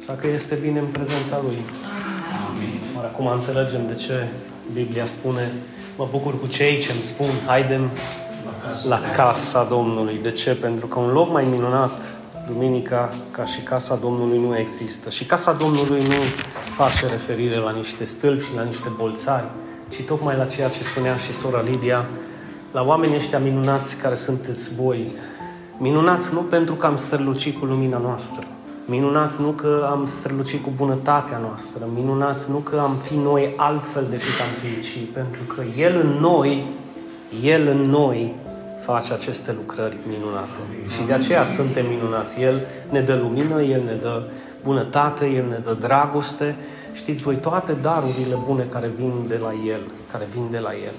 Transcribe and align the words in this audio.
Așa 0.00 0.12
că 0.12 0.26
este 0.26 0.54
bine 0.54 0.78
în 0.78 0.86
prezența 0.86 1.40
Lui. 1.42 1.56
Amin. 2.48 3.04
acum 3.04 3.26
înțelegem 3.26 3.86
de 3.86 3.94
ce 3.94 4.28
Biblia 4.72 5.04
spune 5.04 5.52
mă 5.96 6.08
bucur 6.10 6.40
cu 6.40 6.46
cei 6.46 6.78
ce 6.78 6.92
îmi 6.92 7.00
spun 7.00 7.26
haidem 7.46 7.90
la 8.88 9.00
casa 9.16 9.64
Domnului. 9.64 10.18
De 10.22 10.30
ce? 10.30 10.54
Pentru 10.54 10.86
că 10.86 10.98
un 10.98 11.12
loc 11.12 11.32
mai 11.32 11.44
minunat 11.44 12.00
duminica 12.46 13.14
ca 13.30 13.44
și 13.44 13.60
casa 13.60 13.96
Domnului 13.96 14.38
nu 14.38 14.56
există. 14.56 15.10
Și 15.10 15.24
casa 15.24 15.52
Domnului 15.52 16.02
nu 16.02 16.14
face 16.76 17.06
referire 17.06 17.56
la 17.56 17.70
niște 17.70 18.04
stâlpi 18.04 18.44
și 18.44 18.54
la 18.54 18.62
niște 18.62 18.92
bolțari, 18.96 19.50
ci 19.88 20.02
tocmai 20.02 20.36
la 20.36 20.44
ceea 20.44 20.68
ce 20.68 20.82
spunea 20.82 21.16
și 21.16 21.32
sora 21.32 21.60
Lidia, 21.60 22.08
la 22.72 22.82
oamenii 22.82 23.16
ăștia 23.16 23.38
minunați 23.38 23.96
care 23.96 24.14
sunteți 24.14 24.74
voi. 24.74 25.12
Minunați 25.78 26.34
nu 26.34 26.40
pentru 26.40 26.74
că 26.74 26.86
am 26.86 26.96
strălucit 26.96 27.58
cu 27.58 27.64
lumina 27.64 27.98
noastră, 27.98 28.46
Minunați 28.84 29.40
nu 29.40 29.48
că 29.48 29.88
am 29.90 30.06
strălucit 30.06 30.62
cu 30.62 30.70
bunătatea 30.76 31.38
noastră, 31.38 31.88
minunați 31.94 32.50
nu 32.50 32.56
că 32.56 32.78
am 32.78 32.96
fi 32.96 33.14
noi 33.14 33.52
altfel 33.56 34.06
decât 34.10 34.40
am 34.40 34.54
fi, 34.62 34.80
ci 34.80 34.98
pentru 35.12 35.42
că 35.42 35.62
El 35.76 36.00
în 36.00 36.08
noi, 36.20 36.66
El 37.42 37.66
în 37.66 37.80
noi 37.80 38.34
face 38.84 39.12
aceste 39.12 39.52
lucrări 39.52 39.96
minunate. 40.06 40.60
Și 40.88 41.02
de 41.06 41.12
aceea 41.12 41.44
suntem 41.44 41.86
minunați. 41.86 42.40
El 42.40 42.66
ne 42.90 43.00
dă 43.00 43.14
lumină, 43.14 43.62
El 43.62 43.82
ne 43.84 43.94
dă 43.94 44.22
bunătate, 44.62 45.26
El 45.26 45.44
ne 45.48 45.58
dă 45.64 45.76
dragoste. 45.80 46.56
Știți 46.92 47.22
voi, 47.22 47.34
toate 47.34 47.72
darurile 47.72 48.38
bune 48.46 48.62
care 48.62 48.88
vin 48.96 49.12
de 49.28 49.38
la 49.42 49.52
El, 49.66 49.80
care 50.12 50.26
vin 50.32 50.46
de 50.50 50.58
la 50.58 50.70
El. 50.84 50.94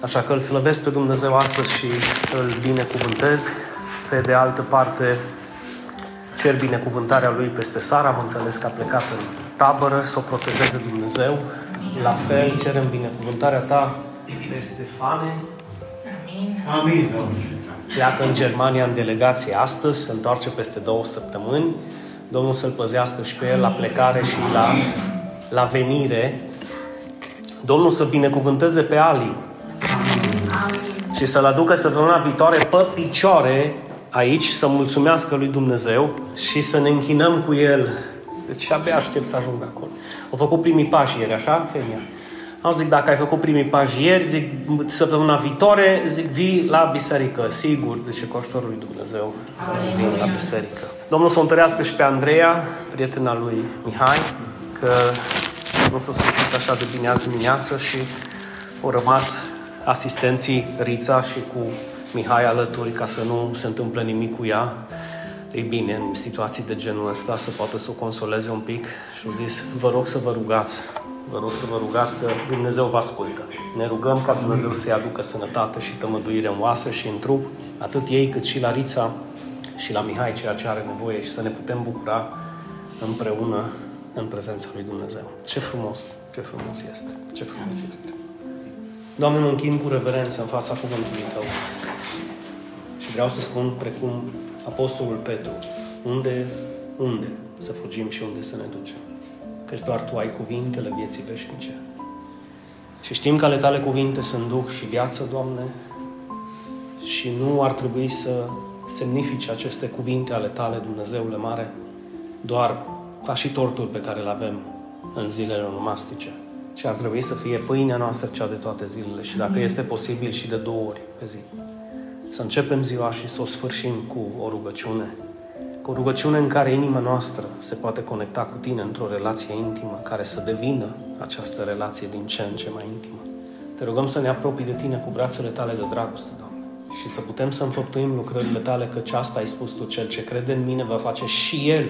Așa 0.00 0.20
că 0.20 0.32
îl 0.32 0.38
slăvesc 0.38 0.82
pe 0.82 0.90
Dumnezeu 0.90 1.36
astăzi 1.36 1.72
și 1.72 1.86
îl 2.40 2.52
binecuvântez. 2.62 3.48
Pe 4.10 4.20
de 4.20 4.32
altă 4.32 4.62
parte, 4.62 5.18
cer 6.44 6.56
binecuvântarea 6.56 7.34
Lui 7.36 7.46
peste 7.46 7.78
Sara, 7.78 8.08
am 8.08 8.20
înțeles 8.20 8.56
că 8.56 8.66
a 8.66 8.68
plecat 8.68 9.02
în 9.18 9.24
tabără 9.56 10.00
să 10.02 10.18
o 10.18 10.20
protejeze 10.20 10.82
Dumnezeu. 10.88 11.38
La 12.02 12.12
fel 12.12 12.58
cerem 12.58 12.88
binecuvântarea 12.90 13.58
Ta 13.58 13.96
peste 14.50 14.86
Fane. 14.98 15.34
Amin. 16.20 16.64
Amin, 16.80 17.10
Pleacă 17.94 18.24
în 18.24 18.34
Germania 18.34 18.84
în 18.84 18.94
delegație 18.94 19.54
astăzi, 19.54 20.04
se 20.04 20.12
întoarce 20.12 20.48
peste 20.48 20.78
două 20.78 21.04
săptămâni. 21.04 21.74
Domnul 22.28 22.52
să-l 22.52 22.70
păzească 22.70 23.22
și 23.22 23.34
pe 23.34 23.46
el 23.50 23.60
la 23.60 23.70
plecare 23.70 24.22
și 24.22 24.36
la, 24.52 24.74
la 25.48 25.64
venire. 25.64 26.40
Domnul 27.60 27.90
să 27.90 28.04
binecuvânteze 28.04 28.82
pe 28.82 28.96
Ali. 28.96 29.36
Amin. 29.94 30.50
Și 31.16 31.26
să-l 31.26 31.44
aducă 31.44 31.74
săptămâna 31.74 32.18
viitoare 32.18 32.56
pe 32.56 32.86
picioare 32.94 33.74
aici 34.14 34.44
să 34.44 34.66
mulțumească 34.66 35.36
lui 35.36 35.46
Dumnezeu 35.46 36.18
și 36.36 36.60
să 36.60 36.80
ne 36.80 36.88
închinăm 36.88 37.42
cu 37.46 37.54
El. 37.54 37.88
Zice, 38.40 38.64
și 38.64 38.72
abia 38.72 38.96
aștept 38.96 39.28
să 39.28 39.36
ajung 39.36 39.62
acolo. 39.62 39.90
Au 40.30 40.36
făcut 40.36 40.62
primii 40.62 40.86
pași 40.86 41.18
ieri, 41.18 41.32
așa, 41.32 41.68
femeia? 41.72 42.00
Am 42.60 42.72
zic, 42.72 42.88
dacă 42.88 43.10
ai 43.10 43.16
făcut 43.16 43.40
primii 43.40 43.64
pași 43.64 44.04
ieri, 44.04 44.24
zic, 44.24 44.48
săptămâna 44.86 45.36
viitoare, 45.36 46.02
zic, 46.06 46.24
vii 46.24 46.66
la 46.68 46.90
biserică. 46.92 47.46
Sigur, 47.50 47.98
zice 48.10 48.28
coștorul 48.28 48.68
lui 48.68 48.86
Dumnezeu, 48.88 49.34
Amin. 49.68 49.96
vin 49.96 50.18
la 50.20 50.26
biserică. 50.26 50.82
Domnul 51.08 51.28
să 51.28 51.38
o 51.38 51.42
întărească 51.42 51.82
și 51.82 51.94
pe 51.94 52.02
Andreea, 52.02 52.68
prietena 52.90 53.34
lui 53.34 53.64
Mihai, 53.84 54.18
că 54.80 54.92
nu 55.92 55.98
s-a 55.98 56.12
simțit 56.12 56.54
așa 56.56 56.74
de 56.74 56.84
bine 56.96 57.08
azi 57.08 57.28
dimineață 57.28 57.76
și 57.76 57.96
au 58.82 58.90
rămas 58.90 59.42
asistenții 59.84 60.66
Rița 60.78 61.22
și 61.22 61.38
cu 61.54 61.60
Mihai 62.14 62.44
alături 62.44 62.90
ca 62.90 63.06
să 63.06 63.22
nu 63.22 63.50
se 63.54 63.66
întâmple 63.66 64.02
nimic 64.02 64.36
cu 64.36 64.46
ea. 64.46 64.86
E 65.50 65.60
bine, 65.60 65.94
în 65.94 66.14
situații 66.14 66.64
de 66.66 66.74
genul 66.74 67.08
ăsta 67.08 67.36
să 67.36 67.50
poată 67.50 67.78
să 67.78 67.90
o 67.90 67.92
consoleze 67.92 68.50
un 68.50 68.58
pic 68.58 68.84
și 69.20 69.26
au 69.26 69.32
zis, 69.32 69.62
vă 69.78 69.90
rog 69.90 70.06
să 70.06 70.18
vă 70.18 70.32
rugați, 70.32 70.74
vă 71.30 71.38
rog 71.38 71.52
să 71.52 71.62
vă 71.70 71.76
rugați 71.78 72.18
că 72.18 72.26
Dumnezeu 72.50 72.86
vă 72.86 72.96
ascultă. 72.96 73.42
Ne 73.76 73.86
rugăm 73.86 74.22
ca 74.26 74.34
Dumnezeu 74.34 74.72
să-i 74.72 74.92
aducă 74.92 75.22
sănătate 75.22 75.80
și 75.80 75.92
tămăduire 75.92 76.48
în 76.48 76.60
oasă 76.60 76.90
și 76.90 77.08
în 77.08 77.18
trup, 77.18 77.44
atât 77.78 78.08
ei 78.08 78.28
cât 78.28 78.44
și 78.44 78.60
la 78.60 78.70
Rița 78.70 79.10
și 79.76 79.92
la 79.92 80.00
Mihai, 80.00 80.32
ceea 80.32 80.54
ce 80.54 80.68
are 80.68 80.84
nevoie 80.86 81.20
și 81.22 81.30
să 81.30 81.42
ne 81.42 81.48
putem 81.48 81.82
bucura 81.82 82.28
împreună 83.00 83.64
în 84.14 84.26
prezența 84.26 84.68
lui 84.74 84.84
Dumnezeu. 84.88 85.30
Ce 85.44 85.60
frumos, 85.60 86.16
ce 86.34 86.40
frumos 86.40 86.84
este, 86.92 87.18
ce 87.32 87.44
frumos 87.44 87.82
este. 87.90 88.14
Doamne, 89.16 89.38
mă 89.38 89.48
închin 89.48 89.78
cu 89.78 89.88
reverență 89.88 90.40
în 90.40 90.46
fața 90.46 90.74
cuvântului 90.74 91.22
Tău. 91.32 91.42
Și 93.14 93.20
vreau 93.20 93.32
să 93.32 93.40
spun, 93.40 93.72
precum 93.78 94.22
Apostolul 94.66 95.16
Petru, 95.16 95.52
unde, 96.02 96.46
unde 96.96 97.32
să 97.58 97.72
fugim 97.72 98.10
și 98.10 98.22
unde 98.22 98.42
să 98.42 98.56
ne 98.56 98.62
ducem. 98.78 98.96
Căci 99.64 99.80
doar 99.84 100.00
Tu 100.00 100.16
ai 100.16 100.32
cuvintele 100.32 100.92
vieții 100.96 101.22
veșnice. 101.22 101.80
Și 103.02 103.14
știm 103.14 103.36
că 103.36 103.44
ale 103.44 103.56
Tale 103.56 103.78
cuvinte 103.78 104.20
sunt 104.20 104.48
Duh 104.48 104.64
și 104.78 104.84
viață, 104.84 105.28
Doamne, 105.30 105.62
și 107.04 107.30
nu 107.38 107.62
ar 107.62 107.72
trebui 107.72 108.08
să 108.08 108.44
semnifice 108.86 109.50
aceste 109.50 109.86
cuvinte 109.86 110.32
ale 110.32 110.48
Tale, 110.48 110.76
Dumnezeule 110.76 111.36
Mare, 111.36 111.74
doar 112.40 112.82
ca 113.26 113.34
și 113.34 113.52
tortul 113.52 113.86
pe 113.86 114.00
care 114.00 114.20
îl 114.20 114.28
avem 114.28 114.58
în 115.14 115.28
zilele 115.28 115.62
nomastice, 115.72 116.32
ci 116.72 116.84
ar 116.84 116.94
trebui 116.94 117.20
să 117.20 117.34
fie 117.34 117.58
pâinea 117.58 117.96
noastră 117.96 118.28
cea 118.32 118.46
de 118.46 118.54
toate 118.54 118.86
zilele 118.86 119.22
și 119.22 119.36
dacă 119.36 119.58
este 119.58 119.82
posibil 119.82 120.30
și 120.30 120.48
de 120.48 120.56
două 120.56 120.88
ori 120.88 121.00
pe 121.18 121.26
zi. 121.26 121.38
Să 122.34 122.42
începem 122.42 122.82
ziua 122.82 123.12
și 123.12 123.28
să 123.28 123.42
o 123.42 123.46
sfârșim 123.46 123.92
cu 124.06 124.18
o 124.44 124.48
rugăciune, 124.48 125.14
cu 125.82 125.90
o 125.90 125.94
rugăciune 125.94 126.38
în 126.38 126.48
care 126.48 126.70
inima 126.70 126.98
noastră 126.98 127.44
se 127.58 127.74
poate 127.74 128.02
conecta 128.02 128.40
cu 128.40 128.56
tine 128.60 128.82
într-o 128.82 129.08
relație 129.08 129.54
intimă, 129.56 130.00
care 130.02 130.22
să 130.22 130.42
devină 130.46 130.86
această 131.18 131.62
relație 131.62 132.08
din 132.10 132.26
ce 132.26 132.42
în 132.42 132.56
ce 132.56 132.70
mai 132.74 132.84
intimă. 132.92 133.18
Te 133.76 133.84
rugăm 133.84 134.06
să 134.06 134.20
ne 134.20 134.28
apropii 134.28 134.64
de 134.64 134.72
tine 134.72 134.96
cu 134.96 135.10
brațele 135.12 135.48
tale 135.48 135.72
de 135.72 135.82
dragoste, 135.90 136.30
Doamne, 136.38 136.66
și 137.02 137.08
să 137.08 137.20
putem 137.20 137.50
să 137.50 137.64
înfăptuim 137.64 138.14
lucrările 138.14 138.58
tale, 138.58 138.86
căci 138.86 139.12
asta 139.12 139.38
ai 139.38 139.46
spus 139.46 139.70
tu, 139.70 139.84
cel 139.84 140.08
ce 140.08 140.24
crede 140.24 140.52
în 140.52 140.64
mine 140.64 140.84
va 140.84 140.96
face 140.96 141.24
și 141.24 141.70
el 141.70 141.84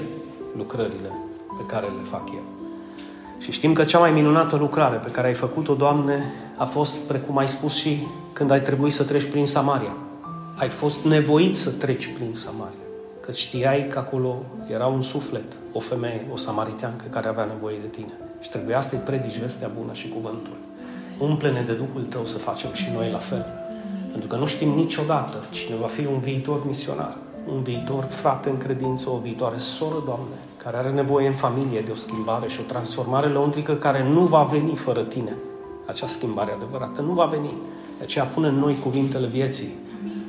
lucrările 0.57 1.11
pe 1.59 1.65
care 1.67 1.87
le 1.87 2.03
fac 2.11 2.31
eu. 2.31 2.45
Și 3.39 3.53
știm 3.53 3.73
că 3.73 3.85
cea 3.85 3.99
mai 3.99 4.11
minunată 4.11 4.57
lucrare 4.57 4.97
pe 4.97 5.11
care 5.11 5.27
ai 5.27 5.35
făcut-o, 5.35 5.75
Doamne, 5.75 6.23
a 6.57 6.65
fost, 6.65 6.99
precum 6.99 7.39
ai 7.39 7.49
spus 7.49 7.75
și 7.75 8.07
când 8.33 8.51
ai 8.51 8.63
trebuit 8.63 8.93
să 8.93 9.05
treci 9.05 9.31
prin 9.31 9.47
Samaria. 9.47 9.97
Ai 10.57 10.69
fost 10.69 11.05
nevoit 11.05 11.57
să 11.57 11.71
treci 11.71 12.13
prin 12.15 12.35
Samaria. 12.35 12.85
Că 13.21 13.33
știai 13.33 13.87
că 13.87 13.99
acolo 13.99 14.43
era 14.71 14.87
un 14.87 15.03
suflet, 15.03 15.57
o 15.73 15.81
femeie, 15.81 16.27
o 16.33 16.37
samariteancă 16.37 17.05
care 17.11 17.29
avea 17.29 17.45
nevoie 17.45 17.77
de 17.81 17.87
tine. 17.87 18.13
Și 18.41 18.51
trebuia 18.51 18.81
să-i 18.81 18.99
predici 18.99 19.39
vestea 19.39 19.71
bună 19.79 19.93
și 19.93 20.09
cuvântul. 20.09 20.57
Umple-ne 21.19 21.63
de 21.63 21.73
Duhul 21.73 22.05
Tău 22.05 22.25
să 22.25 22.39
facem 22.39 22.73
și 22.73 22.87
noi 22.95 23.11
la 23.11 23.19
fel. 23.19 23.47
Pentru 24.11 24.29
că 24.29 24.37
nu 24.37 24.47
știm 24.47 24.69
niciodată 24.69 25.37
cine 25.51 25.77
va 25.77 25.87
fi 25.87 26.07
un 26.07 26.19
viitor 26.19 26.67
misionar, 26.67 27.17
un 27.55 27.63
viitor 27.63 28.05
frate 28.05 28.49
în 28.49 28.57
credință, 28.57 29.11
o 29.11 29.19
viitoare 29.23 29.59
soră, 29.59 30.03
Doamne, 30.05 30.35
care 30.57 30.77
are 30.77 30.91
nevoie 30.91 31.27
în 31.27 31.33
familie 31.33 31.81
de 31.81 31.91
o 31.91 31.95
schimbare 31.95 32.49
și 32.49 32.61
o 32.61 32.67
transformare 32.67 33.29
lăuntrică 33.29 33.75
care 33.75 34.09
nu 34.09 34.21
va 34.21 34.43
veni 34.43 34.75
fără 34.75 35.03
tine. 35.03 35.37
Acea 35.87 36.07
schimbare 36.07 36.53
adevărată 36.53 37.01
nu 37.01 37.13
va 37.13 37.25
veni. 37.25 37.53
De 37.99 38.05
aceea 38.05 38.25
pune 38.25 38.49
în 38.49 38.59
noi 38.59 38.77
cuvintele 38.83 39.27
vieții 39.27 39.83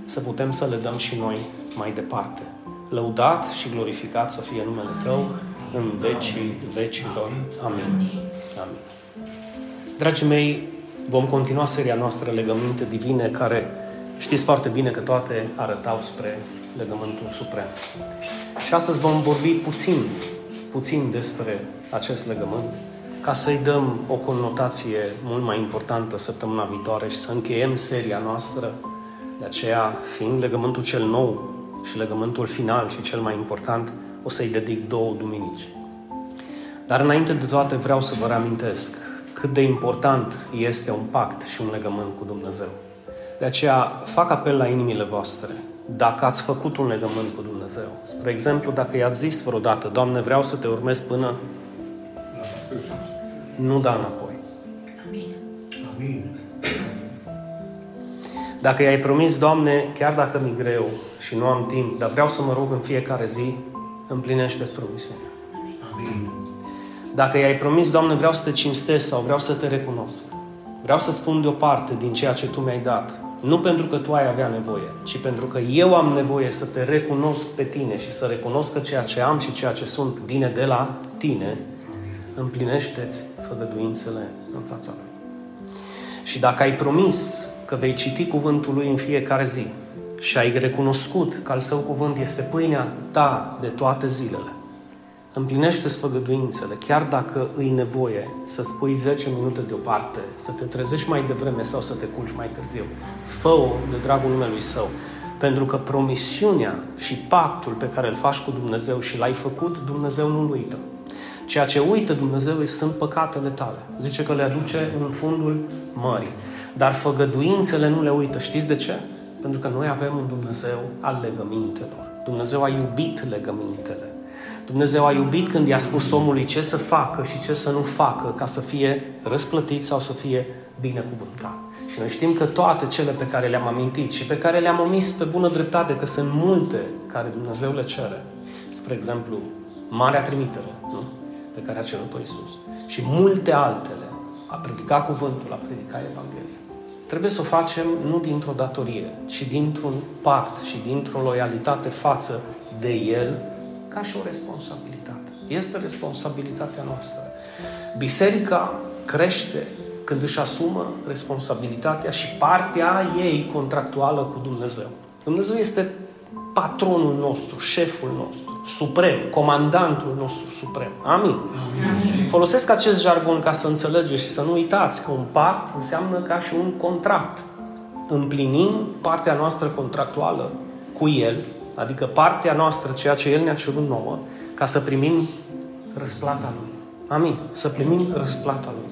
să 0.05 0.19
putem 0.19 0.51
să 0.51 0.66
le 0.66 0.75
dăm 0.75 0.97
și 0.97 1.16
noi 1.16 1.38
mai 1.75 1.91
departe. 1.91 2.41
Lăudat 2.89 3.47
și 3.47 3.69
glorificat 3.69 4.31
să 4.31 4.41
fie 4.41 4.63
numele 4.66 4.89
Tău 5.03 5.29
în 5.73 5.91
vecii 5.99 6.57
vecilor. 6.73 7.31
Amin. 7.63 8.09
Amin. 8.61 8.79
Dragii 9.97 10.27
mei, 10.27 10.69
vom 11.09 11.25
continua 11.25 11.66
seria 11.66 11.95
noastră 11.95 12.31
Legăminte 12.31 12.85
Divine, 12.89 13.27
care 13.27 13.71
știți 14.17 14.43
foarte 14.43 14.69
bine 14.69 14.89
că 14.89 14.99
toate 14.99 15.47
arătau 15.55 15.99
spre 16.03 16.39
legământul 16.77 17.29
suprem. 17.29 17.66
Și 18.66 18.73
astăzi 18.73 18.99
vom 18.99 19.22
vorbi 19.22 19.49
puțin, 19.49 19.95
puțin 20.72 21.11
despre 21.11 21.66
acest 21.90 22.28
legământ, 22.28 22.73
ca 23.22 23.34
să-i 23.34 23.59
dăm 23.63 23.99
o 24.08 24.16
conotație 24.16 24.99
mult 25.23 25.43
mai 25.43 25.59
importantă 25.59 26.17
săptămâna 26.17 26.63
viitoare 26.63 27.09
și 27.09 27.16
să 27.16 27.31
încheiem 27.31 27.75
seria 27.75 28.17
noastră. 28.17 28.73
De 29.40 29.46
aceea, 29.46 29.93
fiind 30.17 30.41
legământul 30.41 30.84
cel 30.84 31.03
nou 31.03 31.53
și 31.84 31.97
legământul 31.97 32.47
final 32.47 32.90
și 32.90 33.02
cel 33.02 33.20
mai 33.20 33.34
important, 33.34 33.91
o 34.23 34.29
să-i 34.29 34.47
dedic 34.47 34.87
două 34.87 35.14
duminici. 35.17 35.67
Dar 36.87 37.02
înainte 37.02 37.34
de 37.34 37.46
toate 37.46 37.76
vreau 37.76 38.02
să 38.02 38.16
vă 38.20 38.28
reamintesc 38.28 38.97
cât 39.34 39.53
de 39.53 39.61
important 39.61 40.37
este 40.58 40.91
un 40.91 41.05
pact 41.11 41.41
și 41.41 41.61
un 41.61 41.67
legământ 41.72 42.08
cu 42.20 42.26
Dumnezeu. 42.26 42.70
De 43.40 43.46
aceea 43.46 44.02
fac 44.05 44.32
apel 44.32 44.58
la 44.58 44.67
inimile 44.67 45.03
voastre, 45.03 45.53
dacă 45.85 46.26
ați 46.26 46.43
făcut 46.43 46.78
un 46.78 46.87
legământ 46.87 47.28
cu 47.35 47.41
Dumnezeu. 47.41 47.87
Spre 48.03 48.29
exemplu, 48.32 48.72
dacă 48.72 48.97
i-ați 48.97 49.20
zis 49.20 49.43
vreodată, 49.43 49.87
Doamne, 49.87 50.22
vreau 50.22 50.43
să 50.43 50.55
te 50.55 50.67
urmez 50.67 50.99
până 50.99 51.34
nu 53.55 53.79
da 53.79 53.93
înapoi. 53.93 54.34
Amin. 55.08 55.35
Amin. 55.96 56.34
Dacă 58.66 58.84
i-ai 58.84 59.00
promis, 59.00 59.38
Doamne, 59.38 59.91
chiar 59.97 60.14
dacă 60.14 60.41
mi 60.44 60.56
greu 60.58 60.85
și 61.20 61.35
nu 61.35 61.46
am 61.46 61.66
timp, 61.66 62.00
dar 62.00 62.09
vreau 62.09 62.28
să 62.28 62.41
mă 62.41 62.53
rog 62.53 62.72
în 62.72 62.79
fiecare 62.79 63.26
zi, 63.26 63.56
împlinește-ți 64.08 64.73
promisiunea. 64.73 65.28
Amin. 65.94 66.32
Dacă 67.16 67.38
i-ai 67.38 67.56
promis, 67.56 67.90
Doamne, 67.90 68.14
vreau 68.14 68.34
să 68.34 68.44
te 68.44 68.52
cinstesc 68.52 69.08
sau 69.08 69.22
vreau 69.22 69.40
să 69.40 69.53
te 69.53 69.67
recunosc, 69.67 70.23
vreau 70.84 71.00
să 71.00 71.12
spun 71.12 71.41
deoparte 71.41 71.94
din 72.00 72.14
ceea 72.14 72.34
ce 72.34 72.47
Tu 72.47 72.59
mi-ai 72.59 72.79
dat, 72.79 73.20
nu 73.41 73.59
pentru 73.59 73.85
că 73.85 73.97
Tu 73.97 74.14
ai 74.14 74.28
avea 74.28 74.47
nevoie, 74.47 74.91
ci 75.03 75.18
pentru 75.18 75.46
că 75.46 75.59
eu 75.59 75.96
am 75.96 76.14
nevoie 76.14 76.52
să 76.52 76.66
te 76.66 76.84
recunosc 76.84 77.47
pe 77.47 77.64
Tine 77.64 77.97
și 77.97 78.11
să 78.11 78.26
recunosc 78.26 78.73
că 78.73 78.79
ceea 78.79 79.03
ce 79.03 79.22
am 79.22 79.40
și 79.40 79.52
ceea 79.52 79.72
ce 79.72 79.85
sunt 79.85 80.20
vine 80.20 80.47
de 80.47 80.66
la 80.66 81.00
Tine, 81.18 81.58
împlinește-ți 82.35 83.23
făgăduințele 83.47 84.32
în 84.56 84.61
fața 84.61 84.91
Lui. 84.96 85.14
Și 86.23 86.40
dacă 86.40 86.64
ai 86.64 86.76
promis 86.76 87.45
că 87.66 87.76
vei 87.76 87.94
citi 87.94 88.28
cuvântul 88.28 88.73
Lui 88.73 88.90
în 88.90 88.96
fiecare 88.96 89.46
zi 89.46 89.67
și 90.20 90.38
ai 90.38 90.58
recunoscut 90.58 91.40
că 91.44 91.52
al 91.52 91.59
Său 91.59 91.78
cuvânt 91.78 92.17
este 92.17 92.41
pâinea 92.41 92.94
ta 93.12 93.58
de 93.62 93.67
toate 93.67 94.08
zilele, 94.08 94.53
împlinește 95.34 95.88
sfăgăduințele, 95.88 96.76
chiar 96.88 97.03
dacă 97.03 97.50
îi 97.56 97.70
nevoie 97.70 98.29
să 98.44 98.64
spui 98.64 98.96
10 98.96 99.28
minute 99.35 99.62
deoparte, 99.62 100.20
să 100.35 100.52
te 100.52 100.64
trezești 100.64 101.09
mai 101.09 101.23
devreme 101.28 101.64
sau 101.64 101.82
să 101.82 101.94
te 101.94 102.06
culci 102.06 102.35
mai 102.35 102.50
târziu. 102.56 102.84
Fă-o 103.26 103.72
de 103.90 103.97
dragul 103.97 104.29
numelui 104.29 104.61
Său. 104.61 104.90
Pentru 105.40 105.66
că 105.66 105.78
promisiunea 105.78 106.79
și 106.97 107.16
pactul 107.16 107.73
pe 107.73 107.90
care 107.90 108.08
îl 108.08 108.16
faci 108.16 108.40
cu 108.40 108.52
Dumnezeu 108.52 109.00
și 109.00 109.18
l-ai 109.18 109.34
făcut, 109.34 109.78
Dumnezeu 109.85 110.28
nu-l 110.28 110.52
uită. 110.52 110.78
Ceea 111.46 111.66
ce 111.66 111.79
uită 111.79 112.14
Dumnezeu 112.14 112.66
sunt 112.66 112.91
păcatele 112.91 113.50
tale. 113.50 113.78
Zice 114.00 114.23
că 114.23 114.34
le 114.34 114.44
aduce 114.44 114.94
în 115.00 115.11
fundul 115.11 115.70
mării. 115.94 116.34
Dar 116.77 116.93
făgăduințele 116.93 117.89
nu 117.89 118.01
le 118.03 118.11
uită. 118.11 118.39
Știți 118.39 118.67
de 118.67 118.75
ce? 118.75 118.99
Pentru 119.41 119.59
că 119.59 119.67
noi 119.67 119.87
avem 119.87 120.17
un 120.17 120.27
Dumnezeu 120.27 120.79
al 120.99 121.19
legămintelor. 121.22 122.07
Dumnezeu 122.23 122.63
a 122.63 122.69
iubit 122.69 123.29
legămintele. 123.29 124.13
Dumnezeu 124.66 125.05
a 125.05 125.11
iubit 125.11 125.49
când 125.49 125.67
i-a 125.67 125.77
spus 125.77 126.11
omului 126.11 126.45
ce 126.45 126.61
să 126.61 126.77
facă 126.77 127.23
și 127.23 127.39
ce 127.39 127.53
să 127.53 127.72
nu 127.72 127.81
facă 127.81 128.33
ca 128.37 128.45
să 128.45 128.59
fie 128.59 129.03
răsplătit 129.23 129.83
sau 129.83 129.99
să 129.99 130.13
fie 130.13 130.45
binecuvântat. 130.79 131.57
Și 131.91 131.99
noi 131.99 132.09
știm 132.09 132.33
că 132.33 132.45
toate 132.45 132.85
cele 132.87 133.11
pe 133.11 133.25
care 133.25 133.47
le-am 133.47 133.67
amintit 133.67 134.11
și 134.11 134.25
pe 134.25 134.37
care 134.37 134.59
le-am 134.59 134.79
omis 134.79 135.11
pe 135.11 135.23
bună 135.23 135.47
dreptate, 135.47 135.95
că 135.95 136.05
sunt 136.05 136.29
multe 136.33 136.79
care 137.07 137.27
Dumnezeu 137.27 137.73
le 137.73 137.83
cere. 137.83 138.23
Spre 138.69 138.93
exemplu, 138.93 139.37
Marea 139.89 140.22
Trimitere, 140.22 140.73
nu? 140.81 141.03
pe 141.53 141.61
care 141.61 141.79
a 141.79 141.83
cerut-o 141.83 142.17
Iisus. 142.19 142.51
Și 142.87 143.01
multe 143.05 143.53
altele. 143.53 144.05
A 144.47 144.55
predica 144.55 145.01
cuvântul, 145.01 145.51
a 145.51 145.55
predica 145.55 145.97
Evanghelia. 146.11 146.65
Trebuie 147.16 147.35
să 147.35 147.41
o 147.41 147.58
facem 147.58 147.88
nu 148.06 148.20
dintr-o 148.20 148.53
datorie, 148.56 149.16
ci 149.26 149.47
dintr-un 149.47 149.94
pact 150.22 150.64
și 150.64 150.78
dintr-o 150.85 151.22
loialitate 151.22 151.90
față 151.90 152.41
de 152.79 152.94
El 152.94 153.41
ca 153.88 154.03
și 154.03 154.16
o 154.17 154.23
responsabilitate. 154.26 155.32
Este 155.47 155.78
responsabilitatea 155.78 156.84
noastră. 156.84 157.22
Biserica 157.97 158.79
crește 159.06 159.67
când 160.03 160.22
își 160.22 160.40
asumă 160.40 160.94
responsabilitatea 161.08 162.09
și 162.09 162.28
partea 162.28 163.14
ei 163.18 163.50
contractuală 163.53 164.22
cu 164.22 164.40
Dumnezeu. 164.40 164.90
Dumnezeu 165.23 165.56
este 165.56 165.91
patronul 166.61 167.16
nostru, 167.19 167.59
șeful 167.59 168.09
nostru, 168.17 168.61
suprem, 168.66 169.17
comandantul 169.31 170.16
nostru 170.19 170.52
suprem. 170.52 170.91
Amin. 171.03 171.35
Amin. 171.35 172.28
Folosesc 172.28 172.69
acest 172.69 173.02
jargon 173.02 173.40
ca 173.40 173.52
să 173.52 173.67
înțelegeți 173.67 174.22
și 174.22 174.28
să 174.28 174.41
nu 174.41 174.52
uitați 174.53 175.03
că 175.03 175.11
un 175.11 175.25
pact 175.31 175.75
înseamnă 175.75 176.19
ca 176.19 176.40
și 176.40 176.53
un 176.59 176.72
contract. 176.72 177.37
Împlinim 178.07 178.87
partea 179.02 179.34
noastră 179.34 179.67
contractuală 179.67 180.52
cu 180.97 181.09
El, 181.09 181.35
adică 181.73 182.05
partea 182.05 182.53
noastră, 182.53 182.91
ceea 182.91 183.16
ce 183.16 183.29
El 183.29 183.43
ne-a 183.43 183.53
cerut 183.53 183.87
nouă, 183.87 184.19
ca 184.53 184.66
să 184.66 184.79
primim 184.79 185.29
răsplata 185.97 186.53
Lui. 186.59 186.69
Amin. 187.08 187.35
Să 187.51 187.67
primim 187.67 188.13
răsplata 188.13 188.73
Lui. 188.81 188.91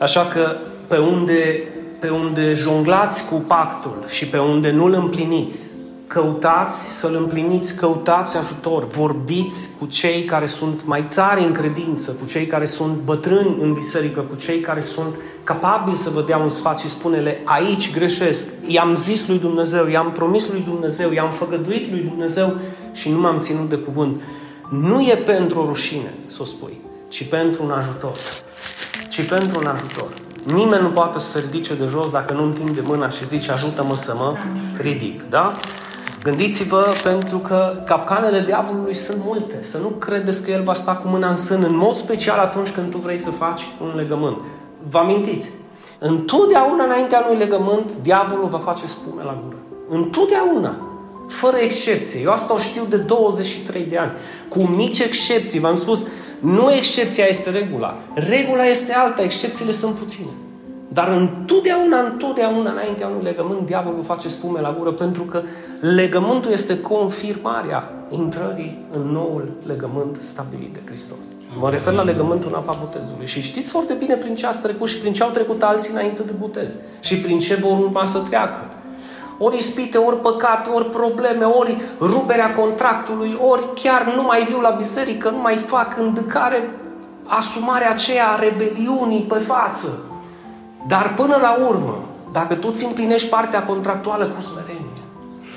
Așa 0.00 0.26
că 0.26 0.56
pe 0.86 0.98
unde, 0.98 1.68
pe 2.00 2.10
unde 2.10 2.54
jonglați 2.54 3.26
cu 3.26 3.34
pactul 3.34 4.04
și 4.06 4.26
pe 4.26 4.38
unde 4.38 4.70
nu-l 4.70 4.92
împliniți, 4.92 5.66
căutați 6.08 6.98
să-L 6.98 7.14
împliniți, 7.14 7.74
căutați 7.74 8.36
ajutor, 8.36 8.86
vorbiți 8.86 9.70
cu 9.78 9.86
cei 9.86 10.22
care 10.22 10.46
sunt 10.46 10.80
mai 10.84 11.02
tari 11.02 11.44
în 11.44 11.52
credință, 11.52 12.10
cu 12.10 12.26
cei 12.26 12.46
care 12.46 12.64
sunt 12.64 12.94
bătrâni 13.04 13.56
în 13.60 13.72
biserică, 13.72 14.20
cu 14.20 14.34
cei 14.34 14.60
care 14.60 14.80
sunt 14.80 15.14
capabili 15.44 15.96
să 15.96 16.10
vă 16.10 16.22
dea 16.22 16.38
un 16.38 16.48
sfat 16.48 16.78
și 16.78 16.88
spune-le, 16.88 17.40
aici 17.44 17.92
greșesc, 17.92 18.46
i-am 18.66 18.94
zis 18.94 19.28
lui 19.28 19.38
Dumnezeu, 19.38 19.86
i-am 19.86 20.12
promis 20.12 20.48
lui 20.50 20.62
Dumnezeu, 20.64 21.12
i-am 21.12 21.30
făgăduit 21.30 21.90
lui 21.90 22.00
Dumnezeu 22.00 22.56
și 22.92 23.10
nu 23.10 23.18
m-am 23.18 23.38
ținut 23.38 23.68
de 23.68 23.76
cuvânt. 23.76 24.20
Nu 24.70 25.00
e 25.00 25.16
pentru 25.16 25.60
o 25.60 25.64
rușine 25.64 26.14
să 26.26 26.38
o 26.40 26.44
spui, 26.44 26.80
ci 27.08 27.24
pentru 27.24 27.64
un 27.64 27.70
ajutor. 27.70 28.16
Ci 29.08 29.26
pentru 29.28 29.58
un 29.60 29.66
ajutor. 29.66 30.08
Nimeni 30.44 30.82
nu 30.82 30.90
poate 30.90 31.18
să 31.18 31.26
se 31.26 31.38
ridice 31.38 31.74
de 31.74 31.86
jos 31.90 32.10
dacă 32.10 32.32
nu 32.32 32.44
întinde 32.44 32.80
mâna 32.80 33.08
și 33.08 33.24
zice 33.24 33.52
ajută-mă 33.52 33.96
să 33.96 34.14
mă 34.16 34.36
ridic. 34.76 35.22
Da? 35.30 35.52
Gândiți-vă 36.22 36.86
pentru 37.02 37.38
că 37.38 37.82
capcanele 37.84 38.40
diavolului 38.40 38.94
sunt 38.94 39.18
multe. 39.24 39.58
Să 39.62 39.78
nu 39.78 39.88
credeți 39.88 40.44
că 40.44 40.50
el 40.50 40.62
va 40.62 40.74
sta 40.74 40.94
cu 40.94 41.08
mâna 41.08 41.28
în 41.28 41.36
sân, 41.36 41.62
în 41.62 41.76
mod 41.76 41.94
special 41.94 42.38
atunci 42.38 42.70
când 42.70 42.90
tu 42.90 42.98
vrei 42.98 43.18
să 43.18 43.30
faci 43.30 43.68
un 43.82 43.92
legământ. 43.96 44.36
Vă 44.90 44.98
amintiți? 44.98 45.48
Întotdeauna 45.98 46.84
înaintea 46.84 47.26
unui 47.28 47.38
legământ, 47.38 47.92
diavolul 48.02 48.48
va 48.48 48.58
face 48.58 48.86
spume 48.86 49.22
la 49.22 49.42
gură. 49.44 49.56
Întotdeauna. 49.88 50.76
Fără 51.28 51.56
excepție. 51.56 52.20
Eu 52.20 52.30
asta 52.30 52.54
o 52.54 52.58
știu 52.58 52.84
de 52.88 52.96
23 52.96 53.82
de 53.82 53.98
ani. 53.98 54.12
Cu 54.48 54.58
mici 54.62 54.98
excepții. 54.98 55.60
V-am 55.60 55.76
spus, 55.76 56.06
nu 56.40 56.72
excepția 56.72 57.24
este 57.24 57.50
regula. 57.50 57.98
Regula 58.14 58.66
este 58.66 58.92
alta, 58.92 59.22
excepțiile 59.22 59.72
sunt 59.72 59.94
puține. 59.94 60.30
Dar 60.88 61.08
întotdeauna, 61.08 61.98
întotdeauna, 62.00 62.70
înaintea 62.70 63.06
unui 63.06 63.22
legământ, 63.22 63.66
diavolul 63.66 64.02
face 64.02 64.28
spume 64.28 64.60
la 64.60 64.74
gură, 64.78 64.92
pentru 64.92 65.22
că 65.22 65.42
legământul 65.80 66.50
este 66.50 66.80
confirmarea 66.80 67.92
intrării 68.08 68.84
în 68.92 69.02
noul 69.02 69.52
legământ 69.66 70.16
stabilit 70.20 70.72
de 70.72 70.80
Hristos. 70.84 71.16
Mă 71.60 71.70
refer 71.70 71.92
la 71.92 72.02
legământul 72.02 72.50
în 72.52 72.56
apa 72.56 72.76
botezului. 72.80 73.26
Și 73.26 73.40
știți 73.40 73.70
foarte 73.70 73.94
bine 73.94 74.14
prin 74.14 74.34
ce 74.34 74.46
ați 74.46 74.60
trecut 74.60 74.88
și 74.88 74.98
prin 74.98 75.12
ce 75.12 75.22
au 75.22 75.30
trecut 75.30 75.62
alții 75.62 75.92
înainte 75.92 76.22
de 76.22 76.32
botez. 76.38 76.74
Și 77.00 77.18
prin 77.18 77.38
ce 77.38 77.54
vor 77.54 77.78
urma 77.78 78.04
să 78.04 78.18
treacă. 78.18 78.68
Ori 79.38 79.56
ispite, 79.56 79.98
ori 79.98 80.20
păcate, 80.20 80.70
ori 80.70 80.90
probleme, 80.90 81.44
ori 81.44 81.80
ruperea 82.00 82.54
contractului, 82.54 83.38
ori 83.50 83.62
chiar 83.74 84.14
nu 84.16 84.22
mai 84.22 84.44
viu 84.44 84.60
la 84.60 84.70
biserică, 84.70 85.30
nu 85.30 85.38
mai 85.38 85.56
fac 85.56 85.98
îndăcare, 85.98 86.70
asumarea 87.26 87.90
aceea 87.90 88.28
a 88.28 88.38
rebeliunii 88.38 89.26
pe 89.28 89.38
față. 89.38 89.98
Dar 90.88 91.14
până 91.14 91.36
la 91.40 91.56
urmă, 91.68 92.04
dacă 92.32 92.54
tu 92.54 92.68
îți 92.70 92.84
împlinești 92.84 93.28
partea 93.28 93.64
contractuală 93.64 94.26
cu 94.26 94.40
smerenie, 94.40 95.02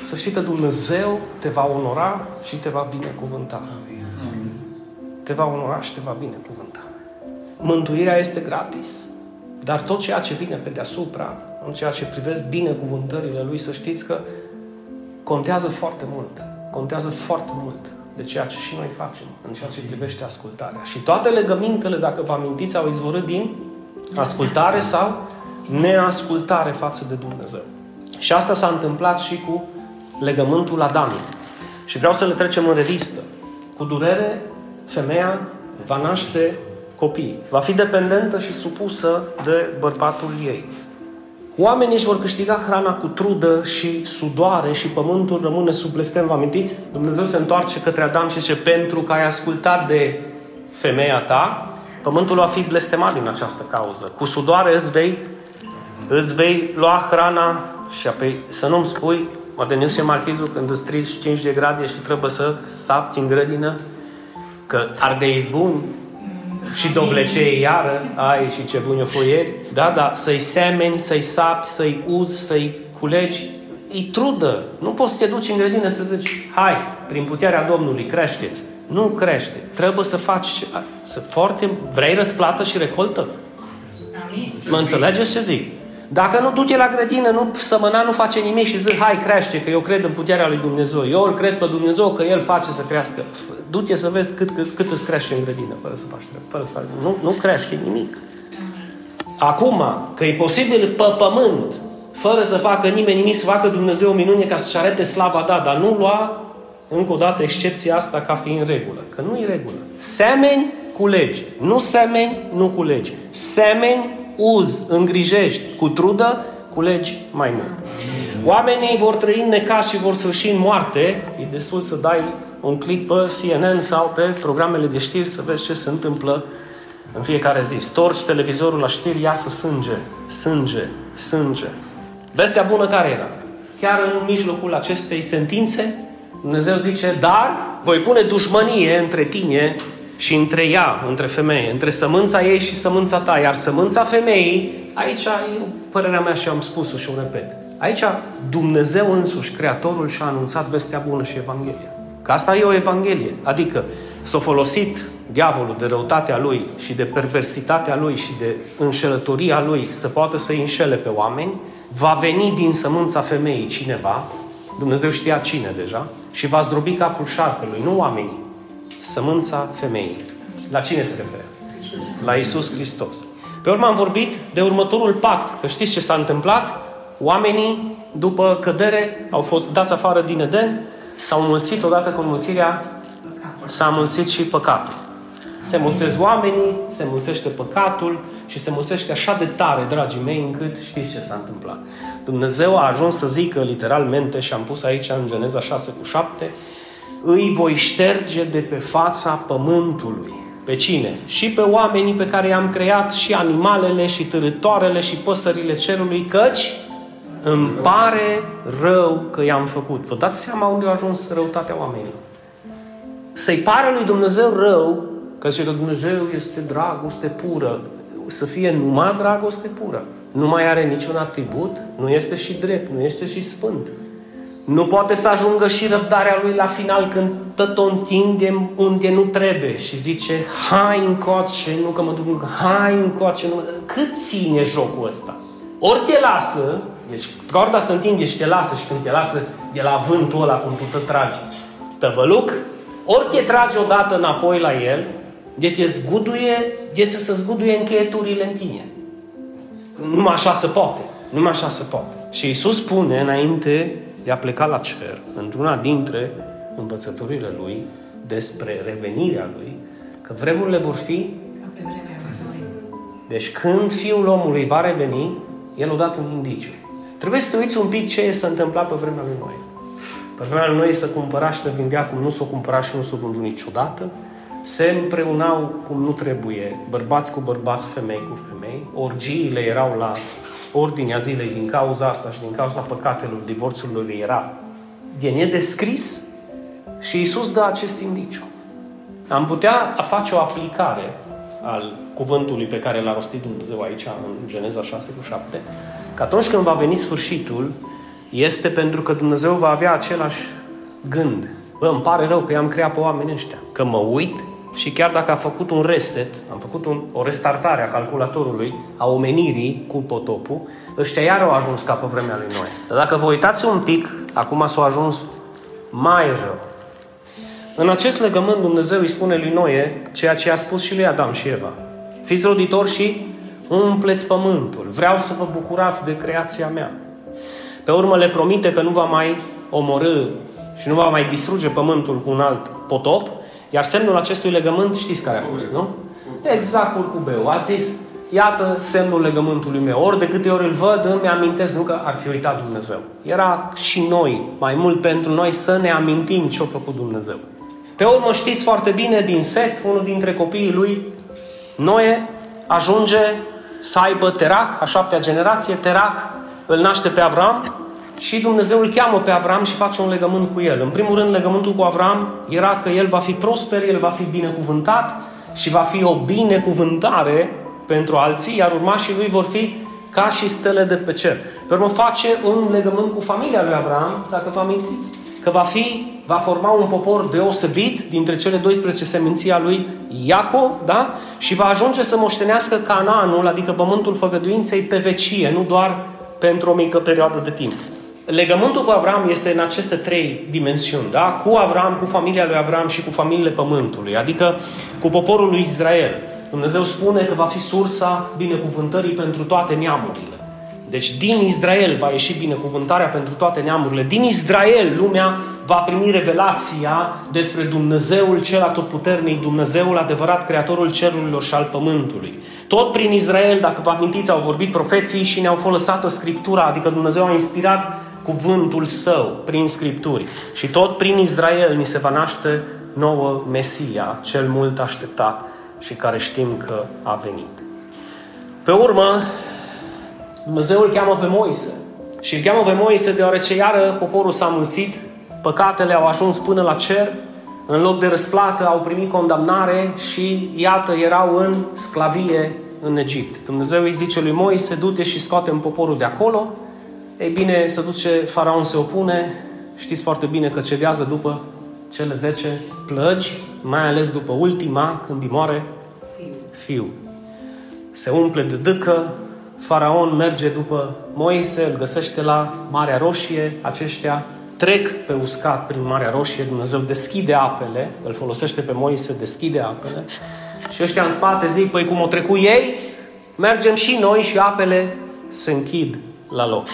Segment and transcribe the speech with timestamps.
[0.05, 3.61] să știi că Dumnezeu te va onora și te va binecuvânta.
[5.23, 6.79] Te va onora și te va binecuvânta.
[7.57, 9.05] Mântuirea este gratis,
[9.63, 14.05] dar tot ceea ce vine pe deasupra, în ceea ce privesc binecuvântările Lui, să știți
[14.05, 14.19] că
[15.23, 16.43] contează foarte mult.
[16.71, 17.79] Contează foarte mult
[18.15, 20.83] de ceea ce și noi facem în ceea ce privește ascultarea.
[20.83, 23.55] Și toate legămintele, dacă vă amintiți, au izvorât din
[24.15, 25.27] Ascultare sau
[25.81, 27.61] neascultare față de Dumnezeu.
[28.19, 29.63] Și asta s-a întâmplat și cu
[30.19, 31.09] legământul Adam.
[31.85, 33.19] Și vreau să le trecem în revistă.
[33.77, 34.41] Cu durere,
[34.87, 35.47] femeia
[35.85, 36.57] va naște
[36.95, 37.39] copii.
[37.49, 40.65] Va fi dependentă și supusă de bărbatul ei.
[41.57, 46.27] Oamenii își vor câștiga hrana cu trudă și sudoare și pământul rămâne sub blestem.
[46.27, 46.75] Vă amintiți?
[46.91, 50.19] Dumnezeu se întoarce către Adam și zice, pentru că ai ascultat de
[50.71, 51.70] femeia ta,
[52.01, 54.11] Pământul va fi blestemat din această cauză.
[54.17, 55.17] Cu sudoare îți vei,
[56.07, 61.41] îți vei lua hrana și apoi să nu-mi spui, mă și marchizul când îți 35
[61.41, 62.55] de grade și trebuie să
[62.85, 63.75] sapti în grădină,
[64.67, 65.83] că ardei buni
[66.75, 69.51] și doblecei iară, ai și ce bun o foieri.
[69.73, 73.49] Da, da, să-i semeni, să-i sapi, să-i uzi, să-i culegi,
[73.93, 74.63] îi trudă.
[74.79, 76.75] Nu poți să te duci în grădină să zici, hai,
[77.07, 79.57] prin puterea Domnului, creșteți nu crește.
[79.73, 80.65] Trebuie să faci
[81.01, 81.71] să foarte...
[81.93, 83.27] Vrei răsplată și recoltă?
[84.27, 84.53] Amin.
[84.69, 85.71] Mă înțelegeți ce zic?
[86.07, 89.69] Dacă nu duce la grădină, nu sămâna nu face nimic și zic, hai, crește, că
[89.69, 91.09] eu cred în puterea lui Dumnezeu.
[91.09, 93.23] Eu îl cred pe Dumnezeu că El face să crească.
[93.69, 96.45] Du-te să vezi cât, cât, cât îți crește în grădină, fără să faci treabă.
[96.49, 96.83] Fără să faci...
[97.01, 98.17] Nu, nu crește nimic.
[99.37, 99.83] Acum,
[100.15, 101.73] că e posibil pe pământ,
[102.11, 105.61] fără să facă nimeni nimic, să facă Dumnezeu o minune ca să-și arete slava, da,
[105.65, 106.41] dar nu lua
[106.95, 109.03] încă o dată excepția asta ca fiind regulă.
[109.15, 109.75] Că nu e regulă.
[109.97, 111.43] Semeni, culegi.
[111.61, 113.13] Nu semeni, nu culegi.
[113.29, 117.85] Semeni, uz, îngrijești cu trudă, culegi mai mult.
[118.43, 121.23] Oamenii vor trăi în necas și vor sfârși în moarte.
[121.39, 122.23] E destul să dai
[122.61, 126.45] un click pe CNN sau pe programele de știri să vezi ce se întâmplă
[127.13, 127.85] în fiecare zi.
[127.85, 129.97] Storci televizorul la știri, iasă sânge,
[130.29, 131.67] sânge, sânge.
[132.31, 133.27] Vestea bună care era?
[133.81, 136.10] Chiar în mijlocul acestei sentințe,
[136.41, 137.51] Dumnezeu zice, dar
[137.83, 139.75] voi pune dușmănie între tine
[140.17, 143.39] și între ea, între femeie, între sămânța ei și sămânța ta.
[143.39, 147.55] Iar sămânța femeii, aici e părerea mea și am spus-o și o repet.
[147.77, 148.03] Aici
[148.49, 151.93] Dumnezeu însuși, Creatorul, și-a anunțat vestea bună și Evanghelia.
[152.21, 153.35] Că asta e o Evanghelie.
[153.43, 153.83] Adică
[154.21, 160.07] s-a folosit diavolul de răutatea lui și de perversitatea lui și de înșelătoria lui să
[160.07, 161.53] poată să-i înșele pe oameni,
[161.97, 164.23] va veni din sămânța femeii cineva,
[164.79, 168.39] Dumnezeu știa cine deja, și va zdrobi capul șarpelui, nu oamenii,
[168.99, 170.17] sămânța femeii.
[170.71, 171.43] La cine se referă?
[172.25, 173.23] La Isus Hristos.
[173.63, 176.73] Pe urmă am vorbit de următorul pact, că știți ce s-a întâmplat?
[177.19, 180.81] Oamenii, după cădere, au fost dați afară din Eden,
[181.21, 183.01] s-au înmulțit odată cu înmulțirea,
[183.65, 184.93] s-a înmulțit și păcatul.
[185.59, 188.19] Se mulțesc oamenii, se mulțește păcatul
[188.51, 191.79] și se mulțește așa de tare, dragii mei, încât știți ce s-a întâmplat.
[192.25, 196.51] Dumnezeu a ajuns să zică literalmente, și am pus aici în Geneza 6 cu 7,
[197.21, 200.33] îi voi șterge de pe fața pământului.
[200.65, 201.19] Pe cine?
[201.25, 206.71] Și pe oamenii pe care i-am creat, și animalele, și târătoarele, și păsările cerului, căci
[207.41, 208.43] îmi pare
[208.81, 210.05] rău că i-am făcut.
[210.05, 212.19] Vă dați seama unde a ajuns răutatea oamenilor?
[213.31, 215.09] Să-i pare lui Dumnezeu rău
[215.41, 217.81] Că zice că Dumnezeu este dragoste pură.
[218.31, 220.05] Să fie numai dragoste pură.
[220.31, 223.91] Nu mai are niciun atribut, nu este și drept, nu este și sfânt.
[224.65, 229.21] Nu poate să ajungă și răbdarea lui la final când tot o întinde unde nu
[229.21, 230.33] trebuie și zice
[230.69, 235.35] hai încoace, nu că mă duc, hai încoace, nu cât ține jocul ăsta?
[235.79, 239.41] Ori te lasă, deci corda se întinde și te lasă și când te lasă
[239.73, 241.37] de la vântul ăla cum tu te tragi
[241.99, 242.51] tăvăluc,
[243.05, 245.07] ori te tragi odată înapoi la el
[245.55, 248.85] de te zguduie, de să se zguduie încheieturile în tine.
[250.13, 251.01] Numai așa se poate.
[251.29, 252.15] Numai așa se poate.
[252.29, 256.31] Și Isus spune înainte de a pleca la cer, într-una dintre
[256.77, 257.81] învățăturile Lui,
[258.27, 259.75] despre revenirea Lui,
[260.21, 261.33] că vremurile vor fi
[263.31, 265.37] deci când Fiul omului va reveni,
[265.77, 266.71] El a dat un indiciu.
[267.17, 269.55] Trebuie să te uiți un pic ce s-a întâmplat pe vremea lui Noi.
[270.37, 273.01] Pe vremea lui Noi să cumpăra și să vindea cum nu s-o cumpăra și nu
[273.01, 274.09] s-o vândut niciodată
[274.61, 280.11] se împreunau cum nu trebuie, bărbați cu bărbați, femei cu femei, orgiile erau la
[280.73, 284.53] ordinea zilei din cauza asta și din cauza păcatelor, divorțului era
[285.19, 286.21] de nedescris
[286.99, 288.43] și Iisus dă acest indiciu.
[289.27, 291.13] Am putea face o aplicare
[291.63, 295.61] al cuvântului pe care l-a rostit Dumnezeu aici în Geneza 6 cu 7,
[296.13, 297.71] că atunci când va veni sfârșitul,
[298.29, 300.39] este pentru că Dumnezeu va avea același
[301.09, 301.49] gând.
[301.79, 303.57] Bă, îmi pare rău că i-am creat pe oamenii ăștia.
[303.71, 307.81] Că mă uit și chiar dacă a făcut un reset, am făcut un, o restartare
[307.81, 310.61] a calculatorului, a omenirii cu potopul,
[310.97, 312.67] ăștia iar au ajuns ca pe vremea lui Noe.
[312.87, 315.23] Dar dacă vă uitați un pic, acum s-au ajuns
[315.89, 316.57] mai rău.
[317.75, 321.33] În acest legământ Dumnezeu îi spune lui Noe ceea ce a spus și lui Adam
[321.33, 321.73] și Eva.
[322.23, 323.25] Fiți roditori și
[323.67, 324.87] umpleți pământul.
[324.91, 326.91] Vreau să vă bucurați de creația mea.
[327.83, 329.37] Pe urmă le promite că nu va mai
[329.69, 330.25] omorâ
[330.77, 333.31] și nu va mai distruge pământul cu un alt potop,
[333.71, 335.89] iar semnul acestui legământ știți care a fost, nu?
[336.41, 337.47] Exact curcubeu.
[337.47, 337.87] A zis,
[338.29, 340.01] iată semnul legământului meu.
[340.01, 342.99] Ori de câte ori îl văd, îmi amintesc, nu că ar fi uitat Dumnezeu.
[343.21, 347.35] Era și noi, mai mult pentru noi, să ne amintim ce a făcut Dumnezeu.
[347.95, 351.07] Pe urmă știți foarte bine, din Set, unul dintre copiii lui,
[351.75, 352.29] Noe,
[352.67, 353.19] ajunge
[353.83, 356.15] să aibă Terach, a șaptea generație, Terach
[356.65, 357.75] îl naște pe Avram
[358.21, 360.81] și Dumnezeu îl cheamă pe Avram și face un legământ cu el.
[360.81, 364.23] În primul rând, legământul cu Avram era că el va fi prosper, el va fi
[364.31, 365.15] binecuvântat
[365.53, 367.49] și va fi o binecuvântare
[367.87, 369.75] pentru alții, iar urmașii lui vor fi
[370.09, 371.37] ca și stele de pe cer.
[371.67, 375.07] Pe urmă face un legământ cu familia lui Avram, dacă vă amintiți,
[375.43, 379.87] că va fi, va forma un popor deosebit dintre cele 12 seminții a lui
[380.25, 381.13] Iacov, da?
[381.37, 386.05] Și va ajunge să moștenească Canaanul, adică pământul făgăduinței, pe vecie, nu doar
[386.39, 387.73] pentru o mică perioadă de timp.
[388.31, 391.21] Legământul cu Avram este în aceste trei dimensiuni, da?
[391.21, 394.59] Cu Avram, cu familia lui Avram și cu familiile pământului, adică
[394.99, 396.11] cu poporul lui Israel.
[396.49, 400.35] Dumnezeu spune că va fi sursa binecuvântării pentru toate neamurile.
[400.89, 404.03] Deci din Israel va ieși binecuvântarea pentru toate neamurile.
[404.03, 411.53] Din Israel lumea va primi revelația despre Dumnezeul cel atotputernic, Dumnezeul adevărat, Creatorul cerurilor și
[411.53, 412.39] al pământului.
[412.67, 417.25] Tot prin Israel, dacă vă amintiți, au vorbit profeții și ne-au folosit Scriptura, adică Dumnezeu
[417.25, 420.25] a inspirat cuvântul său prin Scripturi.
[420.53, 422.63] Și tot prin Israel ni se va naște
[422.93, 425.41] nouă Mesia, cel mult așteptat
[425.79, 427.47] și care știm că a venit.
[428.63, 429.03] Pe urmă,
[430.45, 431.73] Dumnezeu îl cheamă pe Moise.
[432.21, 434.99] Și îl cheamă pe Moise deoarece iară poporul s-a mulțit,
[435.41, 437.13] păcatele au ajuns până la cer,
[437.67, 443.45] în loc de răsplată au primit condamnare și iată erau în sclavie în Egipt.
[443.45, 446.53] Dumnezeu îi zice lui Moise, du-te și scoate poporul de acolo.
[447.21, 449.33] Ei bine, să duce, faraon se opune,
[449.75, 451.41] știți foarte bine că cedează după
[451.93, 455.63] cele 10 plăgi, mai ales după ultima, când îi moare
[456.51, 456.91] fiul.
[457.91, 459.13] Se umple de dâcă,
[459.57, 464.25] Faraon merge după Moise, îl găsește la Marea Roșie, aceștia
[464.57, 470.05] trec pe uscat prin Marea Roșie, Dumnezeu deschide apele, îl folosește pe Moise, deschide apele
[470.69, 472.75] și ăștia în spate zic, păi cum o trecut ei,
[473.35, 474.97] mergem și noi și apele
[475.27, 475.99] se închid
[476.29, 476.67] la loc.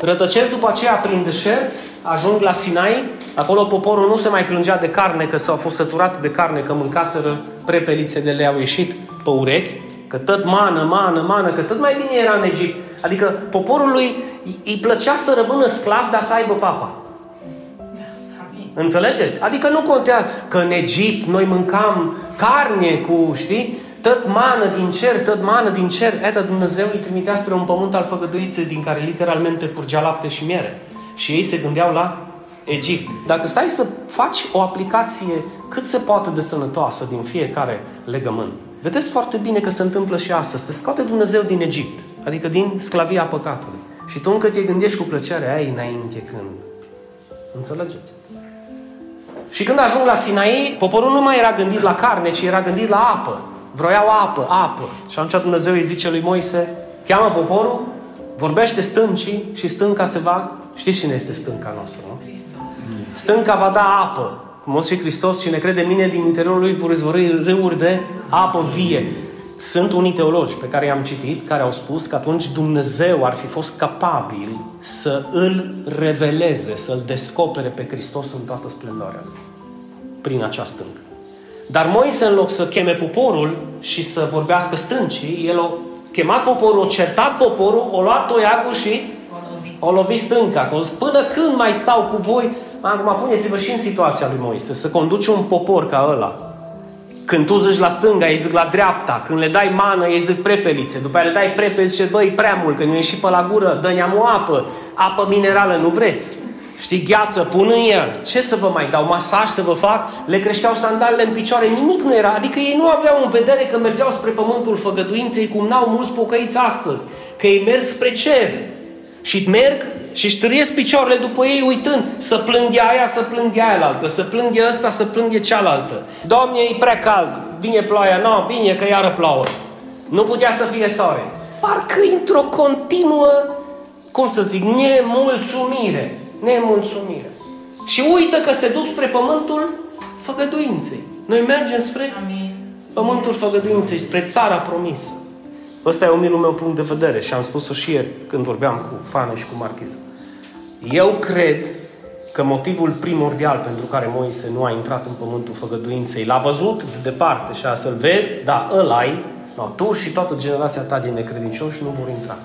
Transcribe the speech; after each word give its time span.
Rătăcesc 0.00 0.50
după 0.50 0.68
aceea 0.68 0.92
prin 0.92 1.22
deșert, 1.24 1.72
ajung 2.02 2.40
la 2.40 2.52
Sinai, 2.52 3.04
acolo 3.34 3.64
poporul 3.64 4.08
nu 4.08 4.16
se 4.16 4.28
mai 4.28 4.44
plângea 4.44 4.76
de 4.76 4.90
carne, 4.90 5.24
că 5.24 5.36
s-au 5.36 5.56
fost 5.56 5.76
săturat 5.76 6.20
de 6.20 6.30
carne, 6.30 6.60
că 6.60 6.72
mâncaseră 6.72 7.40
prepelițe 7.64 8.20
de 8.20 8.30
le 8.30 8.46
au 8.46 8.58
ieșit 8.58 8.92
pe 9.24 9.30
urechi, 9.30 9.80
că 10.06 10.16
tot 10.16 10.44
mană, 10.44 10.82
mană, 10.82 11.20
mană, 11.20 11.48
că 11.48 11.60
tot 11.60 11.80
mai 11.80 11.94
bine 11.94 12.20
era 12.22 12.36
în 12.36 12.42
Egipt. 12.42 12.76
Adică 13.02 13.24
poporului 13.50 14.16
îi 14.64 14.78
plăcea 14.82 15.16
să 15.16 15.42
rămână 15.46 15.66
sclav, 15.66 16.08
dar 16.10 16.22
să 16.22 16.32
aibă 16.32 16.52
papa. 16.52 16.92
Înțelegeți? 18.74 19.42
Adică 19.42 19.68
nu 19.68 19.80
contează 19.80 20.26
că 20.48 20.58
în 20.58 20.70
Egipt 20.70 21.28
noi 21.28 21.44
mâncam 21.44 22.16
carne 22.36 22.94
cu, 23.06 23.32
știi, 23.36 23.78
tot 24.08 24.26
mană 24.26 24.66
din 24.76 24.90
cer, 24.90 25.22
tot 25.22 25.42
mană 25.42 25.70
din 25.70 25.88
cer. 25.88 26.12
Eta 26.24 26.40
Dumnezeu 26.40 26.86
îi 26.92 26.98
trimitea 26.98 27.36
spre 27.36 27.54
un 27.54 27.64
pământ 27.64 27.94
al 27.94 28.06
făgăduiței 28.08 28.64
din 28.64 28.82
care 28.82 29.00
literalmente 29.04 29.66
curgea 29.66 30.00
lapte 30.00 30.28
și 30.28 30.44
miere. 30.44 30.82
Și 31.14 31.32
ei 31.32 31.42
se 31.42 31.56
gândeau 31.56 31.92
la 31.92 32.26
Egipt. 32.64 33.10
Dacă 33.26 33.46
stai 33.46 33.68
să 33.68 33.86
faci 34.06 34.46
o 34.52 34.60
aplicație 34.60 35.44
cât 35.68 35.84
se 35.84 35.98
poate 35.98 36.30
de 36.30 36.40
sănătoasă 36.40 37.06
din 37.08 37.22
fiecare 37.22 37.80
legământ, 38.04 38.52
vedeți 38.82 39.08
foarte 39.08 39.36
bine 39.36 39.60
că 39.60 39.70
se 39.70 39.82
întâmplă 39.82 40.16
și 40.16 40.32
astăzi. 40.32 40.64
Te 40.64 40.72
scoate 40.72 41.02
Dumnezeu 41.02 41.42
din 41.42 41.60
Egipt, 41.60 41.98
adică 42.24 42.48
din 42.48 42.72
sclavia 42.76 43.24
păcatului. 43.24 43.78
Și 44.06 44.18
tu 44.18 44.30
încă 44.30 44.48
te 44.48 44.62
gândești 44.62 44.98
cu 44.98 45.04
plăcere, 45.04 45.54
ai 45.54 45.68
înainte 45.68 46.18
când. 46.18 46.56
Înțelegeți? 47.56 48.12
Și 49.50 49.64
când 49.64 49.78
ajung 49.78 50.06
la 50.06 50.14
Sinai, 50.14 50.76
poporul 50.78 51.12
nu 51.12 51.22
mai 51.22 51.38
era 51.38 51.52
gândit 51.52 51.80
la 51.80 51.94
carne, 51.94 52.30
ci 52.30 52.42
era 52.42 52.60
gândit 52.60 52.88
la 52.88 52.96
apă. 52.96 53.40
Vroiau 53.78 54.08
apă, 54.22 54.46
apă. 54.48 54.82
Și 55.08 55.18
atunci 55.18 55.42
Dumnezeu 55.42 55.72
îi 55.72 55.82
zice 55.82 56.10
lui 56.10 56.20
Moise, 56.20 56.68
cheamă 57.06 57.34
poporul, 57.34 57.86
vorbește 58.36 58.80
stâncii 58.80 59.44
și 59.54 59.68
stânca 59.68 60.04
se 60.04 60.18
va... 60.18 60.52
Știți 60.74 60.98
cine 60.98 61.14
este 61.14 61.32
stânca 61.32 61.72
noastră, 61.76 62.00
nu? 62.08 62.20
Stânca 63.12 63.54
va 63.54 63.70
da 63.74 64.00
apă. 64.02 64.42
Cum 64.64 64.74
o 64.74 64.80
și 64.80 64.98
Hristos, 64.98 65.40
cine 65.40 65.58
crede 65.58 65.80
în 65.80 65.88
mine, 65.88 66.08
din 66.08 66.24
interiorul 66.24 66.60
lui 66.60 66.76
vor 66.76 66.90
izvorâi 66.90 67.42
râuri 67.44 67.78
de 67.78 68.00
apă 68.28 68.66
vie. 68.74 69.12
Sunt 69.56 69.92
unii 69.92 70.12
teologi 70.12 70.54
pe 70.54 70.68
care 70.68 70.86
i-am 70.86 71.02
citit, 71.02 71.46
care 71.46 71.62
au 71.62 71.70
spus 71.70 72.06
că 72.06 72.16
atunci 72.16 72.52
Dumnezeu 72.52 73.24
ar 73.24 73.32
fi 73.32 73.46
fost 73.46 73.78
capabil 73.78 74.60
să 74.78 75.24
îl 75.32 75.74
reveleze, 75.84 76.76
să 76.76 76.92
îl 76.92 77.02
descopere 77.06 77.68
pe 77.68 77.86
Hristos 77.90 78.32
în 78.32 78.40
toată 78.46 78.68
splendoarea 78.68 79.20
lui. 79.24 79.38
Prin 80.20 80.44
această 80.44 80.74
stâncă. 80.74 81.07
Dar 81.70 81.90
Moise, 81.94 82.24
în 82.24 82.34
loc 82.34 82.50
să 82.50 82.66
cheme 82.66 82.92
poporul 82.92 83.56
și 83.80 84.02
să 84.02 84.28
vorbească 84.32 84.76
stâncii, 84.76 85.44
el 85.48 85.60
a 85.60 85.70
chemat 86.12 86.42
poporul, 86.42 86.84
a 86.84 86.86
certat 86.86 87.36
poporul, 87.36 87.88
o 87.92 88.00
luat 88.00 88.26
toiagul 88.26 88.74
și 88.74 89.02
o 89.78 89.90
lovit 89.90 90.20
stânca. 90.20 90.68
Că 90.70 90.78
până 90.98 91.22
când 91.22 91.56
mai 91.56 91.72
stau 91.72 92.02
cu 92.02 92.16
voi? 92.16 92.56
Acum 92.80 93.22
puneți-vă 93.22 93.56
și 93.56 93.70
în 93.70 93.76
situația 93.76 94.26
lui 94.26 94.38
Moise, 94.40 94.74
să 94.74 94.88
conduci 94.88 95.26
un 95.26 95.42
popor 95.42 95.88
ca 95.88 96.06
ăla. 96.10 96.52
Când 97.24 97.46
tu 97.46 97.58
zici 97.58 97.78
la 97.78 97.88
stânga, 97.88 98.28
ei 98.30 98.36
zic 98.36 98.52
la 98.52 98.68
dreapta. 98.70 99.22
Când 99.26 99.38
le 99.38 99.48
dai 99.48 99.72
mană, 99.76 100.06
ei 100.06 100.20
zic 100.20 100.42
prepelițe. 100.42 100.98
După 100.98 101.16
aia 101.16 101.26
le 101.26 101.32
dai 101.32 101.52
prepelițe, 101.56 101.94
zice, 101.94 102.08
băi, 102.10 102.28
prea 102.28 102.60
mult, 102.64 102.76
că 102.76 102.84
nu 102.84 102.94
e 102.94 103.00
și 103.00 103.16
pe 103.16 103.30
la 103.30 103.48
gură, 103.50 103.78
dă 103.82 103.88
o 104.18 104.26
apă, 104.26 104.66
apă 104.94 105.26
minerală, 105.28 105.78
nu 105.82 105.88
vreți. 105.88 106.32
Știi, 106.80 107.02
gheață, 107.02 107.40
pun 107.40 107.72
în 107.74 107.90
el. 107.90 108.20
Ce 108.24 108.40
să 108.40 108.56
vă 108.56 108.70
mai 108.74 108.88
dau? 108.90 109.04
Masaj 109.04 109.46
să 109.46 109.62
vă 109.62 109.72
fac? 109.72 110.10
Le 110.26 110.38
creșteau 110.38 110.74
sandalele 110.74 111.24
în 111.26 111.32
picioare, 111.32 111.66
nimic 111.66 112.00
nu 112.00 112.16
era. 112.16 112.32
Adică 112.32 112.58
ei 112.58 112.74
nu 112.76 112.88
aveau 112.88 113.22
în 113.24 113.30
vedere 113.30 113.66
că 113.70 113.78
mergeau 113.78 114.10
spre 114.10 114.30
pământul 114.30 114.76
făgăduinței, 114.76 115.48
cum 115.48 115.66
n-au 115.66 115.88
mulți 115.88 116.12
pocăiți 116.12 116.56
astăzi. 116.56 117.06
Că 117.38 117.46
ei 117.46 117.62
merg 117.64 117.82
spre 117.82 118.12
cer. 118.12 118.50
Și 119.22 119.44
merg 119.48 119.86
și 120.12 120.24
își 120.24 120.38
târiesc 120.38 120.74
picioarele 120.74 121.16
după 121.16 121.46
ei 121.46 121.64
uitând 121.66 122.04
să 122.18 122.36
plânghe 122.36 122.80
aia, 122.90 123.08
să 123.08 123.22
plânghe 123.22 123.62
aia 123.62 123.86
altă, 123.86 124.08
să 124.08 124.22
plânghe 124.22 124.66
ăsta, 124.68 124.88
să 124.88 125.04
plânghe 125.04 125.40
cealaltă. 125.40 126.02
Doamne, 126.26 126.58
e 126.60 126.76
prea 126.78 126.98
cald, 126.98 127.42
vine 127.60 127.82
ploaia, 127.82 128.16
nu, 128.16 128.28
no, 128.28 128.46
bine 128.46 128.74
că 128.74 128.84
iară 128.88 129.10
plouă. 129.16 129.44
Nu 130.08 130.22
putea 130.22 130.52
să 130.52 130.64
fie 130.64 130.88
soare. 130.88 131.22
Parcă 131.60 131.96
într-o 132.12 132.40
continuă, 132.40 133.44
cum 134.12 134.26
să 134.26 134.42
zic, 134.42 134.62
nemulțumire 134.62 136.27
nemulțumire. 136.42 137.30
Și 137.86 138.02
uită 138.14 138.36
că 138.36 138.52
se 138.52 138.68
duc 138.68 138.86
spre 138.86 139.06
pământul 139.06 139.68
făgăduinței. 140.20 141.02
Noi 141.26 141.44
mergem 141.46 141.80
spre 141.80 142.12
Amin. 142.24 142.54
pământul 142.92 143.34
făgăduinței, 143.34 143.98
spre 143.98 144.20
țara 144.20 144.56
promisă. 144.56 145.12
Ăsta 145.84 146.04
e 146.04 146.08
umilul 146.08 146.38
meu 146.38 146.54
punct 146.54 146.76
de 146.76 146.82
vedere 146.82 147.20
și 147.20 147.34
am 147.34 147.42
spus-o 147.42 147.72
și 147.72 147.92
ieri 147.92 148.08
când 148.26 148.44
vorbeam 148.44 148.76
cu 148.76 149.08
Fane 149.08 149.36
și 149.36 149.44
cu 149.44 149.54
Marchizu. 149.58 149.96
Eu 150.90 151.16
cred 151.20 151.66
că 152.32 152.44
motivul 152.44 152.90
primordial 152.90 153.60
pentru 153.64 153.86
care 153.86 154.10
Moise 154.14 154.50
nu 154.52 154.64
a 154.64 154.70
intrat 154.70 155.06
în 155.06 155.12
pământul 155.12 155.54
făgăduinței, 155.54 156.24
l-a 156.24 156.38
văzut 156.38 156.82
de 156.82 156.98
departe 157.02 157.52
și 157.52 157.66
a 157.66 157.74
să-l 157.74 157.96
vezi, 158.00 158.34
da, 158.44 158.70
ăla 158.74 158.96
ai, 158.96 159.24
no, 159.56 159.64
tu 159.76 159.92
și 159.92 160.10
toată 160.10 160.34
generația 160.34 160.82
ta 160.82 160.98
din 160.98 161.14
necredincioși 161.14 161.82
nu 161.82 161.94
vor 161.98 162.08
intra. 162.08 162.38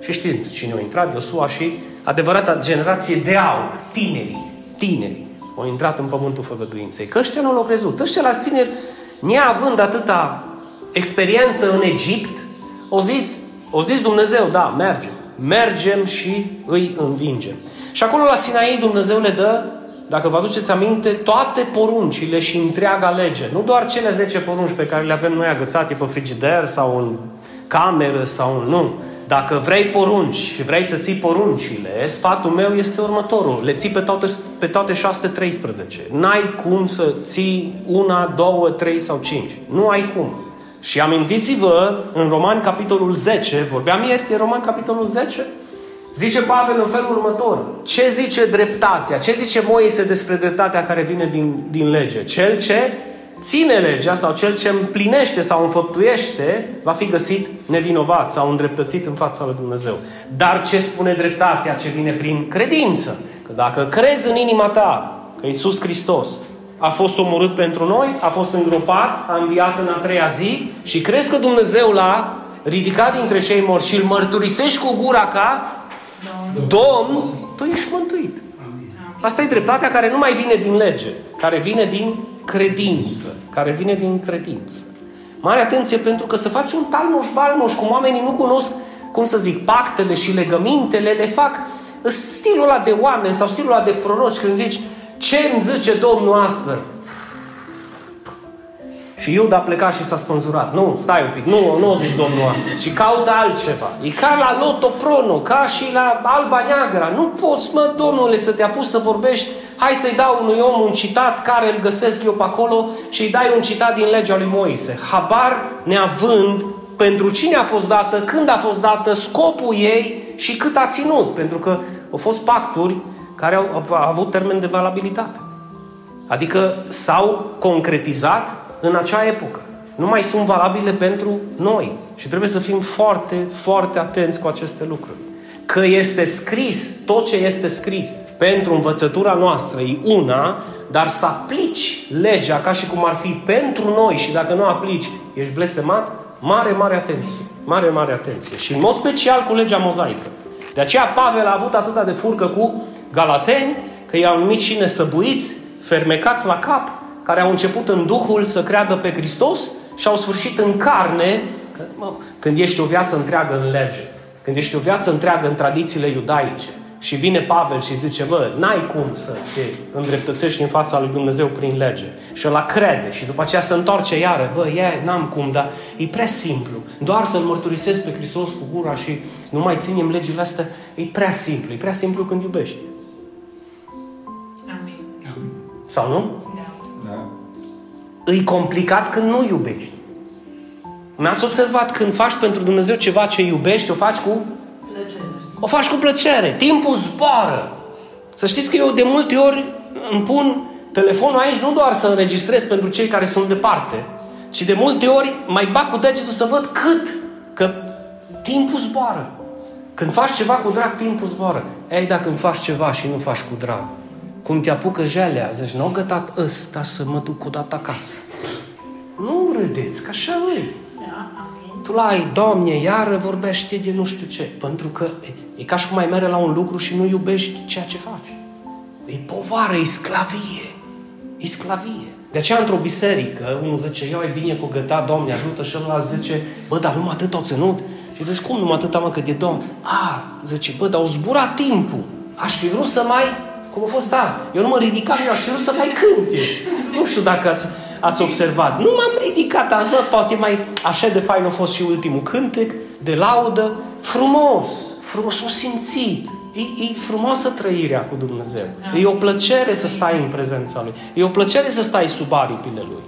Și 0.00 0.12
știți 0.12 0.50
cine 0.50 0.74
a 0.76 0.80
intrat? 0.80 1.12
Iosua 1.14 1.48
și 1.48 1.72
adevărata 2.10 2.58
generație 2.60 3.16
de 3.16 3.36
aur, 3.36 3.80
tinerii, 3.92 4.52
tinerii, 4.78 5.26
au 5.56 5.66
intrat 5.66 5.98
în 5.98 6.04
pământul 6.04 6.44
făgăduinței. 6.44 7.06
Că 7.06 7.18
ăștia 7.18 7.40
nu 7.40 7.52
l-au 7.52 7.62
crezut. 7.62 8.00
Ăștia 8.00 8.22
la 8.22 8.34
tineri, 8.34 8.70
neavând 9.20 9.80
atâta 9.80 10.44
experiență 10.92 11.72
în 11.72 11.80
Egipt, 11.82 12.38
au 12.90 13.00
zis, 13.00 13.40
au 13.72 13.82
zis 13.82 14.00
Dumnezeu, 14.00 14.48
da, 14.52 14.74
mergem. 14.78 15.10
Mergem 15.34 16.04
și 16.04 16.50
îi 16.66 16.94
învingem. 16.98 17.54
Și 17.92 18.02
acolo 18.02 18.24
la 18.24 18.34
Sinaii 18.34 18.78
Dumnezeu 18.78 19.20
le 19.20 19.30
dă, 19.30 19.64
dacă 20.08 20.28
vă 20.28 20.36
aduceți 20.36 20.70
aminte, 20.70 21.08
toate 21.08 21.60
poruncile 21.72 22.38
și 22.38 22.56
întreaga 22.56 23.10
lege. 23.10 23.48
Nu 23.52 23.62
doar 23.62 23.86
cele 23.86 24.10
10 24.10 24.38
porunci 24.38 24.70
pe 24.76 24.86
care 24.86 25.04
le 25.04 25.12
avem 25.12 25.32
noi 25.32 25.46
agățate 25.46 25.94
pe 25.94 26.04
frigider 26.04 26.66
sau 26.66 26.98
în 26.98 27.16
cameră 27.66 28.24
sau 28.24 28.60
în... 28.60 28.68
Nu 28.68 28.92
dacă 29.30 29.60
vrei 29.64 29.84
porunci 29.84 30.34
și 30.34 30.62
vrei 30.62 30.86
să 30.86 30.96
ții 30.96 31.14
poruncile, 31.14 32.06
sfatul 32.06 32.50
meu 32.50 32.74
este 32.74 33.00
următorul. 33.00 33.60
Le 33.64 33.72
ții 33.72 33.90
pe 33.90 34.00
toate, 34.00 34.26
pe 34.58 34.66
toate 34.66 34.94
613. 34.94 36.00
N-ai 36.12 36.54
cum 36.64 36.86
să 36.86 37.14
ții 37.22 37.82
una, 37.86 38.32
două, 38.36 38.70
trei 38.70 38.98
sau 38.98 39.18
cinci. 39.22 39.50
Nu 39.72 39.88
ai 39.88 40.12
cum. 40.16 40.34
Și 40.80 41.00
amintiți-vă, 41.00 42.04
în 42.12 42.28
Roman 42.28 42.60
capitolul 42.60 43.12
10, 43.12 43.66
vorbeam 43.70 44.02
ieri 44.02 44.28
de 44.28 44.36
Roman 44.36 44.60
capitolul 44.60 45.06
10, 45.06 45.46
zice 46.16 46.42
Pavel 46.42 46.80
în 46.84 46.90
felul 46.90 47.10
următor. 47.10 47.58
Ce 47.82 48.08
zice 48.08 48.46
dreptatea? 48.46 49.18
Ce 49.18 49.34
zice 49.38 49.62
Moise 49.68 50.04
despre 50.04 50.34
dreptatea 50.34 50.86
care 50.86 51.02
vine 51.02 51.28
din, 51.32 51.62
din 51.70 51.90
lege? 51.90 52.24
Cel 52.24 52.58
ce 52.58 52.92
ține 53.40 53.74
legea 53.74 54.14
sau 54.14 54.32
cel 54.32 54.54
ce 54.54 54.68
împlinește 54.68 55.40
sau 55.40 55.64
înfăptuiește 55.64 56.68
va 56.82 56.92
fi 56.92 57.06
găsit 57.06 57.48
nevinovat 57.66 58.32
sau 58.32 58.50
îndreptățit 58.50 59.06
în 59.06 59.14
fața 59.14 59.44
lui 59.44 59.54
Dumnezeu. 59.58 59.94
Dar 60.36 60.66
ce 60.66 60.78
spune 60.78 61.12
dreptatea 61.12 61.74
ce 61.74 61.88
vine 61.88 62.10
prin 62.10 62.48
credință? 62.48 63.18
Că 63.46 63.52
dacă 63.52 63.86
crezi 63.86 64.28
în 64.28 64.36
inima 64.36 64.68
ta 64.68 65.14
că 65.40 65.46
Iisus 65.46 65.80
Hristos 65.80 66.28
a 66.78 66.88
fost 66.88 67.18
omorât 67.18 67.54
pentru 67.54 67.84
noi, 67.86 68.08
a 68.20 68.28
fost 68.28 68.52
îngropat, 68.52 69.28
a 69.28 69.36
înviat 69.36 69.78
în 69.78 69.88
a 69.96 69.98
treia 69.98 70.26
zi 70.26 70.70
și 70.82 71.00
crezi 71.00 71.30
că 71.30 71.36
Dumnezeu 71.36 71.90
l-a 71.90 72.42
ridicat 72.62 73.16
dintre 73.16 73.40
cei 73.40 73.64
morți 73.66 73.88
și 73.88 73.96
îl 73.96 74.02
mărturisești 74.02 74.78
cu 74.78 74.94
gura 75.02 75.26
ca 75.26 75.74
Domn, 76.66 77.34
tu 77.56 77.64
ești 77.64 77.88
mântuit. 77.92 78.36
Asta 79.20 79.42
e 79.42 79.46
dreptatea 79.46 79.90
care 79.90 80.10
nu 80.10 80.18
mai 80.18 80.32
vine 80.32 80.54
din 80.62 80.76
lege, 80.76 81.08
care 81.38 81.58
vine 81.58 81.84
din 81.84 82.14
credință, 82.50 83.26
care 83.50 83.70
vine 83.70 83.94
din 83.94 84.18
credință. 84.18 84.78
Mare 85.40 85.60
atenție 85.60 85.96
pentru 85.96 86.26
că 86.26 86.36
să 86.36 86.48
faci 86.48 86.72
un 86.72 86.84
talmoș-balmoș 86.90 87.72
cum 87.72 87.88
oamenii 87.90 88.22
nu 88.22 88.30
cunosc, 88.30 88.72
cum 89.12 89.24
să 89.24 89.38
zic, 89.38 89.64
pactele 89.64 90.14
și 90.14 90.32
legămintele, 90.32 91.10
le 91.10 91.26
fac 91.26 91.52
stilul 92.02 92.62
ăla 92.62 92.78
de 92.78 92.96
oameni 93.00 93.34
sau 93.34 93.46
stilul 93.46 93.72
ăla 93.72 93.82
de 93.82 93.90
proroci 93.90 94.38
când 94.38 94.54
zici 94.54 94.80
ce 95.16 95.36
îmi 95.52 95.62
zice 95.62 95.92
Domnul 95.94 96.42
astăzi? 96.42 96.80
Și 99.20 99.32
Iuda 99.32 99.56
a 99.56 99.60
plecat 99.60 99.94
și 99.94 100.04
s-a 100.04 100.16
spânzurat. 100.16 100.74
Nu, 100.74 100.94
stai 100.96 101.22
un 101.22 101.30
pic, 101.34 101.44
nu, 101.44 101.78
nu 101.78 101.90
o 101.90 101.94
zici 101.94 102.16
Domnul 102.16 102.50
astăzi. 102.52 102.82
Și 102.82 102.90
caută 102.90 103.30
altceva. 103.34 103.86
E 104.02 104.08
ca 104.08 104.36
la 104.38 104.66
Loto 104.66 104.86
Prono, 104.86 105.38
ca 105.40 105.66
și 105.66 105.84
la 105.92 106.20
Alba 106.24 106.60
Neagra. 106.66 107.12
Nu 107.16 107.26
poți, 107.26 107.70
mă, 107.72 107.94
Domnule, 107.96 108.36
să 108.36 108.52
te 108.52 108.62
apuci 108.62 108.84
să 108.84 108.98
vorbești. 108.98 109.48
Hai 109.76 109.92
să-i 109.92 110.16
dau 110.16 110.38
unui 110.42 110.58
om 110.58 110.80
un 110.80 110.92
citat 110.92 111.42
care 111.42 111.74
îl 111.74 111.80
găsesc 111.80 112.24
eu 112.24 112.32
pe 112.32 112.42
acolo 112.42 112.88
și 113.10 113.22
îi 113.22 113.30
dai 113.30 113.52
un 113.54 113.62
citat 113.62 113.94
din 113.94 114.06
legea 114.10 114.36
lui 114.36 114.48
Moise. 114.52 114.98
Habar 115.10 115.64
neavând 115.82 116.64
pentru 116.96 117.30
cine 117.30 117.56
a 117.56 117.62
fost 117.62 117.88
dată, 117.88 118.20
când 118.20 118.48
a 118.48 118.56
fost 118.56 118.80
dată, 118.80 119.12
scopul 119.12 119.74
ei 119.74 120.22
și 120.36 120.56
cât 120.56 120.76
a 120.76 120.86
ținut. 120.86 121.34
Pentru 121.34 121.58
că 121.58 121.78
au 122.10 122.18
fost 122.18 122.38
pacturi 122.38 122.96
care 123.34 123.54
au, 123.54 123.84
au 123.90 124.08
avut 124.08 124.30
termen 124.30 124.60
de 124.60 124.66
valabilitate. 124.66 125.40
Adică 126.26 126.84
s-au 126.88 127.50
concretizat 127.58 128.59
în 128.80 128.96
acea 128.96 129.26
epocă. 129.26 129.60
Nu 129.94 130.06
mai 130.06 130.22
sunt 130.22 130.44
valabile 130.44 130.92
pentru 130.92 131.40
noi. 131.56 131.96
Și 132.14 132.28
trebuie 132.28 132.48
să 132.48 132.58
fim 132.58 132.80
foarte, 132.80 133.46
foarte 133.52 133.98
atenți 133.98 134.40
cu 134.40 134.48
aceste 134.48 134.84
lucruri. 134.88 135.18
Că 135.66 135.84
este 135.84 136.24
scris, 136.24 136.90
tot 137.04 137.26
ce 137.26 137.36
este 137.36 137.68
scris 137.68 138.16
pentru 138.38 138.74
învățătura 138.74 139.34
noastră 139.34 139.80
e 139.80 139.98
una, 140.04 140.62
dar 140.90 141.08
să 141.08 141.26
aplici 141.26 142.12
legea 142.20 142.60
ca 142.60 142.72
și 142.72 142.86
cum 142.86 143.04
ar 143.04 143.18
fi 143.22 143.28
pentru 143.28 143.88
noi 143.88 144.16
și 144.16 144.32
dacă 144.32 144.54
nu 144.54 144.64
aplici, 144.64 145.10
ești 145.34 145.52
blestemat, 145.52 146.12
mare, 146.38 146.70
mare 146.70 146.94
atenție. 146.94 147.40
Mare, 147.64 147.88
mare 147.88 148.12
atenție. 148.12 148.56
Și 148.56 148.72
în 148.72 148.80
mod 148.80 148.94
special 148.94 149.44
cu 149.48 149.54
legea 149.54 149.76
mozaică. 149.76 150.26
De 150.74 150.80
aceea 150.80 151.04
Pavel 151.04 151.46
a 151.46 151.56
avut 151.58 151.74
atâta 151.74 152.04
de 152.04 152.10
furcă 152.10 152.46
cu 152.46 152.82
galateni, 153.12 153.76
că 154.06 154.16
i-au 154.16 154.38
numit 154.38 154.60
și 154.60 154.78
nesăbuiți, 154.78 155.54
fermecați 155.80 156.46
la 156.46 156.58
cap, 156.58 156.99
care 157.30 157.42
au 157.42 157.50
început 157.50 157.88
în 157.88 158.06
Duhul 158.06 158.44
să 158.44 158.62
creadă 158.62 158.96
pe 158.96 159.12
Hristos 159.12 159.70
și 159.96 160.08
au 160.08 160.16
sfârșit 160.16 160.58
în 160.58 160.76
carne, 160.76 161.42
că, 161.76 161.82
mă, 161.96 162.12
când 162.38 162.58
ești 162.60 162.80
o 162.80 162.84
viață 162.84 163.16
întreagă 163.16 163.60
în 163.64 163.70
lege, 163.70 164.00
când 164.42 164.56
ești 164.56 164.76
o 164.76 164.78
viață 164.78 165.10
întreagă 165.10 165.48
în 165.48 165.54
tradițiile 165.54 166.06
iudaice, 166.06 166.68
și 166.98 167.16
vine 167.16 167.40
Pavel 167.40 167.80
și 167.80 167.98
zice, 167.98 168.24
bă, 168.24 168.50
n-ai 168.58 168.86
cum 168.86 169.14
să 169.14 169.36
te 169.54 169.60
îndreptățești 169.98 170.62
în 170.62 170.68
fața 170.68 171.00
lui 171.00 171.08
Dumnezeu 171.08 171.46
prin 171.46 171.76
lege. 171.76 172.04
Și 172.32 172.48
ăla 172.48 172.66
crede 172.66 173.10
și 173.10 173.24
după 173.24 173.42
aceea 173.42 173.60
se 173.60 173.74
întoarce 173.74 174.18
iară, 174.18 174.52
bă, 174.54 174.68
e, 174.68 175.04
n-am 175.04 175.28
cum, 175.34 175.52
dar 175.52 175.70
e 175.96 176.06
prea 176.06 176.26
simplu. 176.26 176.78
Doar 176.98 177.24
să-L 177.24 177.40
mărturisesc 177.40 178.00
pe 178.00 178.12
Hristos 178.12 178.48
cu 178.48 178.66
gura 178.72 178.94
și 178.94 179.20
nu 179.50 179.60
mai 179.60 179.76
ținem 179.76 180.10
legile 180.10 180.40
astea, 180.40 180.68
e 180.94 181.02
prea 181.02 181.32
simplu. 181.32 181.72
E 181.72 181.76
prea 181.76 181.92
simplu 181.92 182.24
când 182.24 182.42
iubești. 182.42 182.76
Amin. 184.80 184.98
Sau 185.86 186.08
nu? 186.08 186.49
Îi 188.30 188.44
complicat 188.44 189.10
când 189.10 189.30
nu 189.30 189.46
iubești. 189.48 189.92
N-ați 191.16 191.44
observat 191.44 191.90
când 191.90 192.14
faci 192.14 192.34
pentru 192.34 192.62
Dumnezeu 192.62 192.96
ceva 192.96 193.26
ce 193.26 193.42
iubești, 193.42 193.90
o 193.90 193.94
faci 193.94 194.16
cu? 194.16 194.44
Plăcere. 194.92 195.24
O 195.60 195.66
faci 195.66 195.88
cu 195.88 195.96
plăcere. 195.96 196.54
Timpul 196.58 196.94
zboară. 196.94 197.72
Să 198.34 198.46
știți 198.46 198.70
că 198.70 198.76
eu 198.76 198.90
de 198.90 199.02
multe 199.04 199.36
ori 199.36 199.74
îmi 200.10 200.22
pun 200.22 200.70
telefonul 200.92 201.38
aici 201.38 201.60
nu 201.60 201.72
doar 201.72 201.92
să 201.92 202.06
înregistrez 202.06 202.64
pentru 202.64 202.88
cei 202.88 203.06
care 203.06 203.24
sunt 203.24 203.48
departe, 203.48 204.04
ci 204.50 204.62
de 204.62 204.72
multe 204.72 205.06
ori 205.06 205.34
mai 205.46 205.68
bag 205.72 205.90
cu 205.90 205.96
degetul 205.96 206.32
să 206.32 206.46
văd 206.50 206.70
cât. 206.72 207.14
Că 207.54 207.70
timpul 208.42 208.78
zboară. 208.78 209.30
Când 209.94 210.12
faci 210.12 210.32
ceva 210.32 210.54
cu 210.54 210.70
drag, 210.70 210.94
timpul 210.94 211.28
zboară. 211.28 211.64
Ei, 211.90 212.06
dacă 212.06 212.28
îmi 212.28 212.36
faci 212.36 212.58
ceva 212.58 212.92
și 212.92 213.08
nu 213.12 213.18
faci 213.18 213.40
cu 213.40 213.54
drag, 213.58 213.84
cum 214.42 214.60
te 214.60 214.70
apucă 214.70 215.04
jalea, 215.04 215.50
zici, 215.54 215.70
nu 215.70 215.82
au 215.82 215.90
gătat 215.90 216.38
ăsta 216.38 216.82
să 216.82 217.04
mă 217.06 217.20
duc 217.24 217.44
o 217.44 217.48
dată 217.48 217.74
acasă. 217.74 218.14
Nu 219.18 219.56
râdeți, 219.60 220.02
că 220.02 220.08
așa 220.10 220.32
e. 220.56 220.62
Tu 221.82 221.92
la 221.92 222.02
ai, 222.02 222.30
Doamne, 222.32 222.76
iară 222.76 223.16
vorbește 223.16 223.76
de 223.76 223.92
nu 223.92 224.04
știu 224.04 224.26
ce. 224.26 224.42
Pentru 224.42 224.88
că 224.88 225.08
e, 225.24 225.60
e 225.60 225.64
ca 225.64 225.76
și 225.76 225.88
cum 225.88 225.96
mai 225.96 226.06
mere 226.06 226.26
la 226.26 226.36
un 226.36 226.52
lucru 226.52 226.76
și 226.76 226.96
nu 226.96 227.04
iubești 227.04 227.64
ceea 227.66 227.84
ce 227.84 227.96
faci. 227.96 228.34
E 229.04 229.16
povară, 229.26 229.74
e 229.74 229.84
sclavie. 229.84 230.70
E 231.36 231.46
sclavie. 231.46 232.08
De 232.32 232.38
aceea, 232.38 232.58
într-o 232.58 232.76
biserică, 232.76 233.60
unul 233.62 233.78
zice, 233.78 234.04
eu 234.10 234.20
e 234.20 234.40
bine 234.40 234.54
cu 234.54 234.66
găta, 234.66 235.04
Doamne, 235.06 235.32
ajută, 235.32 235.62
și 235.62 235.76
ălalt 235.84 236.06
zice, 236.06 236.42
bă, 236.68 236.78
dar 236.78 236.94
numai 236.94 237.12
atât 237.12 237.34
au 237.34 237.42
ținut. 237.42 237.78
Și 238.16 238.24
zici, 238.24 238.40
cum 238.40 238.58
numai 238.58 238.74
atât, 238.74 239.00
mă, 239.00 239.10
că 239.10 239.20
de 239.20 239.32
Domn? 239.32 239.62
A, 239.82 240.24
zice, 240.44 240.74
bă, 240.78 240.88
dar 240.88 241.00
au 241.00 241.06
zburat 241.06 241.54
timpul. 241.54 242.04
Aș 242.34 242.56
fi 242.56 242.68
vrut 242.68 242.86
să 242.86 243.04
mai 243.08 243.22
cum 243.72 243.82
a 243.82 243.86
fost 243.86 244.12
azi. 244.12 244.34
Eu 244.54 244.62
nu 244.62 244.68
mă 244.68 244.78
ridicam, 244.78 245.18
eu 245.26 245.32
aș 245.32 245.40
fi 245.40 245.62
să 245.62 245.72
mai 245.76 245.92
cânte. 246.00 246.38
Nu 246.96 247.04
știu 247.04 247.22
dacă 247.22 247.48
ați, 247.48 247.66
ați 248.00 248.22
observat. 248.22 248.78
Nu 248.78 248.90
m-am 248.96 249.12
ridicat 249.26 249.72
azi, 249.72 249.90
mă, 249.90 249.96
poate 250.10 250.34
mai 250.34 250.58
așa 250.84 251.08
de 251.08 251.18
fain 251.18 251.44
a 251.44 251.50
fost 251.50 251.72
și 251.72 251.82
ultimul 251.82 252.22
cântec, 252.22 252.72
de 253.02 253.14
laudă. 253.14 253.72
Frumos, 254.00 254.68
frumos, 255.00 255.42
o 255.44 255.48
simțit. 255.48 256.28
E, 256.54 256.60
e 256.60 256.94
frumoasă 256.98 257.48
trăirea 257.48 258.04
cu 258.04 258.14
Dumnezeu. 258.18 258.66
E 258.94 259.06
o 259.06 259.10
plăcere 259.10 259.74
să 259.74 259.88
stai 259.88 260.18
în 260.18 260.28
prezența 260.28 260.80
Lui. 260.82 260.92
E 261.14 261.24
o 261.24 261.28
plăcere 261.28 261.70
să 261.70 261.82
stai 261.82 262.08
sub 262.08 262.32
aripile 262.32 262.82
Lui. 262.88 263.02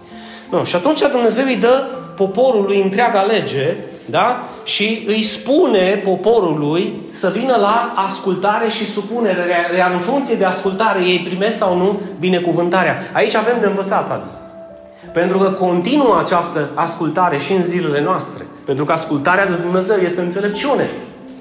Nu. 0.50 0.64
Și 0.64 0.76
atunci 0.76 1.00
Dumnezeu 1.10 1.44
îi 1.44 1.56
dă 1.56 1.86
poporului 2.16 2.82
întreaga 2.82 3.20
lege 3.22 3.76
da? 4.04 4.44
și 4.64 5.04
îi 5.06 5.22
spune 5.22 6.00
poporului 6.04 7.00
să 7.10 7.32
vină 7.36 7.56
la 7.56 7.92
ascultare 7.96 8.68
și 8.68 8.86
supunere. 8.86 9.42
Iar 9.78 9.90
în 9.92 9.98
funcție 9.98 10.34
de 10.34 10.44
ascultare 10.44 11.02
ei 11.02 11.18
primesc 11.18 11.56
sau 11.56 11.76
nu 11.76 12.00
binecuvântarea. 12.18 13.10
Aici 13.12 13.34
avem 13.34 13.56
de 13.60 13.66
învățat, 13.66 14.10
Adi. 14.10 14.40
Pentru 15.12 15.38
că 15.38 15.50
continuă 15.50 16.18
această 16.18 16.68
ascultare 16.74 17.38
și 17.38 17.52
în 17.52 17.64
zilele 17.64 18.02
noastre. 18.02 18.46
Pentru 18.64 18.84
că 18.84 18.92
ascultarea 18.92 19.46
de 19.46 19.54
Dumnezeu 19.54 19.96
este 19.96 20.20
înțelepciune. 20.20 20.90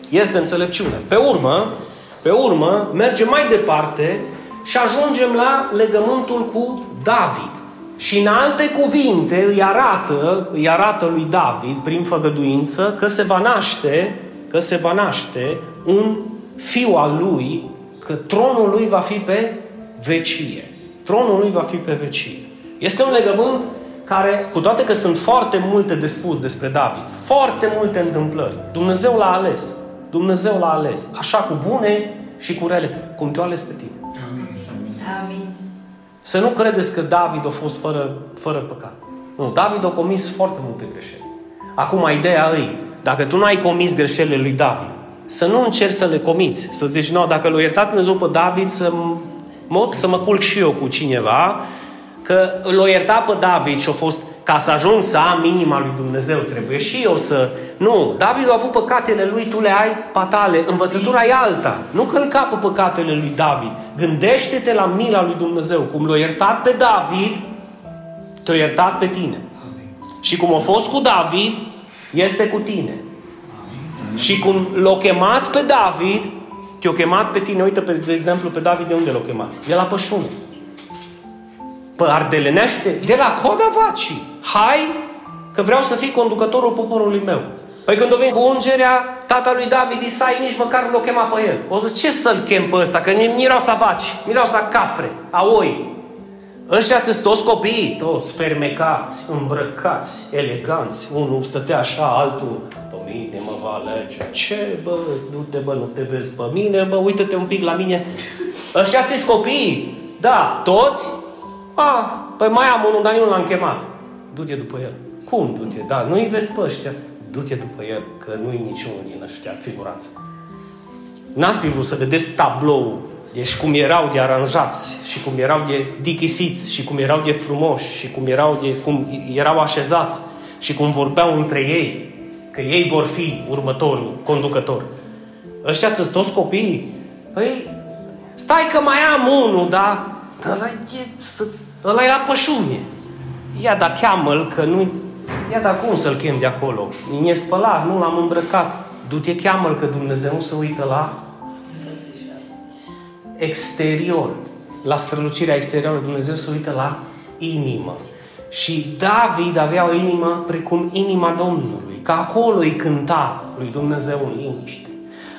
Este 0.09 0.37
înțelepciune. 0.37 0.95
Pe 1.07 1.15
urmă, 1.15 1.73
pe 2.21 2.29
urmă, 2.29 2.91
mergem 2.93 3.27
mai 3.29 3.47
departe 3.49 4.19
și 4.63 4.77
ajungem 4.77 5.33
la 5.35 5.69
legământul 5.75 6.45
cu 6.45 6.85
David. 7.03 7.60
Și 8.01 8.19
în 8.19 8.27
alte 8.27 8.69
cuvinte 8.69 9.45
îi 9.47 9.63
arată, 9.63 10.49
îi 10.51 10.69
arată 10.69 11.05
lui 11.05 11.27
David, 11.29 11.77
prin 11.77 12.03
făgăduință, 12.03 12.95
că 12.99 13.07
se 13.07 13.23
va 13.23 13.39
naște, 13.39 14.19
că 14.49 14.59
se 14.59 14.75
va 14.75 14.93
naște 14.93 15.59
un 15.85 16.17
fiu 16.55 16.95
al 16.95 17.17
lui, 17.19 17.69
că 17.99 18.13
tronul 18.13 18.69
lui 18.69 18.87
va 18.87 18.99
fi 18.99 19.19
pe 19.19 19.53
vecie. 20.05 20.63
Tronul 21.03 21.39
lui 21.39 21.51
va 21.51 21.61
fi 21.61 21.75
pe 21.75 21.93
vecie. 21.93 22.39
Este 22.77 23.03
un 23.03 23.11
legământ 23.11 23.61
care, 24.03 24.49
cu 24.51 24.59
toate 24.59 24.83
că 24.83 24.93
sunt 24.93 25.17
foarte 25.17 25.63
multe 25.71 25.95
de 25.95 26.07
spus 26.07 26.39
despre 26.39 26.67
David, 26.67 27.03
foarte 27.23 27.71
multe 27.77 27.99
întâmplări, 27.99 28.59
Dumnezeu 28.71 29.17
l-a 29.17 29.31
ales. 29.31 29.63
Dumnezeu 30.09 30.57
l-a 30.59 30.73
ales. 30.73 31.09
Așa 31.17 31.37
cu 31.37 31.57
bune 31.67 32.13
și 32.39 32.55
cu 32.55 32.67
rele. 32.67 33.13
Cum 33.17 33.31
te-a 33.31 33.43
ales 33.43 33.61
pe 33.61 33.73
tine. 33.73 33.90
Să 36.21 36.39
nu 36.39 36.47
credeți 36.47 36.93
că 36.93 37.01
David 37.01 37.45
a 37.45 37.49
fost 37.49 37.79
fără, 37.79 38.11
fără 38.39 38.57
păcat. 38.57 38.93
Nu, 39.37 39.51
David 39.53 39.85
a 39.85 39.89
comis 39.89 40.29
foarte 40.29 40.59
multe 40.63 40.83
greșeli. 40.91 41.25
Acum, 41.75 42.07
ideea 42.17 42.49
ei, 42.57 42.77
dacă 43.03 43.23
tu 43.23 43.37
nu 43.37 43.43
ai 43.43 43.61
comis 43.61 43.95
greșelile 43.95 44.37
lui 44.37 44.51
David, 44.51 44.89
să 45.25 45.45
nu 45.45 45.63
încerci 45.63 45.93
să 45.93 46.05
le 46.05 46.19
comiți. 46.19 46.69
Să 46.71 46.85
zici, 46.85 47.11
nu, 47.11 47.27
dacă 47.27 47.49
l-a 47.49 47.61
iertat 47.61 47.87
Dumnezeu 47.87 48.13
pe 48.13 48.27
David, 48.31 48.67
să 48.67 48.91
mod 49.67 49.93
să 49.93 50.07
mă 50.07 50.17
culc 50.17 50.41
și 50.41 50.59
eu 50.59 50.71
cu 50.71 50.87
cineva, 50.87 51.61
că 52.21 52.49
l-a 52.63 52.89
iertat 52.89 53.25
pe 53.25 53.33
David 53.39 53.79
și 53.79 53.89
a 53.89 53.91
fost 53.91 54.21
ca 54.43 54.57
să 54.57 54.71
ajung 54.71 55.03
să 55.03 55.17
am 55.17 55.43
inima 55.45 55.79
lui 55.79 55.91
Dumnezeu, 55.95 56.37
trebuie 56.37 56.77
și 56.77 57.01
eu 57.03 57.17
să... 57.17 57.49
Nu, 57.81 58.15
David 58.17 58.49
a 58.49 58.53
avut 58.53 58.71
păcatele 58.71 59.25
lui, 59.25 59.47
tu 59.47 59.61
le 59.61 59.69
ai 59.69 59.97
patale. 60.11 60.63
Învățătura 60.67 61.25
e 61.25 61.33
alta. 61.33 61.81
Nu 61.91 62.03
călca 62.03 62.41
pe 62.41 62.55
păcatele 62.55 63.13
lui 63.13 63.33
David. 63.35 63.71
Gândește-te 63.97 64.73
la 64.73 64.85
mila 64.85 65.23
lui 65.23 65.35
Dumnezeu. 65.35 65.81
Cum 65.81 66.05
l-a 66.05 66.17
iertat 66.17 66.61
pe 66.61 66.75
David, 66.77 67.37
te-a 68.43 68.55
iertat 68.55 68.97
pe 68.97 69.07
tine. 69.07 69.41
Și 70.21 70.37
cum 70.37 70.53
a 70.53 70.59
fost 70.59 70.87
cu 70.87 70.99
David, 70.99 71.53
este 72.11 72.47
cu 72.47 72.59
tine. 72.59 72.93
Și 74.15 74.39
cum 74.39 74.67
l-a 74.75 74.97
chemat 74.97 75.47
pe 75.47 75.61
David, 75.61 76.23
te-a 76.79 76.91
chemat 76.91 77.31
pe 77.31 77.39
tine. 77.39 77.63
Uite, 77.63 77.81
pe, 77.81 77.91
de 77.91 78.13
exemplu, 78.13 78.49
pe 78.49 78.59
David 78.59 78.87
de 78.87 78.93
unde 78.93 79.11
l-a 79.11 79.21
chemat? 79.27 79.51
De 79.67 79.75
la 79.75 79.83
Pășune. 79.83 80.29
Pe 81.95 82.03
Ardelenește, 82.07 82.99
de 83.05 83.15
la 83.17 83.33
Codavaci. 83.41 84.11
Hai, 84.43 84.79
că 85.53 85.61
vreau 85.61 85.81
să 85.81 85.95
fii 85.95 86.11
conducătorul 86.11 86.71
poporului 86.71 87.21
meu. 87.25 87.41
Păi 87.91 87.99
când 87.99 88.13
o 88.13 88.17
veni 88.17 88.31
cu 88.31 88.47
ungerea, 88.53 89.23
tata 89.27 89.53
lui 89.53 89.65
David 89.65 90.01
Isai 90.01 90.37
nici 90.41 90.57
măcar 90.57 90.83
nu 90.83 90.91
l-o 90.91 90.99
chema 90.99 91.23
pe 91.23 91.41
el. 91.47 91.57
O 91.69 91.79
să 91.79 91.89
ce 91.89 92.11
să-l 92.11 92.37
chem 92.45 92.69
pe 92.69 92.75
ăsta? 92.75 92.99
Că 92.99 93.11
mirau 93.35 93.59
să 93.59 93.75
vaci, 93.79 94.03
mirau 94.27 94.45
să 94.45 94.57
capre, 94.71 95.11
a 95.29 95.45
oi. 95.45 95.95
Ăștia 96.69 96.99
ți 96.99 97.21
toți 97.21 97.43
copiii, 97.43 97.95
toți 97.99 98.31
fermecați, 98.31 99.21
îmbrăcați, 99.31 100.11
eleganți. 100.31 101.09
Unul 101.13 101.43
stătea 101.43 101.79
așa, 101.79 102.05
altul, 102.05 102.61
pe 102.69 102.95
mine 103.05 103.39
mă 103.45 103.51
va 103.63 103.69
alege. 103.69 104.29
Ce, 104.31 104.79
bă, 104.83 104.97
nu 105.31 105.45
te 105.49 105.57
bă, 105.57 105.73
nu 105.73 105.89
te 105.93 106.01
vezi 106.01 106.29
pe 106.29 106.43
mine, 106.53 106.83
bă, 106.83 106.95
uită-te 106.95 107.35
un 107.35 107.45
pic 107.45 107.63
la 107.63 107.73
mine. 107.73 108.05
Ăștia 108.75 109.03
ți 109.03 109.25
copiii. 109.25 109.97
Da, 110.19 110.61
toți? 110.63 111.07
A, 111.73 111.91
păi 112.37 112.47
mai 112.47 112.65
am 112.65 112.85
unul, 112.89 113.03
dar 113.03 113.15
nu 113.15 113.29
l-am 113.29 113.43
chemat. 113.43 113.81
Du-te 114.33 114.55
după 114.55 114.77
el. 114.81 114.93
Cum 115.29 115.55
du-te? 115.59 115.83
Da, 115.87 116.05
nu-i 116.09 116.27
vezi 116.31 116.51
pe 116.51 116.61
ăștia. 116.61 116.91
Du-te 117.31 117.55
după 117.55 117.83
el, 117.83 118.03
că 118.17 118.39
nu-i 118.43 118.61
niciunul 118.71 119.03
din 119.05 119.21
ăștia 119.23 119.51
figurați. 119.61 120.09
N-ați 121.33 121.59
fi 121.59 121.67
vrut 121.69 121.85
să 121.85 121.95
vedeți 121.95 122.29
tablou 122.29 123.11
deci 123.33 123.57
cum 123.57 123.73
erau 123.73 124.09
de 124.11 124.19
aranjați 124.19 124.97
și 125.05 125.23
cum 125.23 125.33
erau 125.37 125.65
de 125.67 125.85
dichisiți 126.01 126.73
și 126.73 126.83
cum 126.83 126.97
erau 126.97 127.21
de 127.21 127.31
frumoși 127.31 127.97
și 127.97 128.11
cum 128.11 128.25
erau, 128.25 128.57
de, 128.61 128.75
cum 128.75 129.07
erau 129.35 129.59
așezați 129.59 130.19
și 130.59 130.73
cum 130.73 130.91
vorbeau 130.91 131.39
între 131.39 131.59
ei, 131.59 132.13
că 132.51 132.61
ei 132.61 132.89
vor 132.89 133.05
fi 133.05 133.43
următorul 133.49 134.17
conducător. 134.23 134.83
Ăștia 135.65 135.91
ți 135.91 136.11
toți 136.11 136.31
copiii? 136.31 136.95
Păi, 137.33 137.51
stai 138.33 138.67
că 138.71 138.79
mai 138.79 138.97
am 138.97 139.27
unul, 139.43 139.69
dar 139.69 140.11
ăla 140.51 140.67
e, 140.67 141.07
ăla 141.83 142.03
e 142.03 142.07
la 142.07 142.23
pășune. 142.27 142.79
Ia 143.61 143.75
da 143.75 143.91
cheamă-l 143.91 144.51
că 144.55 144.63
nu... 144.63 144.91
Ia 145.51 145.59
da 145.59 145.71
cum 145.71 145.95
să-l 145.95 146.15
chem 146.15 146.35
de 146.39 146.45
acolo? 146.45 146.87
E 147.25 147.33
spălat, 147.33 147.87
nu 147.87 147.99
l-am 147.99 148.17
îmbrăcat. 148.17 148.85
Du-te, 149.09 149.35
cheamă-l 149.35 149.75
că 149.75 149.85
Dumnezeu 149.85 150.33
nu 150.33 150.39
se 150.39 150.55
uită 150.59 150.85
la 150.89 151.23
exterior, 153.35 154.29
la 154.83 154.97
strălucirea 154.97 155.55
exterioară, 155.55 155.99
Dumnezeu 156.03 156.35
se 156.35 156.49
uită 156.51 156.71
la 156.75 156.99
inimă. 157.37 157.97
Și 158.49 158.95
David 158.97 159.57
avea 159.57 159.89
o 159.89 159.93
inimă 159.93 160.43
precum 160.47 160.89
inima 160.91 161.35
Domnului, 161.37 161.99
că 162.01 162.11
acolo 162.11 162.59
îi 162.59 162.71
cânta 162.71 163.43
lui 163.57 163.67
Dumnezeu 163.71 164.19
în 164.23 164.31
liniște. 164.37 164.89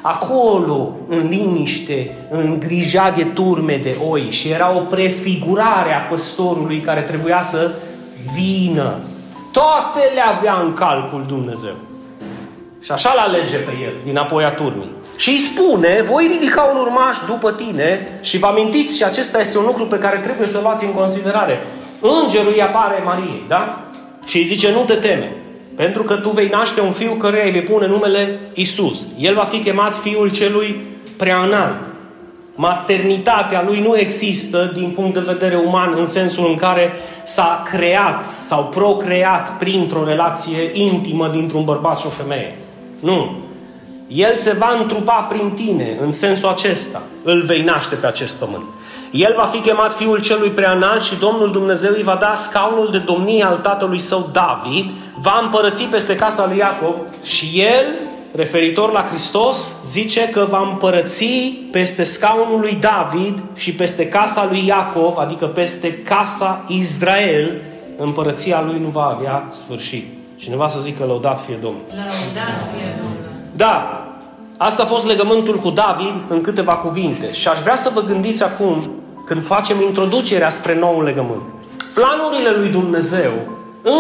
Acolo, 0.03 0.96
în 1.07 1.29
liniște, 1.29 2.27
în 2.29 2.59
grija 2.59 3.11
de 3.11 3.25
turme 3.25 3.77
de 3.77 3.96
oi 4.09 4.31
și 4.31 4.48
era 4.48 4.77
o 4.77 4.81
prefigurare 4.81 5.94
a 5.94 6.01
păstorului 6.01 6.79
care 6.79 7.01
trebuia 7.01 7.42
să 7.42 7.70
vină. 8.35 8.94
Toate 9.52 10.10
le 10.14 10.20
avea 10.20 10.60
în 10.64 10.72
calcul 10.72 11.24
Dumnezeu. 11.26 11.74
Și 12.80 12.90
așa 12.92 13.14
l 13.14 13.18
alege 13.18 13.56
pe 13.56 13.72
el, 13.82 13.92
din 14.04 14.16
apoi 14.16 14.44
a 14.44 14.50
turmii. 14.50 14.90
Și 15.16 15.30
îi 15.30 15.38
spune, 15.38 16.04
voi 16.06 16.26
ridica 16.32 16.62
un 16.62 16.76
urmaș 16.76 17.16
după 17.26 17.52
tine 17.52 18.18
și 18.22 18.38
vă 18.38 18.46
amintiți 18.46 18.96
și 18.96 19.04
acesta 19.04 19.40
este 19.40 19.58
un 19.58 19.64
lucru 19.64 19.86
pe 19.86 19.98
care 19.98 20.16
trebuie 20.16 20.46
să-l 20.46 20.62
luați 20.62 20.84
în 20.84 20.92
considerare. 20.92 21.60
Îngerul 22.00 22.52
îi 22.54 22.62
apare 22.62 23.02
Mariei, 23.04 23.44
da? 23.48 23.78
Și 24.26 24.36
îi 24.36 24.44
zice, 24.44 24.70
nu 24.70 24.84
te 24.86 24.94
teme, 24.94 25.36
pentru 25.76 26.02
că 26.02 26.14
tu 26.14 26.30
vei 26.30 26.48
naște 26.48 26.80
un 26.80 26.92
fiu 26.92 27.12
căruia 27.12 27.44
îi 27.44 27.50
vei 27.50 27.62
pune 27.62 27.86
numele 27.86 28.40
Isus. 28.54 29.06
El 29.18 29.34
va 29.34 29.44
fi 29.44 29.58
chemat 29.58 29.94
fiul 29.94 30.30
celui 30.30 30.80
prea 31.16 31.42
înalt. 31.42 31.91
Maternitatea 32.54 33.64
lui 33.66 33.80
nu 33.80 33.96
există 33.96 34.70
din 34.74 34.90
punct 34.90 35.14
de 35.14 35.20
vedere 35.20 35.56
uman 35.56 35.94
în 35.96 36.06
sensul 36.06 36.46
în 36.46 36.56
care 36.56 36.92
s-a 37.22 37.62
creat 37.64 38.24
sau 38.24 38.64
procreat 38.64 39.58
printr-o 39.58 40.04
relație 40.04 40.70
intimă 40.72 41.28
dintr-un 41.28 41.64
bărbat 41.64 41.98
și 41.98 42.06
o 42.06 42.10
femeie. 42.10 42.58
Nu. 43.00 43.36
El 44.06 44.34
se 44.34 44.56
va 44.58 44.76
întrupa 44.80 45.26
prin 45.28 45.50
tine, 45.50 45.96
în 46.00 46.10
sensul 46.10 46.48
acesta. 46.48 47.02
Îl 47.22 47.42
vei 47.42 47.62
naște 47.62 47.94
pe 47.94 48.06
acest 48.06 48.34
pământ. 48.34 48.64
El 49.10 49.34
va 49.36 49.44
fi 49.44 49.58
chemat 49.58 49.96
Fiul 49.96 50.20
Celui 50.20 50.50
Preanalt 50.50 51.02
și 51.02 51.18
Domnul 51.18 51.50
Dumnezeu 51.50 51.92
îi 51.92 52.02
va 52.02 52.16
da 52.20 52.34
scaunul 52.36 52.88
de 52.90 52.98
domnie 52.98 53.44
al 53.44 53.56
tatălui 53.56 53.98
său 53.98 54.30
David, 54.32 54.90
va 55.20 55.40
împărăți 55.42 55.84
peste 55.84 56.14
casa 56.14 56.46
lui 56.46 56.56
Iacov 56.56 56.94
și 57.22 57.50
el, 57.54 57.84
referitor 58.32 58.92
la 58.92 59.04
Hristos, 59.04 59.72
zice 59.86 60.28
că 60.28 60.46
va 60.50 60.68
împărăți 60.70 61.26
peste 61.70 62.04
scaunul 62.04 62.60
lui 62.60 62.78
David 62.80 63.42
și 63.54 63.74
peste 63.74 64.08
casa 64.08 64.46
lui 64.50 64.66
Iacov, 64.66 65.16
adică 65.16 65.46
peste 65.46 65.92
casa 65.94 66.64
Israel, 66.68 67.60
împărăția 67.98 68.62
lui 68.66 68.80
nu 68.80 68.88
va 68.88 69.16
avea 69.18 69.48
sfârșit. 69.50 70.04
Cineva 70.36 70.68
să 70.68 70.80
zică 70.80 71.04
lăudat 71.04 71.44
fie 71.44 71.54
Domnul. 71.60 71.82
Lăudat 71.88 72.72
fie 72.74 72.94
Domnul. 72.96 73.30
Da, 73.56 74.06
asta 74.56 74.82
a 74.82 74.86
fost 74.86 75.06
legământul 75.06 75.58
cu 75.58 75.70
David 75.70 76.14
în 76.28 76.40
câteva 76.40 76.74
cuvinte. 76.74 77.32
Și 77.32 77.48
aș 77.48 77.58
vrea 77.58 77.76
să 77.76 77.90
vă 77.94 78.00
gândiți 78.00 78.42
acum, 78.42 78.90
când 79.26 79.44
facem 79.44 79.80
introducerea 79.80 80.48
spre 80.48 80.78
noul 80.78 81.04
legământ. 81.04 81.42
Planurile 81.94 82.50
lui 82.50 82.68
Dumnezeu, 82.68 83.32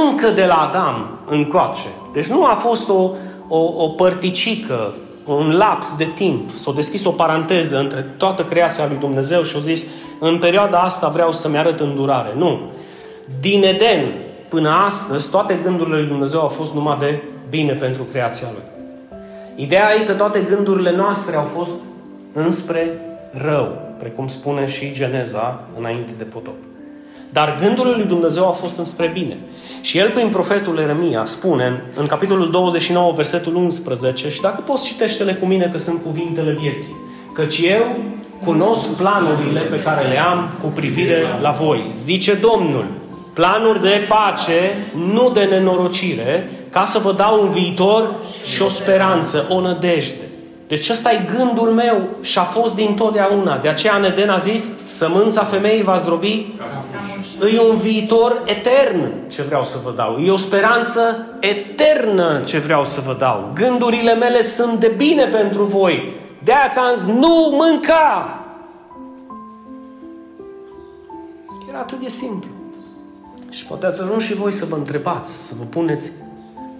încă 0.08 0.28
de 0.28 0.44
la 0.44 0.54
Adam 0.54 1.18
încoace, 1.26 1.88
deci 2.12 2.26
nu 2.26 2.44
a 2.44 2.54
fost 2.54 2.88
o, 2.88 3.10
o, 3.54 3.82
o 3.84 3.88
părticică, 3.88 4.94
un 5.26 5.56
laps 5.56 5.96
de 5.96 6.04
timp, 6.14 6.50
s-a 6.50 6.72
deschis 6.72 7.04
o 7.04 7.10
paranteză 7.10 7.78
între 7.78 8.00
toată 8.16 8.44
creația 8.44 8.86
lui 8.86 8.96
Dumnezeu 9.00 9.42
și 9.42 9.56
a 9.56 9.60
zis, 9.60 9.86
în 10.20 10.38
perioada 10.38 10.78
asta 10.78 11.08
vreau 11.08 11.32
să-mi 11.32 11.58
arăt 11.58 11.80
îndurare. 11.80 12.32
Nu. 12.36 12.60
Din 13.40 13.62
Eden 13.62 14.12
până 14.48 14.68
astăzi, 14.68 15.30
toate 15.30 15.58
gândurile 15.62 15.96
lui 15.96 16.08
Dumnezeu 16.08 16.40
au 16.40 16.48
fost 16.48 16.72
numai 16.72 16.96
de 16.98 17.22
bine 17.50 17.72
pentru 17.72 18.02
creația 18.02 18.48
lui. 18.52 18.62
Ideea 19.54 19.94
e 20.00 20.04
că 20.04 20.12
toate 20.12 20.40
gândurile 20.40 20.96
noastre 20.96 21.36
au 21.36 21.44
fost 21.44 21.80
înspre 22.32 22.90
rău, 23.30 23.78
precum 23.98 24.28
spune 24.28 24.66
și 24.66 24.92
Geneza 24.92 25.60
înainte 25.78 26.12
de 26.18 26.24
potop. 26.24 26.54
Dar 27.32 27.56
gândurile 27.60 27.96
lui 27.96 28.04
Dumnezeu 28.04 28.44
au 28.44 28.52
fost 28.52 28.78
înspre 28.78 29.10
bine. 29.12 29.38
Și 29.80 29.98
el, 29.98 30.10
prin 30.10 30.28
profetul 30.28 30.78
Eremia, 30.78 31.24
spune 31.24 31.82
în 31.96 32.06
capitolul 32.06 32.50
29, 32.50 33.12
versetul 33.12 33.54
11, 33.56 34.30
și 34.30 34.40
dacă 34.40 34.60
poți 34.66 34.84
citește-le 34.84 35.32
cu 35.32 35.46
mine 35.46 35.68
că 35.72 35.78
sunt 35.78 36.02
cuvintele 36.02 36.56
vieții, 36.60 36.96
căci 37.34 37.58
eu 37.58 37.96
cunosc 38.44 38.96
planurile 38.96 39.60
pe 39.60 39.80
care 39.82 40.08
le 40.08 40.18
am 40.18 40.50
cu 40.62 40.66
privire 40.66 41.38
la 41.40 41.50
voi. 41.50 41.92
Zice 41.96 42.34
Domnul, 42.34 42.86
planuri 43.32 43.82
de 43.82 44.06
pace, 44.08 44.90
nu 44.94 45.30
de 45.30 45.44
nenorocire, 45.44 46.50
ca 46.70 46.84
să 46.84 46.98
vă 46.98 47.12
dau 47.12 47.42
un 47.42 47.50
viitor 47.50 48.14
și 48.44 48.62
o 48.62 48.68
speranță, 48.68 49.46
o 49.48 49.60
nădejde. 49.60 50.31
Deci 50.72 50.88
ăsta 50.88 51.12
e 51.12 51.28
gândul 51.36 51.70
meu 51.70 52.08
și 52.20 52.38
a 52.38 52.42
fost 52.42 52.74
din 52.74 52.94
totdeauna. 52.94 53.58
De 53.58 53.68
aceea 53.68 53.96
Neden 53.96 54.28
a 54.28 54.36
zis, 54.36 54.70
sămânța 54.84 55.44
femeii 55.44 55.82
va 55.82 55.96
zdrobi. 55.96 56.54
E 57.54 57.60
un 57.70 57.76
viitor 57.76 58.42
etern 58.46 59.28
ce 59.28 59.42
vreau 59.42 59.64
să 59.64 59.78
vă 59.84 59.92
dau. 59.96 60.18
E 60.18 60.30
o 60.30 60.36
speranță 60.36 61.26
eternă 61.40 62.40
ce 62.44 62.58
vreau 62.58 62.84
să 62.84 63.00
vă 63.00 63.16
dau. 63.18 63.50
Gândurile 63.54 64.14
mele 64.14 64.42
sunt 64.42 64.80
de 64.80 64.92
bine 64.96 65.24
pentru 65.24 65.64
voi. 65.64 66.12
De 66.42 66.52
aia 66.52 66.68
ți-am 66.68 66.94
zis, 66.96 67.06
nu 67.06 67.50
mânca! 67.52 68.40
Era 71.68 71.78
atât 71.78 72.00
de 72.00 72.08
simplu. 72.08 72.50
Și 73.50 73.64
poate 73.64 73.90
să 73.90 74.02
ajung 74.02 74.20
și 74.20 74.34
voi 74.34 74.52
să 74.52 74.64
vă 74.64 74.74
întrebați, 74.76 75.30
să 75.46 75.52
vă 75.58 75.64
puneți 75.64 76.12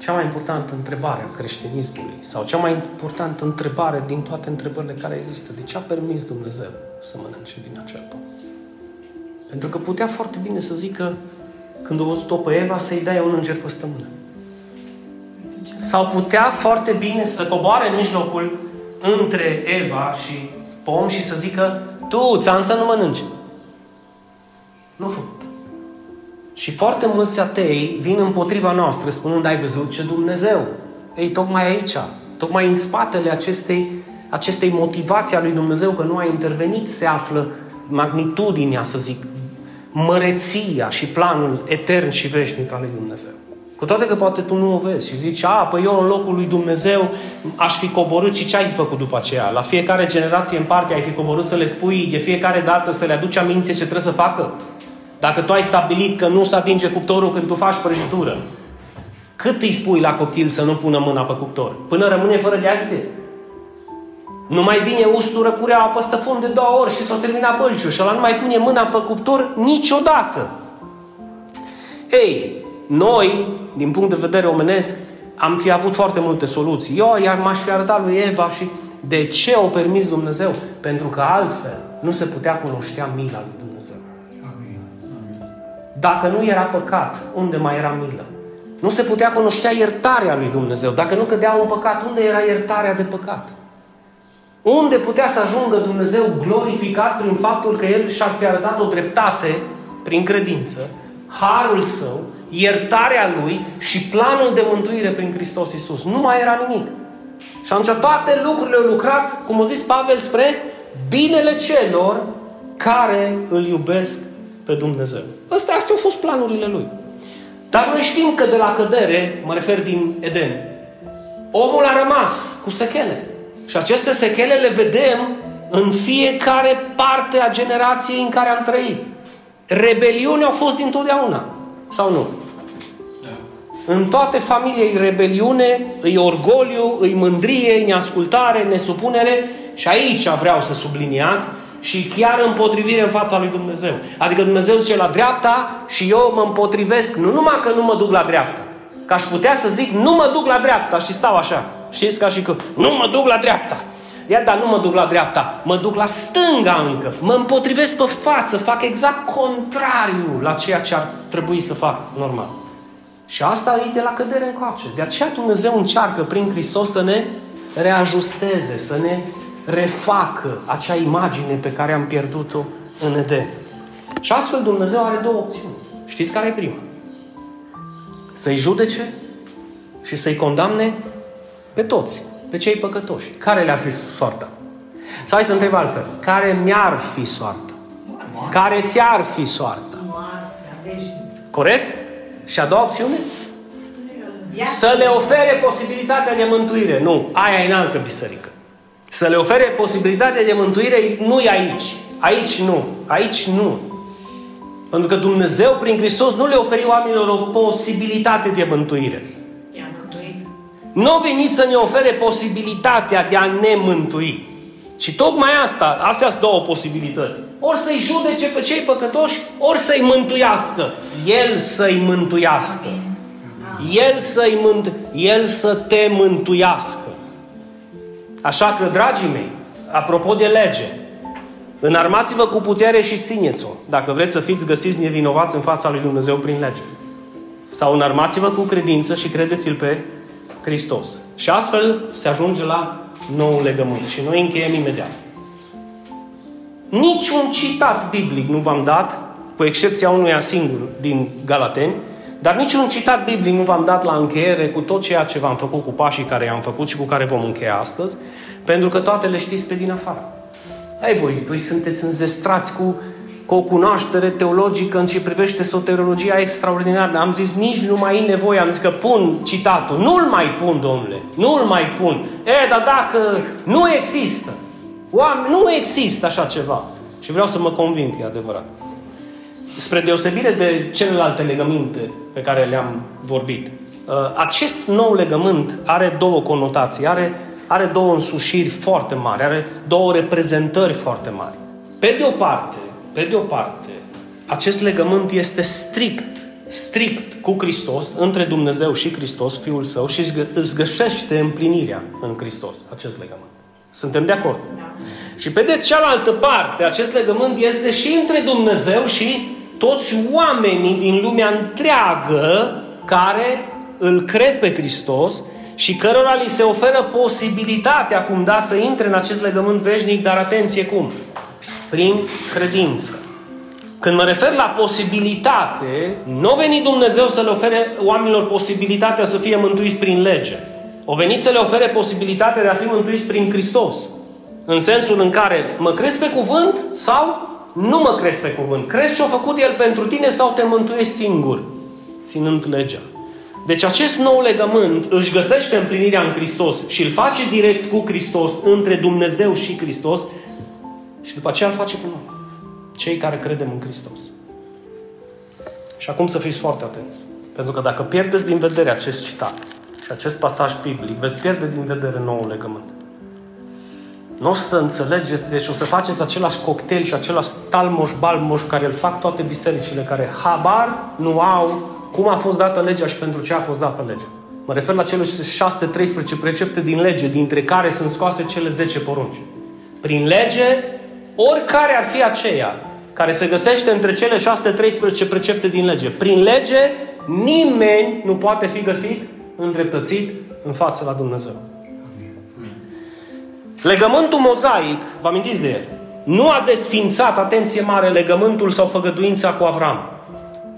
cea 0.02 0.12
mai 0.12 0.24
importantă 0.24 0.74
întrebare 0.74 1.22
a 1.22 1.36
creștinismului 1.36 2.18
sau 2.20 2.44
cea 2.44 2.56
mai 2.56 2.72
importantă 2.72 3.44
întrebare 3.44 4.02
din 4.06 4.22
toate 4.22 4.48
întrebările 4.48 4.92
care 4.92 5.14
există. 5.16 5.52
De 5.52 5.62
ce 5.62 5.76
a 5.76 5.80
permis 5.80 6.24
Dumnezeu 6.24 6.70
să 7.02 7.14
mănânce 7.16 7.54
din 7.62 7.80
acel 7.84 8.02
pământ? 8.08 8.28
Pentru 9.48 9.68
că 9.68 9.78
putea 9.78 10.06
foarte 10.06 10.38
bine 10.42 10.60
să 10.60 10.74
zică 10.74 11.16
când 11.82 12.00
a 12.00 12.02
văzut-o 12.02 12.36
pe 12.36 12.54
Eva 12.54 12.78
să-i 12.78 13.00
dea 13.02 13.22
un 13.22 13.34
înger 13.34 13.60
pe 13.60 13.68
stămână. 13.68 14.06
sau 15.78 16.06
putea 16.06 16.50
foarte 16.50 16.92
bine 16.92 17.26
să 17.26 17.46
coboare 17.46 17.88
în 17.88 17.96
mijlocul 17.96 18.58
între 19.20 19.62
Eva 19.66 20.14
și 20.26 20.50
pom 20.82 21.08
și 21.08 21.22
să 21.22 21.36
zică 21.36 21.82
tu, 22.08 22.36
ți-am 22.38 22.60
să 22.60 22.74
nu 22.74 22.84
mănânci. 22.84 23.22
Nu 24.96 25.08
făcut. 25.08 25.41
Și 26.62 26.70
foarte 26.70 27.06
mulți 27.14 27.40
atei 27.40 27.98
vin 28.00 28.18
împotriva 28.18 28.72
noastră 28.72 29.10
spunând, 29.10 29.46
ai 29.46 29.56
văzut 29.56 29.90
ce 29.90 30.02
Dumnezeu? 30.02 30.66
Ei, 31.16 31.28
tocmai 31.28 31.66
aici, 31.66 31.96
tocmai 32.38 32.66
în 32.66 32.74
spatele 32.74 33.30
acestei, 33.30 33.90
acestei 34.28 34.70
motivații 34.70 35.36
a 35.36 35.40
lui 35.40 35.52
Dumnezeu 35.52 35.90
că 35.90 36.02
nu 36.02 36.16
a 36.16 36.24
intervenit 36.24 36.88
se 36.88 37.06
află 37.06 37.48
magnitudinea, 37.88 38.82
să 38.82 38.98
zic, 38.98 39.22
măreția 39.92 40.90
și 40.90 41.06
planul 41.06 41.62
etern 41.66 42.10
și 42.10 42.26
veșnic 42.26 42.72
al 42.72 42.78
lui 42.80 42.90
Dumnezeu. 42.94 43.32
Cu 43.76 43.84
toate 43.84 44.06
că 44.06 44.14
poate 44.14 44.40
tu 44.40 44.54
nu 44.54 44.74
o 44.74 44.78
vezi 44.78 45.08
și 45.08 45.16
zici, 45.16 45.44
a, 45.44 45.48
păi 45.48 45.82
eu 45.84 46.00
în 46.00 46.06
locul 46.06 46.34
lui 46.34 46.44
Dumnezeu 46.44 47.10
aș 47.56 47.78
fi 47.78 47.88
coborât 47.88 48.34
și 48.34 48.46
ce 48.46 48.56
ai 48.56 48.64
fi 48.64 48.74
făcut 48.74 48.98
după 48.98 49.16
aceea? 49.16 49.50
La 49.50 49.62
fiecare 49.62 50.06
generație 50.06 50.58
în 50.58 50.64
parte 50.64 50.94
ai 50.94 51.00
fi 51.00 51.12
coborât 51.12 51.44
să 51.44 51.54
le 51.54 51.66
spui 51.66 52.08
de 52.10 52.16
fiecare 52.16 52.60
dată 52.60 52.90
să 52.90 53.04
le 53.04 53.12
aduci 53.12 53.36
aminte 53.36 53.72
ce 53.72 53.78
trebuie 53.78 54.00
să 54.00 54.10
facă? 54.10 54.52
Dacă 55.26 55.40
tu 55.40 55.52
ai 55.52 55.62
stabilit 55.62 56.18
că 56.18 56.28
nu 56.28 56.44
se 56.44 56.56
atinge 56.56 56.88
cuptorul 56.88 57.32
când 57.32 57.46
tu 57.46 57.54
faci 57.54 57.74
prăjitură, 57.82 58.36
cât 59.36 59.62
îi 59.62 59.72
spui 59.72 60.00
la 60.00 60.14
copil 60.14 60.48
să 60.48 60.62
nu 60.62 60.74
pună 60.74 60.98
mâna 60.98 61.22
pe 61.22 61.32
cuptor? 61.32 61.74
Până 61.88 62.08
rămâne 62.08 62.36
fără 62.36 62.56
de 62.56 62.68
acte? 62.68 63.08
Nu 64.48 64.62
mai 64.62 64.80
bine 64.84 65.04
ustură 65.14 65.50
cureaua 65.50 65.86
pe 65.86 66.02
stăfun 66.02 66.40
de 66.40 66.46
două 66.46 66.78
ori 66.80 66.94
și 66.94 67.04
s-o 67.04 67.14
termina 67.14 67.56
bălciu 67.60 67.88
și 67.88 68.02
ăla 68.02 68.12
nu 68.12 68.20
mai 68.20 68.34
pune 68.34 68.56
mâna 68.56 68.82
pe 68.82 68.98
cuptor 68.98 69.52
niciodată. 69.56 70.50
Ei, 72.10 72.64
noi, 72.86 73.46
din 73.76 73.90
punct 73.90 74.08
de 74.08 74.16
vedere 74.20 74.46
omenesc, 74.46 74.96
am 75.36 75.56
fi 75.56 75.70
avut 75.70 75.94
foarte 75.94 76.20
multe 76.20 76.46
soluții. 76.46 76.98
Eu 76.98 77.18
iar 77.22 77.38
m-aș 77.38 77.58
fi 77.58 77.70
arătat 77.70 78.04
lui 78.04 78.16
Eva 78.16 78.48
și 78.48 78.70
de 79.00 79.26
ce 79.26 79.54
o 79.56 79.66
permis 79.66 80.08
Dumnezeu? 80.08 80.54
Pentru 80.80 81.06
că 81.06 81.20
altfel 81.20 81.78
nu 82.00 82.10
se 82.10 82.24
putea 82.24 82.58
cunoștea 82.58 83.10
mila 83.16 83.38
lui 83.38 83.66
Dumnezeu. 83.66 84.01
Dacă 86.08 86.26
nu 86.26 86.44
era 86.44 86.62
păcat, 86.62 87.16
unde 87.34 87.56
mai 87.56 87.76
era 87.76 87.98
milă? 88.00 88.24
Nu 88.80 88.88
se 88.88 89.02
putea 89.02 89.32
cunoștea 89.32 89.72
iertarea 89.72 90.36
lui 90.36 90.48
Dumnezeu. 90.50 90.90
Dacă 90.90 91.14
nu 91.14 91.22
cădea 91.22 91.52
un 91.52 91.66
păcat, 91.68 92.06
unde 92.06 92.22
era 92.22 92.38
iertarea 92.38 92.94
de 92.94 93.02
păcat? 93.02 93.48
Unde 94.62 94.96
putea 94.96 95.28
să 95.28 95.40
ajungă 95.40 95.76
Dumnezeu 95.76 96.24
glorificat 96.46 97.20
prin 97.20 97.34
faptul 97.34 97.76
că 97.76 97.86
El 97.86 98.08
și-ar 98.08 98.30
fi 98.38 98.46
arătat 98.46 98.80
o 98.80 98.84
dreptate 98.84 99.56
prin 100.04 100.24
credință, 100.24 100.78
harul 101.26 101.82
Său, 101.82 102.20
iertarea 102.48 103.34
Lui 103.40 103.66
și 103.78 104.00
planul 104.00 104.54
de 104.54 104.66
mântuire 104.70 105.10
prin 105.10 105.32
Hristos 105.32 105.72
Iisus. 105.72 106.04
Nu 106.04 106.18
mai 106.18 106.40
era 106.40 106.66
nimic. 106.68 106.86
Și 107.64 107.72
atunci 107.72 108.00
toate 108.00 108.40
lucrurile 108.44 108.76
au 108.76 108.82
lucrat, 108.82 109.46
cum 109.46 109.60
a 109.60 109.64
zis 109.64 109.82
Pavel, 109.82 110.16
spre 110.16 110.44
binele 111.08 111.54
celor 111.54 112.22
care 112.76 113.38
îl 113.48 113.66
iubesc 113.66 114.20
pe 114.64 114.74
Dumnezeu. 114.74 115.22
Astea, 115.54 115.74
astea 115.74 115.94
au 115.94 116.00
fost 116.00 116.16
planurile 116.16 116.66
Lui. 116.66 116.90
Dar 117.70 117.88
noi 117.92 118.00
știm 118.00 118.34
că 118.34 118.46
de 118.46 118.56
la 118.56 118.74
cădere, 118.76 119.42
mă 119.46 119.54
refer 119.54 119.82
din 119.82 120.14
Eden, 120.20 120.50
omul 121.50 121.84
a 121.84 122.02
rămas 122.02 122.58
cu 122.62 122.70
sechele. 122.70 123.26
Și 123.66 123.76
aceste 123.76 124.12
sechele 124.12 124.54
le 124.54 124.68
vedem 124.68 125.36
în 125.70 125.90
fiecare 125.90 126.76
parte 126.96 127.38
a 127.38 127.50
generației 127.50 128.22
în 128.22 128.28
care 128.28 128.48
am 128.48 128.64
trăit. 128.64 129.06
Rebeliunea 129.66 130.46
au 130.46 130.52
fost 130.52 130.76
dintotdeauna. 130.76 131.44
Sau 131.90 132.10
nu? 132.10 132.26
Da. 133.22 133.28
În 133.94 134.08
toate 134.08 134.38
familiei 134.38 134.96
rebeliune, 134.96 135.80
îi 136.00 136.16
orgoliu, 136.16 136.96
îi 137.00 137.14
mândrie, 137.14 137.74
îi 137.74 137.84
neascultare, 137.84 138.62
nesupunere 138.62 139.50
și 139.74 139.88
aici 139.88 140.28
vreau 140.28 140.60
să 140.60 140.74
subliniați 140.74 141.48
și 141.82 142.12
chiar 142.16 142.42
împotrivire 142.46 143.02
în 143.02 143.08
fața 143.08 143.38
lui 143.38 143.48
Dumnezeu. 143.48 143.94
Adică 144.18 144.42
Dumnezeu 144.42 144.76
zice 144.76 144.96
la 144.96 145.06
dreapta 145.06 145.70
și 145.88 146.08
eu 146.10 146.32
mă 146.34 146.42
împotrivesc, 146.46 147.14
nu 147.14 147.32
numai 147.32 147.60
că 147.62 147.72
nu 147.76 147.82
mă 147.82 147.94
duc 147.94 148.10
la 148.10 148.22
dreapta, 148.22 148.62
că 149.06 149.14
aș 149.14 149.22
putea 149.22 149.54
să 149.54 149.68
zic 149.68 149.92
nu 149.92 150.12
mă 150.12 150.30
duc 150.32 150.46
la 150.46 150.58
dreapta 150.58 150.98
și 150.98 151.12
stau 151.12 151.36
așa. 151.36 151.64
Știți 151.90 152.18
ca 152.18 152.28
și 152.28 152.42
că 152.42 152.56
nu 152.76 152.90
mă 152.90 153.08
duc 153.12 153.26
la 153.26 153.36
dreapta. 153.36 153.84
Iar 154.26 154.42
dar 154.42 154.58
nu 154.58 154.68
mă 154.68 154.78
duc 154.78 154.94
la 154.94 155.06
dreapta, 155.06 155.60
mă 155.64 155.76
duc 155.76 155.94
la 155.94 156.06
stânga 156.06 156.84
încă, 156.86 157.14
mă 157.20 157.32
împotrivesc 157.32 157.96
pe 157.96 158.04
față, 158.22 158.56
fac 158.56 158.82
exact 158.82 159.30
contrariu 159.30 160.40
la 160.40 160.52
ceea 160.52 160.80
ce 160.80 160.94
ar 160.94 161.08
trebui 161.28 161.60
să 161.60 161.74
fac 161.74 162.00
normal. 162.18 162.48
Și 163.26 163.42
asta 163.42 163.80
e 163.86 163.90
de 163.92 164.00
la 164.04 164.12
cădere 164.12 164.46
încoace. 164.46 164.84
De 164.94 165.02
aceea 165.02 165.28
Dumnezeu 165.28 165.72
încearcă 165.76 166.22
prin 166.22 166.50
Hristos 166.50 166.90
să 166.90 167.02
ne 167.02 167.24
reajusteze, 167.74 168.76
să 168.76 168.98
ne 169.02 169.22
refacă 169.64 170.60
acea 170.66 170.94
imagine 170.94 171.54
pe 171.54 171.72
care 171.72 171.92
am 171.92 172.06
pierdut-o 172.06 172.64
în 173.00 173.14
Eden. 173.14 173.48
Și 174.20 174.32
astfel 174.32 174.62
Dumnezeu 174.62 175.04
are 175.04 175.16
două 175.22 175.36
opțiuni. 175.36 175.74
Știți 176.06 176.32
care 176.32 176.46
e 176.46 176.50
prima? 176.50 176.76
Să-i 178.32 178.56
judece 178.56 179.12
și 180.02 180.16
să-i 180.16 180.36
condamne 180.36 180.92
pe 181.74 181.82
toți, 181.82 182.22
pe 182.50 182.56
cei 182.56 182.76
păcătoși. 182.76 183.28
Care 183.28 183.62
le-ar 183.62 183.78
fi 183.78 183.90
soarta? 183.90 184.48
Sau 185.24 185.38
hai 185.38 185.44
să 185.44 185.52
întreb 185.52 185.74
altfel. 185.74 186.06
Care 186.20 186.60
mi-ar 186.64 186.96
fi 186.96 187.24
soarta? 187.24 187.72
Care 188.50 188.80
ți-ar 188.80 189.22
fi 189.36 189.44
soarta? 189.44 189.96
Corect? 191.50 191.96
Și 192.44 192.60
a 192.60 192.66
doua 192.66 192.82
opțiune? 192.82 193.16
Să 194.66 194.94
le 194.98 195.04
ofere 195.04 195.60
posibilitatea 195.64 196.34
de 196.34 196.46
mântuire. 196.48 197.02
Nu, 197.02 197.28
aia 197.32 197.62
e 197.62 197.66
în 197.66 197.72
altă 197.72 197.98
biserică. 197.98 198.48
Să 199.12 199.26
le 199.28 199.36
ofere 199.36 199.64
posibilitatea 199.64 200.44
de 200.44 200.52
mântuire 200.54 201.16
nu 201.26 201.40
e 201.40 201.50
aici. 201.50 201.84
Aici 202.18 202.60
nu. 202.60 202.84
Aici 203.06 203.46
nu. 203.46 203.80
Pentru 204.90 205.08
că 205.08 205.16
Dumnezeu, 205.16 205.76
prin 205.80 205.96
Hristos, 205.96 206.34
nu 206.34 206.46
le 206.46 206.54
oferi 206.54 206.84
oamenilor 206.86 207.28
o 207.28 207.36
posibilitate 207.36 208.48
de 208.48 208.66
mântuire. 208.70 209.22
Nu 210.92 211.10
a 211.10 211.20
venit 211.22 211.50
să 211.50 211.66
ne 211.68 211.74
ofere 211.74 212.10
posibilitatea 212.10 213.24
de 213.28 213.36
a 213.36 213.46
ne 213.46 213.74
mântui. 213.84 214.46
Și 214.98 215.14
tocmai 215.14 215.50
asta, 215.62 215.98
astea 216.02 216.28
sunt 216.28 216.40
două 216.40 216.60
posibilități. 216.60 217.40
Ori 217.60 217.78
să-i 217.78 217.98
judece 217.98 218.46
pe 218.46 218.60
cei 218.60 218.80
păcătoși, 218.80 219.38
ori 219.58 219.78
să-i 219.78 220.00
mântuiască. 220.02 220.92
El 221.26 221.58
să-i 221.58 222.02
mântuiască. 222.06 222.86
El, 223.92 224.18
să-i 224.18 224.58
mânt- 224.62 224.92
El 225.12 225.44
să 225.44 225.74
te 225.74 226.08
mântuiască. 226.10 227.11
Așa 228.42 228.76
că, 228.80 228.84
dragii 228.92 229.28
mei, 229.32 229.50
apropo 229.92 230.34
de 230.34 230.46
lege, 230.46 230.90
înarmați-vă 231.80 232.46
cu 232.46 232.60
putere 232.60 233.02
și 233.02 233.18
țineți-o, 233.18 233.68
dacă 233.88 234.12
vreți 234.12 234.32
să 234.32 234.40
fiți 234.40 234.66
găsiți 234.66 235.00
nevinovați 235.00 235.54
în 235.54 235.60
fața 235.60 235.90
lui 235.90 236.00
Dumnezeu 236.00 236.36
prin 236.36 236.58
lege. 236.60 236.82
Sau 237.68 237.94
înarmați-vă 237.94 238.48
cu 238.48 238.60
credință 238.60 239.14
și 239.14 239.28
credeți-L 239.28 239.74
pe 239.74 239.98
Hristos. 240.62 241.08
Și 241.34 241.50
astfel 241.50 242.04
se 242.12 242.28
ajunge 242.28 242.64
la 242.64 243.06
nou 243.36 243.60
legământ. 243.62 244.06
Și 244.08 244.20
noi 244.28 244.40
încheiem 244.40 244.74
imediat. 244.74 245.10
Niciun 246.88 247.50
citat 247.50 248.10
biblic 248.10 248.48
nu 248.48 248.58
v-am 248.58 248.84
dat, 248.84 249.18
cu 249.56 249.64
excepția 249.64 250.10
unuia 250.10 250.40
singur 250.40 250.78
din 251.00 251.28
Galateni, 251.44 251.94
dar 252.42 252.56
niciun 252.56 252.88
citat 252.88 253.24
biblic 253.24 253.54
nu 253.54 253.62
v-am 253.62 253.84
dat 253.84 254.04
la 254.04 254.16
încheiere 254.16 254.68
cu 254.68 254.80
tot 254.80 255.02
ceea 255.02 255.24
ce 255.24 255.38
v-am 255.38 255.56
făcut, 255.56 255.84
cu 255.84 255.90
pașii 255.90 256.24
care 256.24 256.44
i-am 256.44 256.60
făcut 256.60 256.88
și 256.88 256.96
cu 256.96 257.04
care 257.04 257.24
vom 257.24 257.44
încheia 257.44 257.76
astăzi, 257.76 258.16
pentru 258.64 258.88
că 258.88 259.00
toate 259.00 259.26
le 259.26 259.38
știți 259.38 259.66
pe 259.66 259.74
din 259.74 259.90
afară. 259.90 260.32
Hai 261.00 261.18
voi, 261.18 261.42
voi 261.46 261.58
sunteți 261.58 262.04
înzestrați 262.04 262.72
cu, 262.72 262.96
cu 263.46 263.54
o 263.54 263.62
cunoaștere 263.62 264.28
teologică 264.28 264.98
în 264.98 265.06
ce 265.06 265.20
privește 265.20 265.62
soteriologia 265.62 266.38
extraordinară. 266.38 267.18
Am 267.18 267.32
zis, 267.32 267.54
nici 267.54 267.86
nu 267.86 267.96
mai 267.96 268.16
e 268.16 268.26
nevoie, 268.26 268.58
am 268.58 268.70
zis 268.70 268.80
că 268.80 268.88
pun 268.88 269.38
citatul. 269.42 269.98
Nu-l 269.98 270.22
mai 270.30 270.44
pun, 270.44 270.80
domnule, 270.80 271.22
nu-l 271.36 271.64
mai 271.64 271.84
pun. 272.00 272.26
E, 272.44 272.68
dar 272.68 272.82
dacă 272.84 273.18
nu 273.64 273.92
există, 273.96 274.50
oameni, 275.10 275.54
nu 275.54 275.72
există 275.72 276.26
așa 276.26 276.44
ceva. 276.44 276.84
Și 277.20 277.32
vreau 277.32 277.46
să 277.46 277.58
mă 277.58 277.70
convin 277.70 278.10
că 278.10 278.16
e 278.20 278.24
adevărat. 278.24 278.64
Spre 279.76 280.00
deosebire 280.00 280.50
de 280.50 280.90
celelalte 280.92 281.42
legăminte 281.42 282.10
pe 282.32 282.40
care 282.40 282.64
le-am 282.64 283.02
vorbit, 283.20 283.66
uh, 283.66 284.14
acest 284.36 284.86
nou 284.86 285.14
legământ 285.14 285.78
are 285.86 286.16
două 286.18 286.40
conotații, 286.40 287.06
are, 287.06 287.40
are 287.66 287.84
două 287.84 288.12
însușiri 288.14 288.68
foarte 288.68 289.14
mari, 289.14 289.42
are 289.42 289.66
două 289.86 290.12
reprezentări 290.12 290.92
foarte 290.92 291.30
mari. 291.30 291.56
Pe 291.98 292.14
de 292.18 292.24
o 292.24 292.30
parte, 292.30 292.76
pe 293.12 293.26
de 293.30 293.34
o 293.34 293.40
parte, 293.40 293.88
acest 294.46 294.82
legământ 294.82 295.30
este 295.30 295.62
strict, 295.62 296.36
strict 296.66 297.42
cu 297.42 297.56
Hristos, 297.58 298.14
între 298.18 298.44
Dumnezeu 298.44 298.92
și 298.92 299.12
Hristos, 299.12 299.62
Fiul 299.62 299.84
Său, 299.84 300.06
și 300.06 300.32
îți 300.52 300.74
găsește 300.74 301.38
împlinirea 301.38 302.02
în 302.20 302.34
Hristos, 302.38 302.76
acest 302.94 303.18
legământ. 303.18 303.50
Suntem 303.90 304.26
de 304.26 304.32
acord? 304.32 304.58
Da. 304.76 304.92
Și 305.36 305.52
pe 305.52 305.62
de 305.62 305.78
cealaltă 305.78 306.32
parte, 306.32 306.84
acest 306.84 307.12
legământ 307.12 307.58
este 307.58 307.90
și 307.90 308.16
între 308.20 308.40
Dumnezeu 308.40 309.04
și 309.04 309.56
toți 309.78 310.16
oamenii 310.32 310.94
din 310.94 311.20
lumea 311.22 311.48
întreagă 311.60 312.76
care 313.04 313.68
îl 313.98 314.20
cred 314.20 314.58
pe 314.58 314.74
Hristos 314.74 315.42
și 315.74 315.96
cărora 315.96 316.34
li 316.34 316.48
se 316.48 316.62
oferă 316.62 317.02
posibilitatea, 317.02 318.24
cum 318.24 318.44
da, 318.44 318.58
să 318.60 318.74
intre 318.74 319.06
în 319.06 319.14
acest 319.14 319.42
legământ 319.42 319.80
veșnic, 319.80 320.22
dar 320.22 320.36
atenție 320.36 320.86
cum? 320.86 321.10
Prin 321.90 322.14
credință. 322.54 323.18
Când 324.00 324.16
mă 324.16 324.24
refer 324.24 324.52
la 324.52 324.74
posibilitate, 324.78 326.16
nu 326.24 326.50
a 326.50 326.54
venit 326.54 326.82
Dumnezeu 326.82 327.26
să 327.28 327.40
le 327.40 327.50
ofere 327.50 327.96
oamenilor 328.04 328.46
posibilitatea 328.46 329.24
să 329.24 329.38
fie 329.38 329.56
mântuiți 329.56 329.96
prin 329.96 330.22
lege. 330.22 330.58
O 331.04 331.14
venit 331.14 331.42
să 331.42 331.50
le 331.50 331.58
ofere 331.58 331.86
posibilitatea 331.86 332.62
de 332.62 332.68
a 332.68 332.74
fi 332.74 332.84
mântuiți 332.86 333.26
prin 333.26 333.50
Hristos. 333.50 333.96
În 334.64 334.80
sensul 334.80 335.20
în 335.20 335.30
care 335.30 335.76
mă 335.78 335.92
crezi 335.92 336.18
pe 336.18 336.30
cuvânt 336.30 336.84
sau 336.92 337.50
nu 337.72 337.98
mă 337.98 338.16
crezi 338.20 338.40
pe 338.40 338.52
cuvânt. 338.52 338.88
Crezi 338.88 339.14
ce-a 339.14 339.26
făcut 339.26 339.58
El 339.58 339.74
pentru 339.78 340.06
tine 340.06 340.28
sau 340.28 340.52
te 340.52 340.62
mântuiești 340.62 341.12
singur, 341.12 341.62
ținând 342.24 342.66
legea. 342.68 343.00
Deci 343.66 343.84
acest 343.84 344.16
nou 344.16 344.40
legământ 344.40 345.04
își 345.10 345.32
găsește 345.32 345.76
împlinirea 345.76 346.22
în 346.22 346.32
Hristos 346.32 346.76
și 346.86 347.02
îl 347.02 347.10
face 347.10 347.48
direct 347.50 347.90
cu 347.90 348.02
Hristos, 348.06 348.52
între 348.64 348.94
Dumnezeu 348.94 349.54
și 349.54 349.78
Hristos 349.78 350.20
și 351.22 351.34
după 351.34 351.48
aceea 351.48 351.68
îl 351.68 351.74
face 351.74 351.96
cu 351.96 352.06
noi. 352.06 352.36
Cei 352.96 353.16
care 353.16 353.38
credem 353.38 353.70
în 353.72 353.80
Hristos. 353.80 354.20
Și 355.96 356.10
acum 356.10 356.26
să 356.26 356.38
fiți 356.38 356.58
foarte 356.58 356.84
atenți. 356.84 357.18
Pentru 357.54 357.72
că 357.72 357.80
dacă 357.80 358.02
pierdeți 358.02 358.46
din 358.46 358.58
vedere 358.58 358.90
acest 358.90 359.24
citat 359.24 359.54
și 360.04 360.12
acest 360.12 360.38
pasaj 360.38 360.72
biblic, 360.82 361.16
veți 361.16 361.38
pierde 361.38 361.68
din 361.68 361.84
vedere 361.84 362.20
noul 362.24 362.46
legământ. 362.48 363.01
Nu 364.42 364.50
o 364.50 364.54
să 364.54 364.76
înțelegeți, 364.76 365.50
deci 365.50 365.68
o 365.68 365.72
să 365.72 365.84
faceți 365.84 366.22
același 366.22 366.58
cocktail 366.64 367.04
și 367.04 367.14
același 367.14 367.48
talmoș, 367.68 368.10
balmoș 368.18 368.62
care 368.62 368.86
îl 368.86 368.92
fac 368.92 369.20
toate 369.20 369.42
bisericile, 369.42 370.02
care 370.02 370.30
habar 370.42 370.98
nu 371.16 371.40
au 371.40 371.90
cum 372.12 372.28
a 372.28 372.36
fost 372.36 372.58
dată 372.58 372.80
legea 372.80 373.06
și 373.06 373.16
pentru 373.16 373.40
ce 373.40 373.54
a 373.54 373.60
fost 373.60 373.78
dată 373.78 374.04
legea. 374.06 374.26
Mă 374.64 374.74
refer 374.74 374.94
la 374.94 375.02
cele 375.02 375.24
613 375.42 376.36
precepte 376.36 376.80
din 376.80 377.00
lege, 377.00 377.28
dintre 377.28 377.62
care 377.62 377.90
sunt 377.90 378.10
scoase 378.10 378.44
cele 378.44 378.68
10 378.68 379.00
porunci. 379.00 379.36
Prin 380.00 380.26
lege, 380.26 380.84
oricare 381.36 381.96
ar 381.96 382.04
fi 382.04 382.24
aceea 382.24 382.80
care 383.12 383.32
se 383.32 383.46
găsește 383.46 383.90
între 383.90 384.12
cele 384.12 384.38
613 384.38 385.26
precepte 385.26 385.68
din 385.68 385.84
lege, 385.84 386.10
prin 386.10 386.42
lege, 386.42 386.90
nimeni 387.44 388.22
nu 388.24 388.36
poate 388.36 388.66
fi 388.66 388.82
găsit 388.82 389.22
îndreptățit 389.56 390.32
în 390.64 390.72
față 390.72 391.04
la 391.04 391.12
Dumnezeu. 391.12 391.71
Legământul 393.82 394.38
mozaic, 394.38 395.00
vă 395.20 395.28
amintiți 395.28 395.60
de 395.60 395.68
el, 395.68 395.80
nu 396.24 396.48
a 396.48 396.62
desfințat, 396.66 397.38
atenție 397.38 397.80
mare, 397.80 398.08
legământul 398.08 398.70
sau 398.70 398.86
făgăduința 398.86 399.50
cu 399.50 399.64
Avram. 399.64 400.00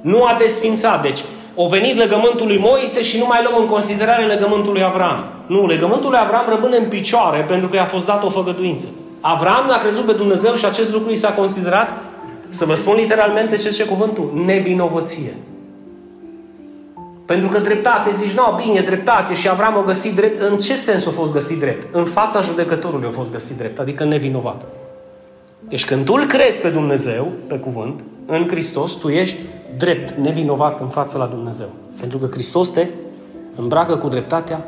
Nu 0.01 0.25
a 0.25 0.35
desfințat. 0.39 1.03
Deci, 1.03 1.25
o 1.55 1.69
venit 1.69 1.97
legământul 1.97 2.47
lui 2.47 2.59
Moise 2.59 3.03
și 3.03 3.19
nu 3.19 3.27
mai 3.27 3.41
luăm 3.43 3.63
în 3.63 3.69
considerare 3.69 4.25
legământul 4.25 4.73
lui 4.73 4.83
Avram. 4.83 5.25
Nu, 5.47 5.67
legământul 5.67 6.11
lui 6.11 6.19
Avram 6.19 6.45
rămâne 6.49 6.77
în 6.77 6.89
picioare 6.89 7.41
pentru 7.41 7.69
că 7.69 7.77
i-a 7.77 7.85
fost 7.85 8.07
dat 8.07 8.25
o 8.25 8.31
făgăduință. 8.31 8.87
Avram 9.21 9.71
a 9.71 9.79
crezut 9.79 10.05
pe 10.05 10.13
Dumnezeu 10.13 10.55
și 10.55 10.65
acest 10.65 10.93
lucru 10.93 11.11
i 11.11 11.17
s-a 11.17 11.33
considerat, 11.33 11.93
să 12.49 12.65
vă 12.65 12.75
spun 12.75 12.95
literalmente 12.95 13.57
ce 13.57 13.71
ce 13.71 13.85
cuvântul, 13.85 14.43
nevinovăție. 14.47 15.35
Pentru 17.27 17.49
că 17.49 17.59
dreptate, 17.59 18.11
zici, 18.13 18.33
nu, 18.33 18.61
bine, 18.65 18.81
dreptate 18.81 19.35
și 19.35 19.49
Avram 19.49 19.77
a 19.79 19.83
găsit 19.83 20.15
drept. 20.15 20.41
În 20.41 20.59
ce 20.59 20.77
sens 20.77 21.07
a 21.07 21.11
fost 21.11 21.33
găsit 21.33 21.59
drept? 21.59 21.95
În 21.95 22.05
fața 22.05 22.41
judecătorului 22.41 23.09
a 23.09 23.13
fost 23.13 23.33
găsit 23.33 23.57
drept, 23.57 23.79
adică 23.79 24.05
nevinovat. 24.05 24.63
Deci 25.69 25.85
când 25.85 26.05
tu 26.05 26.13
îl 26.13 26.25
crezi 26.25 26.61
pe 26.61 26.69
Dumnezeu, 26.69 27.33
pe 27.47 27.57
cuvânt, 27.57 28.01
în 28.27 28.49
Hristos, 28.49 28.93
tu 28.93 29.09
ești 29.09 29.39
drept, 29.77 30.11
nevinovat 30.11 30.81
în 30.81 30.89
fața 30.89 31.19
la 31.19 31.27
Dumnezeu. 31.27 31.69
Pentru 32.01 32.19
că 32.19 32.27
Hristos 32.31 32.69
te 32.69 32.87
îmbracă 33.57 33.97
cu 33.97 34.09
dreptatea. 34.09 34.67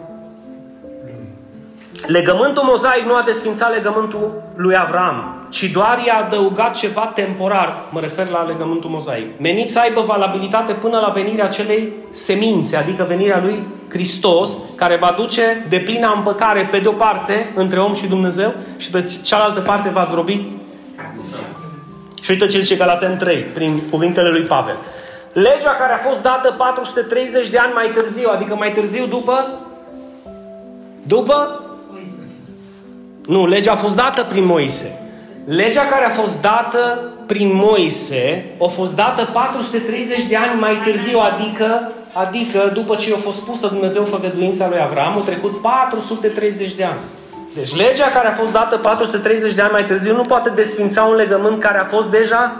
Legământul 2.06 2.62
mozaic 2.62 3.04
nu 3.04 3.14
a 3.14 3.22
desfințat 3.26 3.74
legământul 3.74 4.42
lui 4.54 4.76
Avram, 4.76 5.35
ci 5.56 5.70
doar 5.70 6.02
i-a 6.06 6.16
adăugat 6.16 6.76
ceva 6.76 7.12
temporar, 7.14 7.84
mă 7.90 8.00
refer 8.00 8.28
la 8.28 8.42
legământul 8.42 8.90
mozaic, 8.90 9.40
menit 9.40 9.70
să 9.70 9.78
aibă 9.78 10.00
valabilitate 10.00 10.72
până 10.72 10.98
la 10.98 11.08
venirea 11.08 11.44
acelei 11.44 11.92
semințe, 12.10 12.76
adică 12.76 13.04
venirea 13.08 13.40
lui 13.40 13.62
Hristos, 13.88 14.56
care 14.74 14.96
va 14.96 15.14
duce 15.16 15.66
de 15.68 15.78
plină 15.78 16.12
împăcare 16.16 16.68
pe 16.70 16.78
de 16.78 16.88
o 16.88 16.92
parte 16.92 17.52
între 17.54 17.78
om 17.78 17.94
și 17.94 18.06
Dumnezeu 18.06 18.54
și 18.76 18.90
pe 18.90 19.18
cealaltă 19.22 19.60
parte 19.60 19.88
va 19.88 20.06
zdrobi 20.08 20.46
și 22.22 22.30
uite 22.30 22.46
ce 22.46 22.60
zice 22.60 22.76
Galaten 22.76 23.16
3, 23.16 23.36
prin 23.36 23.82
cuvintele 23.90 24.28
lui 24.28 24.42
Pavel. 24.42 24.76
Legea 25.32 25.74
care 25.78 25.92
a 25.92 26.08
fost 26.08 26.22
dată 26.22 26.54
430 26.58 27.48
de 27.48 27.58
ani 27.58 27.72
mai 27.72 27.90
târziu, 27.94 28.28
adică 28.32 28.54
mai 28.54 28.72
târziu 28.72 29.06
după... 29.06 29.60
După? 31.02 31.60
Nu, 33.26 33.46
legea 33.46 33.72
a 33.72 33.76
fost 33.76 33.96
dată 33.96 34.22
prin 34.22 34.44
Moise. 34.44 35.05
Legea 35.46 35.84
care 35.84 36.04
a 36.04 36.08
fost 36.10 36.40
dată 36.40 37.10
prin 37.26 37.50
Moise 37.54 38.44
a 38.62 38.64
fost 38.64 38.96
dată 38.96 39.24
430 39.32 40.24
de 40.24 40.36
ani 40.36 40.60
mai 40.60 40.80
târziu, 40.84 41.18
adică, 41.18 41.92
adică 42.12 42.70
după 42.72 42.94
ce 42.94 43.14
a 43.14 43.16
fost 43.18 43.40
pusă 43.40 43.66
Dumnezeu 43.66 44.04
făgăduința 44.04 44.68
lui 44.68 44.80
Avram, 44.80 45.12
au 45.12 45.20
trecut 45.20 45.60
430 45.60 46.74
de 46.74 46.84
ani. 46.84 46.98
Deci 47.54 47.76
legea 47.76 48.08
care 48.08 48.28
a 48.28 48.32
fost 48.32 48.52
dată 48.52 48.76
430 48.76 49.54
de 49.54 49.62
ani 49.62 49.72
mai 49.72 49.84
târziu 49.84 50.14
nu 50.14 50.22
poate 50.22 50.50
desfința 50.50 51.02
un 51.02 51.14
legământ 51.14 51.60
care 51.60 51.78
a 51.78 51.84
fost 51.84 52.08
deja 52.08 52.56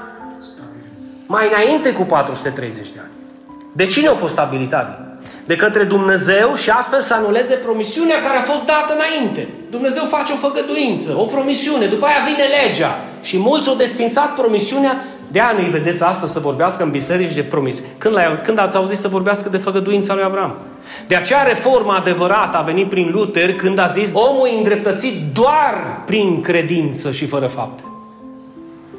mai 1.27 1.49
înainte 1.53 1.93
cu 1.93 2.03
430 2.03 2.89
de 2.89 2.99
ani. 2.99 3.11
De 3.73 3.87
cine 3.87 4.09
a 4.09 4.15
fost 4.15 4.33
stabilitate? 4.33 5.06
De 5.47 5.57
către 5.57 5.85
Dumnezeu 5.85 6.55
și 6.55 6.71
astfel 6.71 7.03
să 7.03 7.15
anuleze 7.15 7.55
promisiunea 7.55 8.21
care 8.21 8.39
a 8.39 8.43
fost 8.53 8.65
dată 8.65 8.95
înainte. 8.95 9.49
Dumnezeu 9.71 10.05
face 10.05 10.33
o 10.33 10.37
făgăduință, 10.37 11.15
o 11.17 11.23
promisiune, 11.23 11.87
după 11.87 12.07
aia 12.07 12.27
vine 12.27 12.45
legea. 12.59 13.05
Și 13.23 13.39
mulți 13.39 13.69
au 13.69 13.75
desfințat 13.75 14.35
promisiunea 14.35 15.05
de 15.31 15.41
aia 15.41 15.53
nu-i 15.57 15.69
vedeți 15.69 16.03
astăzi 16.03 16.33
să 16.33 16.39
vorbească 16.39 16.83
în 16.83 16.91
biserici 16.91 17.35
de 17.35 17.43
promis. 17.43 17.77
Când, 17.99 18.17
când 18.45 18.59
ați 18.59 18.77
auzit 18.77 18.97
să 18.97 19.09
vorbească 19.09 19.49
de 19.49 19.57
făgăduința 19.57 20.15
lui 20.15 20.23
Avram? 20.23 20.55
De 21.09 21.17
aceea 21.17 21.43
reforma 21.43 21.97
adevărată 21.97 22.57
a 22.57 22.63
venit 22.63 22.89
prin 22.89 23.11
Luther 23.13 23.55
când 23.55 23.79
a 23.79 23.87
zis 23.87 24.11
omul 24.13 24.49
e 24.53 24.57
îndreptățit 24.57 25.15
doar 25.33 26.03
prin 26.07 26.41
credință 26.41 27.11
și 27.11 27.27
fără 27.27 27.47
fapte. 27.47 27.83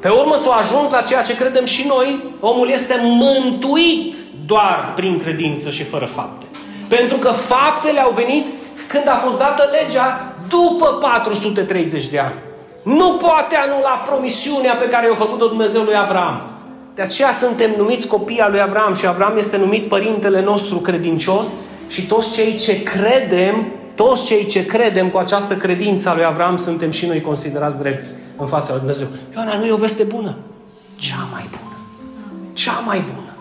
Pe 0.00 0.08
urmă 0.08 0.34
s-a 0.42 0.52
ajuns 0.52 0.90
la 0.90 1.00
ceea 1.00 1.22
ce 1.22 1.36
credem 1.36 1.64
și 1.64 1.86
noi, 1.86 2.34
omul 2.40 2.68
este 2.70 3.00
mântuit 3.02 4.14
doar 4.46 4.92
prin 4.96 5.18
credință 5.18 5.70
și 5.70 5.84
fără 5.84 6.04
fapte. 6.04 6.46
Pentru 6.88 7.16
că 7.16 7.28
faptele 7.28 8.00
au 8.00 8.10
venit 8.10 8.46
când 8.88 9.08
a 9.08 9.20
fost 9.24 9.38
dată 9.38 9.70
legea 9.80 10.34
după 10.48 10.86
430 10.86 12.06
de 12.06 12.18
ani. 12.18 12.34
Nu 12.82 13.12
poate 13.12 13.56
anula 13.56 13.90
promisiunea 13.90 14.74
pe 14.74 14.88
care 14.88 15.06
i-a 15.06 15.14
făcut-o 15.14 15.46
Dumnezeu 15.46 15.82
lui 15.82 15.96
Avram. 15.96 16.50
De 16.94 17.02
aceea 17.02 17.30
suntem 17.30 17.70
numiți 17.76 18.08
copii 18.08 18.40
al 18.40 18.50
lui 18.50 18.60
Avram 18.60 18.94
și 18.94 19.06
Avram 19.06 19.36
este 19.36 19.56
numit 19.56 19.88
părintele 19.88 20.42
nostru 20.42 20.76
credincios 20.76 21.52
și 21.88 22.06
toți 22.06 22.32
cei 22.32 22.54
ce 22.54 22.82
credem, 22.82 23.72
toți 23.94 24.26
cei 24.26 24.44
ce 24.44 24.64
credem 24.64 25.08
cu 25.08 25.18
această 25.18 25.54
credință 25.54 26.08
a 26.08 26.14
lui 26.14 26.24
Avram 26.24 26.56
suntem 26.56 26.90
și 26.90 27.06
noi 27.06 27.20
considerați 27.20 27.78
drepți 27.78 28.10
în 28.38 28.46
fața 28.46 28.68
lui 28.68 28.78
Dumnezeu. 28.78 29.06
Ioana, 29.34 29.56
nu 29.56 29.64
e 29.64 29.72
o 29.72 29.76
veste 29.76 30.02
bună? 30.02 30.36
Cea 30.96 31.28
mai 31.32 31.48
bună. 31.50 31.76
Cea 32.52 32.82
mai 32.86 33.04
bună. 33.14 33.32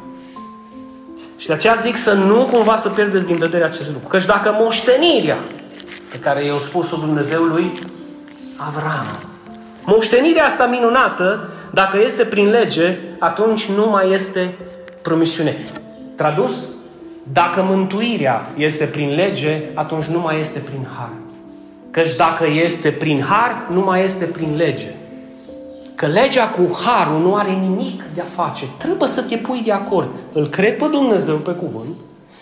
Și 1.38 1.48
de 1.48 1.54
aceea 1.54 1.74
zic 1.82 1.98
să 1.98 2.14
nu 2.14 2.48
cumva 2.52 2.78
să 2.78 2.90
pierdeți 2.90 3.26
din 3.26 3.36
vedere 3.36 3.64
acest 3.64 3.92
lucru. 3.92 4.08
Căci 4.08 4.26
dacă 4.26 4.56
moștenirea 4.60 5.38
pe 6.12 6.20
care 6.20 6.46
i-a 6.46 6.58
spus-o 6.64 6.96
Dumnezeu 6.96 7.44
lui 7.44 7.72
Avram, 8.56 9.06
moștenirea 9.86 10.46
asta 10.46 10.66
minunată, 10.66 11.50
dacă 11.74 12.00
este 12.00 12.24
prin 12.24 12.50
lege, 12.50 12.98
atunci 13.20 13.66
nu 13.66 13.90
mai 13.90 14.12
este 14.12 14.58
promisiune. 15.02 15.66
Tradus? 16.16 16.68
Dacă 17.24 17.62
mântuirea 17.62 18.42
este 18.56 18.86
prin 18.86 19.10
lege, 19.16 19.64
atunci 19.74 20.06
nu 20.06 20.20
mai 20.20 20.40
este 20.40 20.60
prin 20.60 20.88
har. 20.98 21.10
Căci 21.98 22.16
dacă 22.16 22.46
este 22.64 22.92
prin 22.92 23.22
har, 23.22 23.68
nu 23.72 23.82
mai 23.82 24.04
este 24.04 24.26
prin 24.26 24.56
lege. 24.56 24.96
Că 25.96 26.06
legea 26.06 26.48
cu 26.48 26.80
harul 26.86 27.22
nu 27.22 27.36
are 27.36 27.50
nimic 27.50 28.04
de 28.14 28.22
a 28.22 28.42
face. 28.44 28.66
Trebuie 28.78 29.10
să 29.10 29.22
te 29.22 29.36
pui 29.36 29.62
de 29.66 29.72
acord. 29.72 30.10
Îl 30.32 30.48
cred 30.48 30.78
pe 30.78 30.86
Dumnezeu 30.92 31.36
pe 31.36 31.52
cuvânt 31.52 31.96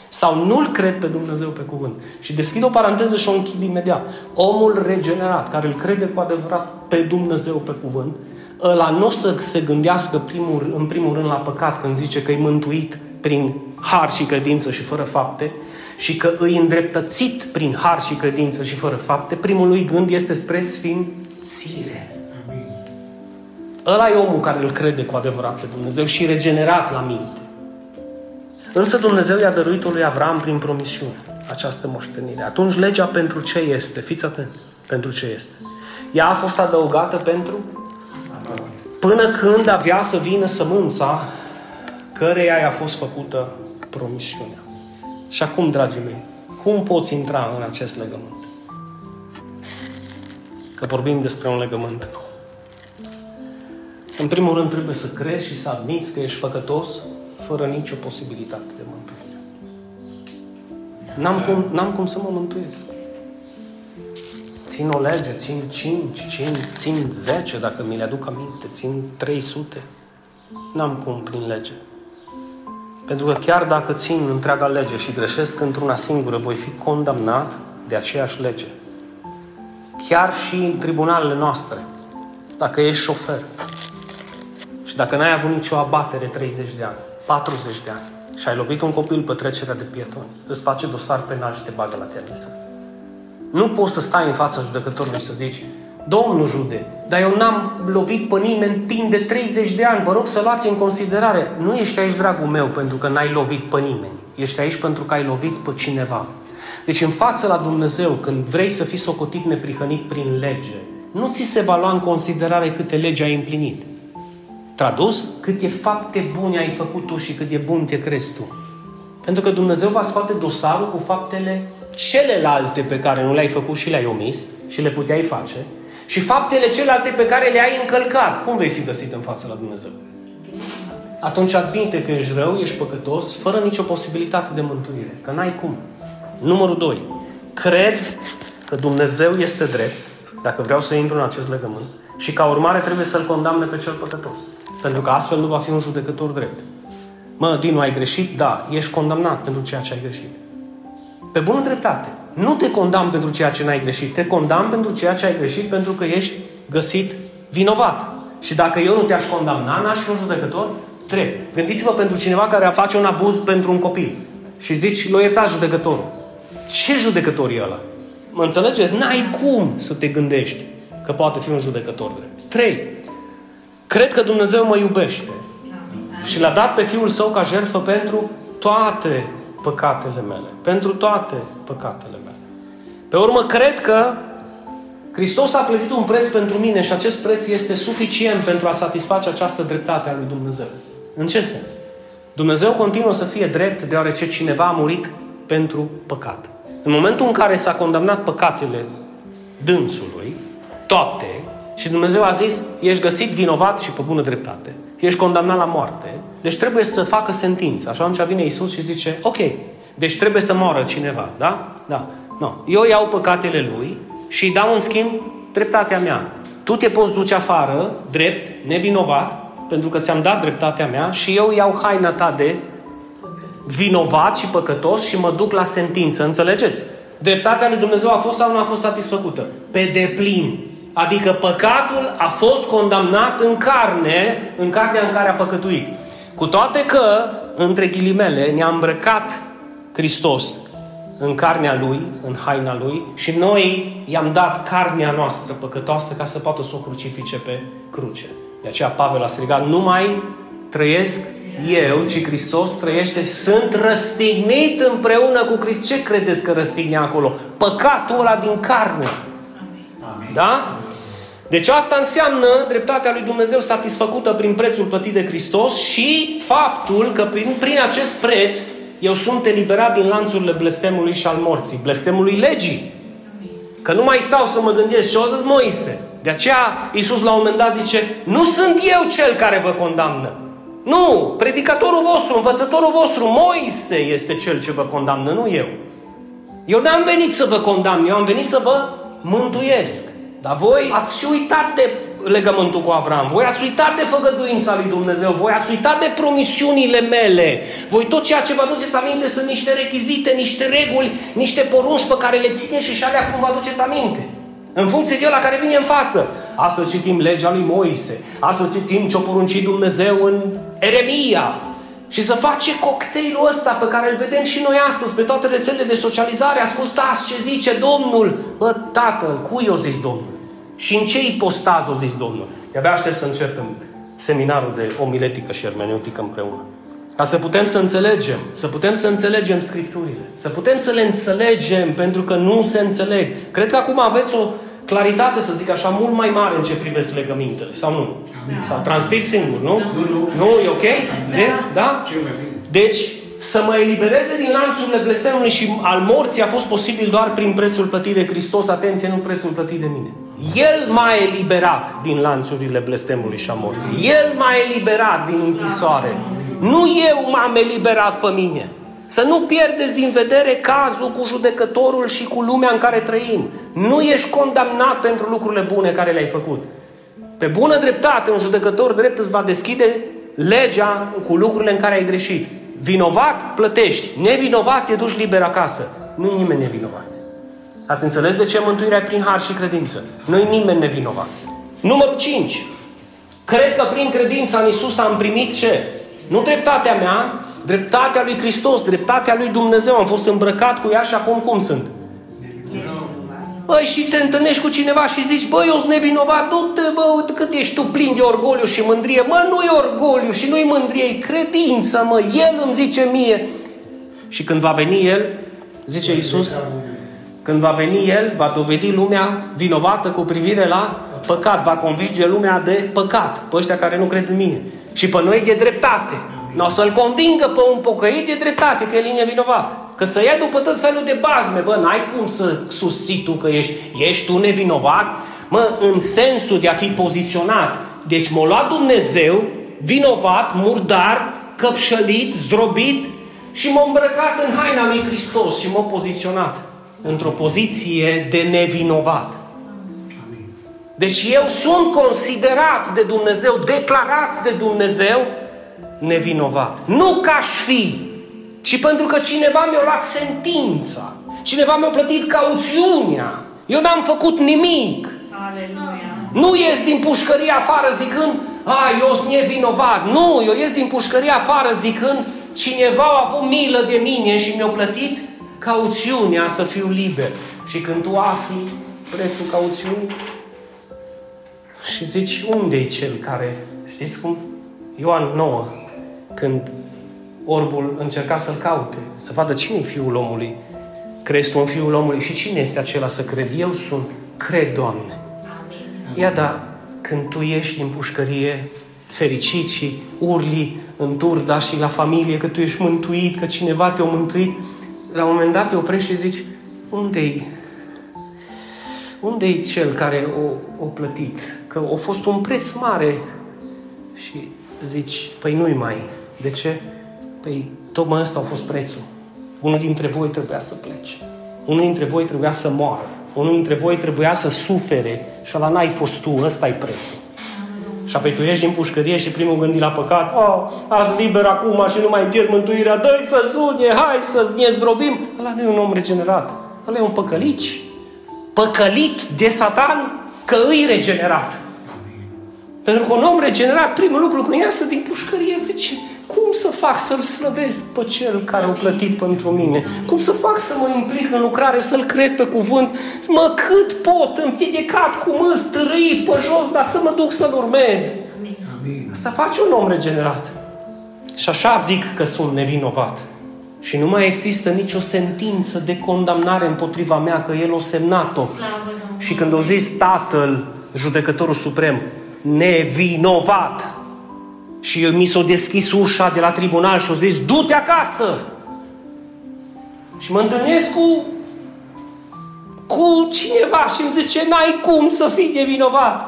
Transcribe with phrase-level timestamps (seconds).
[0.09, 1.93] sau nu-L cred pe Dumnezeu pe cuvânt.
[2.19, 4.05] Și deschid o paranteză și o închid imediat.
[4.33, 8.15] Omul regenerat, care îl crede cu adevărat pe Dumnezeu pe cuvânt,
[8.63, 12.31] ăla nu o să se gândească primul, în primul rând la păcat când zice că
[12.31, 13.55] e mântuit prin
[13.91, 15.51] har și credință și fără fapte
[15.97, 20.33] și că îi îndreptățit prin har și credință și fără fapte, primul lui gând este
[20.33, 22.19] spre sfințire.
[23.85, 27.39] Ăla e omul care îl crede cu adevărat pe Dumnezeu și regenerat la minte.
[28.73, 31.13] Însă Dumnezeu i-a dăruit-o lui Avram prin promisiune.
[31.49, 32.41] această moștenire.
[32.41, 33.99] Atunci legea pentru ce este?
[33.99, 34.59] Fiți atenți.
[34.87, 35.51] Pentru ce este?
[36.11, 37.59] Ea a fost adăugată pentru
[38.99, 41.23] până când avea să vină sămânța
[42.13, 43.47] căreia i-a fost făcută
[43.97, 44.59] promisiunea.
[45.29, 46.23] Și acum, dragii mei,
[46.63, 48.45] cum poți intra în acest legământ?
[50.75, 52.23] Că vorbim despre un legământ nou.
[54.17, 56.89] În primul rând trebuie să crezi și să admiți că ești făcătos
[57.47, 59.39] fără nicio posibilitate de mântuire.
[61.15, 62.85] N-am cum, n-am cum să mă mântuiesc.
[64.65, 69.81] Țin o lege, țin 5, țin, țin 10, dacă mi le aduc aminte, țin 300.
[70.73, 71.71] N-am cum prin lege.
[73.05, 77.51] Pentru că chiar dacă țin întreaga lege și greșesc într-una singură, voi fi condamnat
[77.87, 78.65] de aceeași lege.
[80.07, 81.77] Chiar și în tribunalele noastre,
[82.57, 83.41] dacă ești șofer
[84.83, 86.95] și dacă n-ai avut nicio abatere 30 de ani,
[87.25, 91.21] 40 de ani și ai lovit un copil pe trecerea de pietoni, îți face dosar
[91.21, 92.51] penal și te bagă la temniță.
[93.51, 95.63] Nu poți să stai în fața judecătorului și să zici
[96.07, 100.03] Domnul jude, dar eu n-am lovit pe nimeni timp de 30 de ani.
[100.03, 101.51] Vă rog să luați în considerare.
[101.59, 104.19] Nu ești aici, dragul meu, pentru că n-ai lovit pe nimeni.
[104.35, 106.25] Ești aici pentru că ai lovit pe cineva.
[106.85, 110.75] Deci în față la Dumnezeu, când vrei să fii socotit neprihănit prin lege,
[111.11, 113.83] nu ți se va lua în considerare câte legi ai împlinit.
[114.75, 118.55] Tradus, câte fapte bune ai făcut tu și cât de bun te crezi tu.
[119.23, 123.89] Pentru că Dumnezeu va scoate dosarul cu faptele celelalte pe care nu le-ai făcut și
[123.89, 125.65] le-ai omis și le puteai face
[126.05, 128.43] și faptele celelalte pe care le-ai încălcat.
[128.43, 129.89] Cum vei fi găsit în fața la Dumnezeu?
[131.19, 135.17] Atunci admite că ești rău, ești păcătos, fără nicio posibilitate de mântuire.
[135.21, 135.75] Că n-ai cum.
[136.41, 137.03] Numărul 2.
[137.53, 138.17] Cred
[138.65, 139.95] că Dumnezeu este drept,
[140.43, 141.85] dacă vreau să intru în acest legământ,
[142.17, 144.35] și ca urmare trebuie să-l condamne pe cel păcătos.
[144.81, 146.59] Pentru că astfel nu va fi un judecător drept.
[147.37, 148.37] Mă, Dinu, ai greșit?
[148.37, 150.29] Da, ești condamnat pentru ceea ce ai greșit.
[151.33, 152.07] Pe bună dreptate.
[152.35, 155.69] Nu te condamn pentru ceea ce n-ai greșit, te condamn pentru ceea ce ai greșit
[155.69, 156.33] pentru că ești
[156.69, 157.15] găsit
[157.49, 158.05] vinovat.
[158.39, 160.67] Și dacă eu nu te-aș condamna, n-aș fi un judecător
[161.07, 161.55] drept.
[161.55, 164.15] Gândiți-vă pentru cineva care face un abuz pentru un copil
[164.59, 166.05] și zici, l-o iertați judecătorul.
[166.85, 167.79] Ce judecător e ăla?
[168.31, 168.93] Mă înțelegeți?
[168.93, 170.63] N-ai cum să te gândești
[171.05, 172.41] că poate fi un judecător drept.
[172.41, 172.87] Trei.
[173.87, 175.31] Cred că Dumnezeu mă iubește
[176.23, 179.29] și l-a dat pe Fiul Său ca jertfă pentru toate
[179.63, 180.47] păcatele mele.
[180.61, 182.24] Pentru toate păcatele mele.
[183.09, 184.13] Pe urmă, cred că
[185.11, 189.29] Hristos a plătit un preț pentru mine și acest preț este suficient pentru a satisface
[189.29, 190.67] această dreptate a lui Dumnezeu.
[191.15, 191.63] În ce sens?
[192.33, 195.11] Dumnezeu continuă să fie drept deoarece cineva a murit
[195.45, 196.49] pentru păcat.
[196.83, 198.85] În momentul în care s-a condamnat păcatele
[199.63, 200.35] dânsului,
[200.87, 201.43] toate,
[201.75, 206.13] și Dumnezeu a zis, ești găsit vinovat și pe bună dreptate, ești condamnat la moarte,
[206.41, 207.89] deci trebuie să facă sentință.
[207.89, 209.37] Așa atunci vine Isus și zice, ok,
[209.95, 211.75] deci trebuie să moară cineva, da?
[211.87, 212.09] Da.
[212.39, 212.53] No.
[212.65, 215.09] Eu iau păcatele lui și îi dau în schimb
[215.53, 216.31] dreptatea mea.
[216.63, 221.51] Tu te poți duce afară, drept, nevinovat, pentru că ți-am dat dreptatea mea și eu
[221.55, 222.55] iau haina ta de
[223.65, 226.23] vinovat și păcătos și mă duc la sentință.
[226.23, 226.83] Înțelegeți?
[227.17, 229.45] Dreptatea lui Dumnezeu a fost sau nu a fost satisfăcută?
[229.71, 230.59] Pe deplin.
[230.93, 235.87] Adică păcatul a fost condamnat în carne, în carnea în care a păcătuit.
[236.35, 239.41] Cu toate că, între ghilimele, ne-a îmbrăcat
[239.93, 240.57] Hristos
[241.17, 246.39] în carnea Lui, în haina Lui și noi i-am dat carnea noastră păcătoasă ca să
[246.39, 248.25] poată să o crucifice pe cruce.
[248.61, 250.23] De aceea Pavel a strigat, nu mai
[250.69, 251.21] trăiesc
[251.87, 255.87] eu, ci Hristos trăiește, sunt răstignit împreună cu Hristos.
[255.87, 257.35] Ce credeți că răstigne acolo?
[257.57, 259.05] Păcatul ăla din carne.
[260.15, 260.29] Amin.
[260.33, 260.79] Da?
[261.47, 267.23] Deci asta înseamnă dreptatea lui Dumnezeu satisfăcută prin prețul plătit de Hristos și faptul că
[267.23, 268.57] prin, prin acest preț
[268.99, 272.93] eu sunt eliberat din lanțurile blestemului și al morții, blestemului legii.
[273.81, 276.01] Că nu mai stau să mă gândesc ce o zis Moise.
[276.21, 280.39] De aceea Iisus la un moment dat zice, nu sunt eu cel care vă condamnă.
[280.83, 285.65] Nu, predicatorul vostru, învățătorul vostru, Moise este cel ce vă condamnă, nu eu.
[286.65, 288.89] Eu n-am venit să vă condamn, eu am venit să vă
[289.21, 290.03] mântuiesc.
[290.41, 291.89] Dar voi ați și uitat de
[292.25, 293.27] legământul cu Avram.
[293.31, 295.31] Voi ați uitat de făgăduința lui Dumnezeu.
[295.31, 297.61] Voi ați uitat de promisiunile mele.
[297.89, 302.17] Voi tot ceea ce vă aduceți aminte sunt niște rechizite, niște reguli, niște porunci pe
[302.17, 304.29] care le țineți și și alea cum vă aduceți aminte.
[304.73, 306.27] În funcție de la care vine în față.
[306.55, 308.23] Astăzi citim legea lui Moise.
[308.39, 310.41] Astăzi citim ce-o poruncit Dumnezeu în
[310.79, 311.55] Eremia.
[312.07, 315.83] Și să face cocktailul ăsta pe care îl vedem și noi astăzi pe toate rețelele
[315.83, 316.61] de socializare.
[316.61, 318.55] Ascultați ce zice Domnul.
[318.57, 320.34] Bă, Tatăl, cui o zis Domnul?
[320.75, 322.47] Și în ce ipostaz o zis Domnul?
[322.71, 323.65] De-abia aștept să începem
[324.15, 326.63] seminarul de omiletică și hermeneutică împreună.
[327.15, 331.93] Ca să putem să înțelegem, să putem să înțelegem Scripturile, să putem să le înțelegem
[331.93, 333.27] pentru că nu se înțeleg.
[333.51, 334.47] Cred că acum aveți o
[334.85, 338.15] claritate, să zic așa, mult mai mare în ce privesc legămintele, sau nu?
[338.47, 338.63] Da.
[338.63, 339.77] Sau transmis singur, nu?
[339.79, 340.29] Nu, nu.
[340.37, 340.81] Nu, e ok?
[341.29, 341.35] Da?
[341.35, 341.45] De?
[341.73, 342.03] da?
[342.71, 342.99] Deci,
[343.37, 347.85] să mă elibereze din lanțurile blestemului și al morții a fost posibil doar prin prețul
[347.85, 350.09] plătit de Hristos, atenție, nu prețul plătit de mine.
[350.53, 354.09] El m-a eliberat din lanțurile blestemului și a morții.
[354.09, 356.17] El m-a eliberat din închisoare.
[356.59, 358.69] Nu eu m-am eliberat pe mine.
[359.07, 363.49] Să nu pierdeți din vedere cazul cu judecătorul și cu lumea în care trăim.
[363.73, 366.63] Nu ești condamnat pentru lucrurile bune care le-ai făcut.
[367.37, 370.05] Pe bună dreptate, un judecător drept îți va deschide
[370.35, 372.47] legea cu lucrurile în care ai greșit.
[372.81, 374.19] Vinovat, plătești.
[374.21, 375.87] Nevinovat, te duci liber acasă.
[376.15, 377.14] Nu e nimeni nevinovat.
[377.87, 380.03] Ați înțeles de ce mântuirea e prin har și credință?
[380.25, 381.27] Nu e nimeni nevinovat.
[381.79, 382.65] Numărul 5.
[383.45, 385.83] Cred că prin credința în Isus am primit ce?
[386.27, 389.95] Nu dreptatea mea, dreptatea lui Hristos, dreptatea lui Dumnezeu.
[389.95, 391.85] Am fost îmbrăcat cu ea și acum cum sunt?
[393.65, 397.33] Băi, și te întâlnești cu cineva și zici, băi, eu sunt nevinovat, du-te, bă, uite
[397.33, 399.21] cât ești tu plin de orgoliu și mândrie.
[399.21, 403.47] Mă, nu e orgoliu și nu e mândrie, e credință, mă, El îmi zice mie.
[404.27, 405.39] Și când va veni El,
[405.85, 406.55] zice Iisus,
[407.45, 412.59] când va veni El, va dovedi lumea vinovată cu privire la păcat, va convinge lumea
[412.59, 414.61] de păcat, pe ăștia care nu cred în mine.
[414.93, 416.13] Și pe noi de dreptate.
[416.55, 419.95] Nu o să-l convingă pe un pocăit de dreptate, că el e nevinovat.
[419.95, 423.47] Că să ia după tot felul de bazme, bă, n-ai cum să susții tu că
[423.47, 425.05] ești, ești tu nevinovat,
[425.49, 427.77] mă, în sensul de a fi poziționat.
[428.07, 429.43] Deci m-a luat Dumnezeu,
[429.81, 433.05] vinovat, murdar, căpșălit, zdrobit
[433.51, 436.74] și m-a îmbrăcat în haina lui Hristos și m-a poziționat
[437.05, 439.37] într-o poziție de nevinovat.
[440.95, 445.25] Deci eu sunt considerat de Dumnezeu, declarat de Dumnezeu,
[445.99, 446.77] nevinovat.
[446.85, 447.99] Nu ca aș fi,
[448.61, 451.13] ci pentru că cineva mi-a luat sentința.
[451.43, 453.43] Cineva mi-a plătit cauțiunea.
[453.65, 455.07] Eu n-am făcut nimic.
[455.49, 456.29] Aleluia.
[456.33, 458.33] Nu ies din pușcărie afară zicând,
[458.63, 460.11] a, eu sunt nevinovat.
[460.11, 462.17] Nu, eu ies din pușcărie afară zicând,
[462.53, 465.17] cineva a avut milă de mine și mi-a plătit
[465.57, 467.31] cauțiunea să fiu liber.
[467.67, 468.63] Și când tu afli
[469.11, 470.15] prețul cauțiunii
[471.95, 474.37] și zici, unde e cel care, știți cum?
[474.95, 475.65] Ioan 9,
[476.33, 476.71] când
[477.45, 480.55] orbul încerca să-l caute, să vadă cine e Fiul omului.
[481.23, 483.51] Crezi tu în Fiul omului și cine este acela să cred?
[483.57, 484.09] Eu sunt.
[484.37, 485.19] Cred, Doamne.
[486.15, 486.67] Ia da,
[487.01, 488.69] când tu ieși din pușcărie
[489.07, 494.05] fericit și urli în turda și la familie că tu ești mântuit, că cineva te-a
[494.05, 494.57] mântuit,
[495.15, 496.43] la un moment dat te oprești și zici,
[496.89, 497.47] unde-i?
[499.19, 500.27] Unde-i cel care
[500.79, 501.39] o, o plătit?
[501.67, 503.15] Că a fost un preț mare.
[504.13, 504.51] Și
[504.83, 505.95] zici, păi nu-i mai.
[506.41, 506.81] De ce?
[507.41, 509.01] Păi tocmai ăsta a fost prețul.
[509.59, 511.15] Unul dintre voi trebuia să plece.
[511.65, 513.09] Unul dintre voi trebuia să moară.
[513.33, 517.17] Unul dintre voi trebuia să sufere și la n-ai fost tu, ăsta e prețul.
[518.15, 521.85] Și apoi tu ieși din pușcărie și primul gândi la păcat, oh, azi liber acum
[521.89, 525.19] și nu mai pierd mântuirea, dă să sune, hai să ne zdrobim.
[525.39, 526.55] Ăla nu e un om regenerat,
[526.87, 527.79] ăla e un păcălici.
[528.53, 531.59] Păcălit de satan că îi regenerat.
[532.83, 535.93] Pentru că un om regenerat, primul lucru când iasă din pușcărie, zice,
[536.27, 539.83] cum să fac să-L slăvesc pe Cel care a plătit pentru mine?
[540.05, 542.97] Cum să fac să mă implic în lucrare, să-L cred pe cuvânt?
[543.27, 548.13] Mă cât pot, împiedicat cu mă, stârâit pe jos, dar să mă duc să-L urmez.
[548.79, 549.09] Amin.
[549.11, 550.53] Asta face un om regenerat.
[551.35, 553.17] Și așa zic că sunt nevinovat.
[553.79, 558.47] Și nu mai există nicio sentință de condamnare împotriva mea, că El o semnat-o.
[559.17, 560.65] Și când o zis Tatăl,
[560.95, 562.01] judecătorul suprem,
[562.41, 563.94] nevinovat,
[564.85, 568.39] și mi s-a deschis ușa de la tribunal și a zis, du-te acasă!
[570.17, 571.25] Și mă întâlnesc cu,
[572.87, 576.25] cu cineva și îmi zice, n-ai cum să fii de vinovat.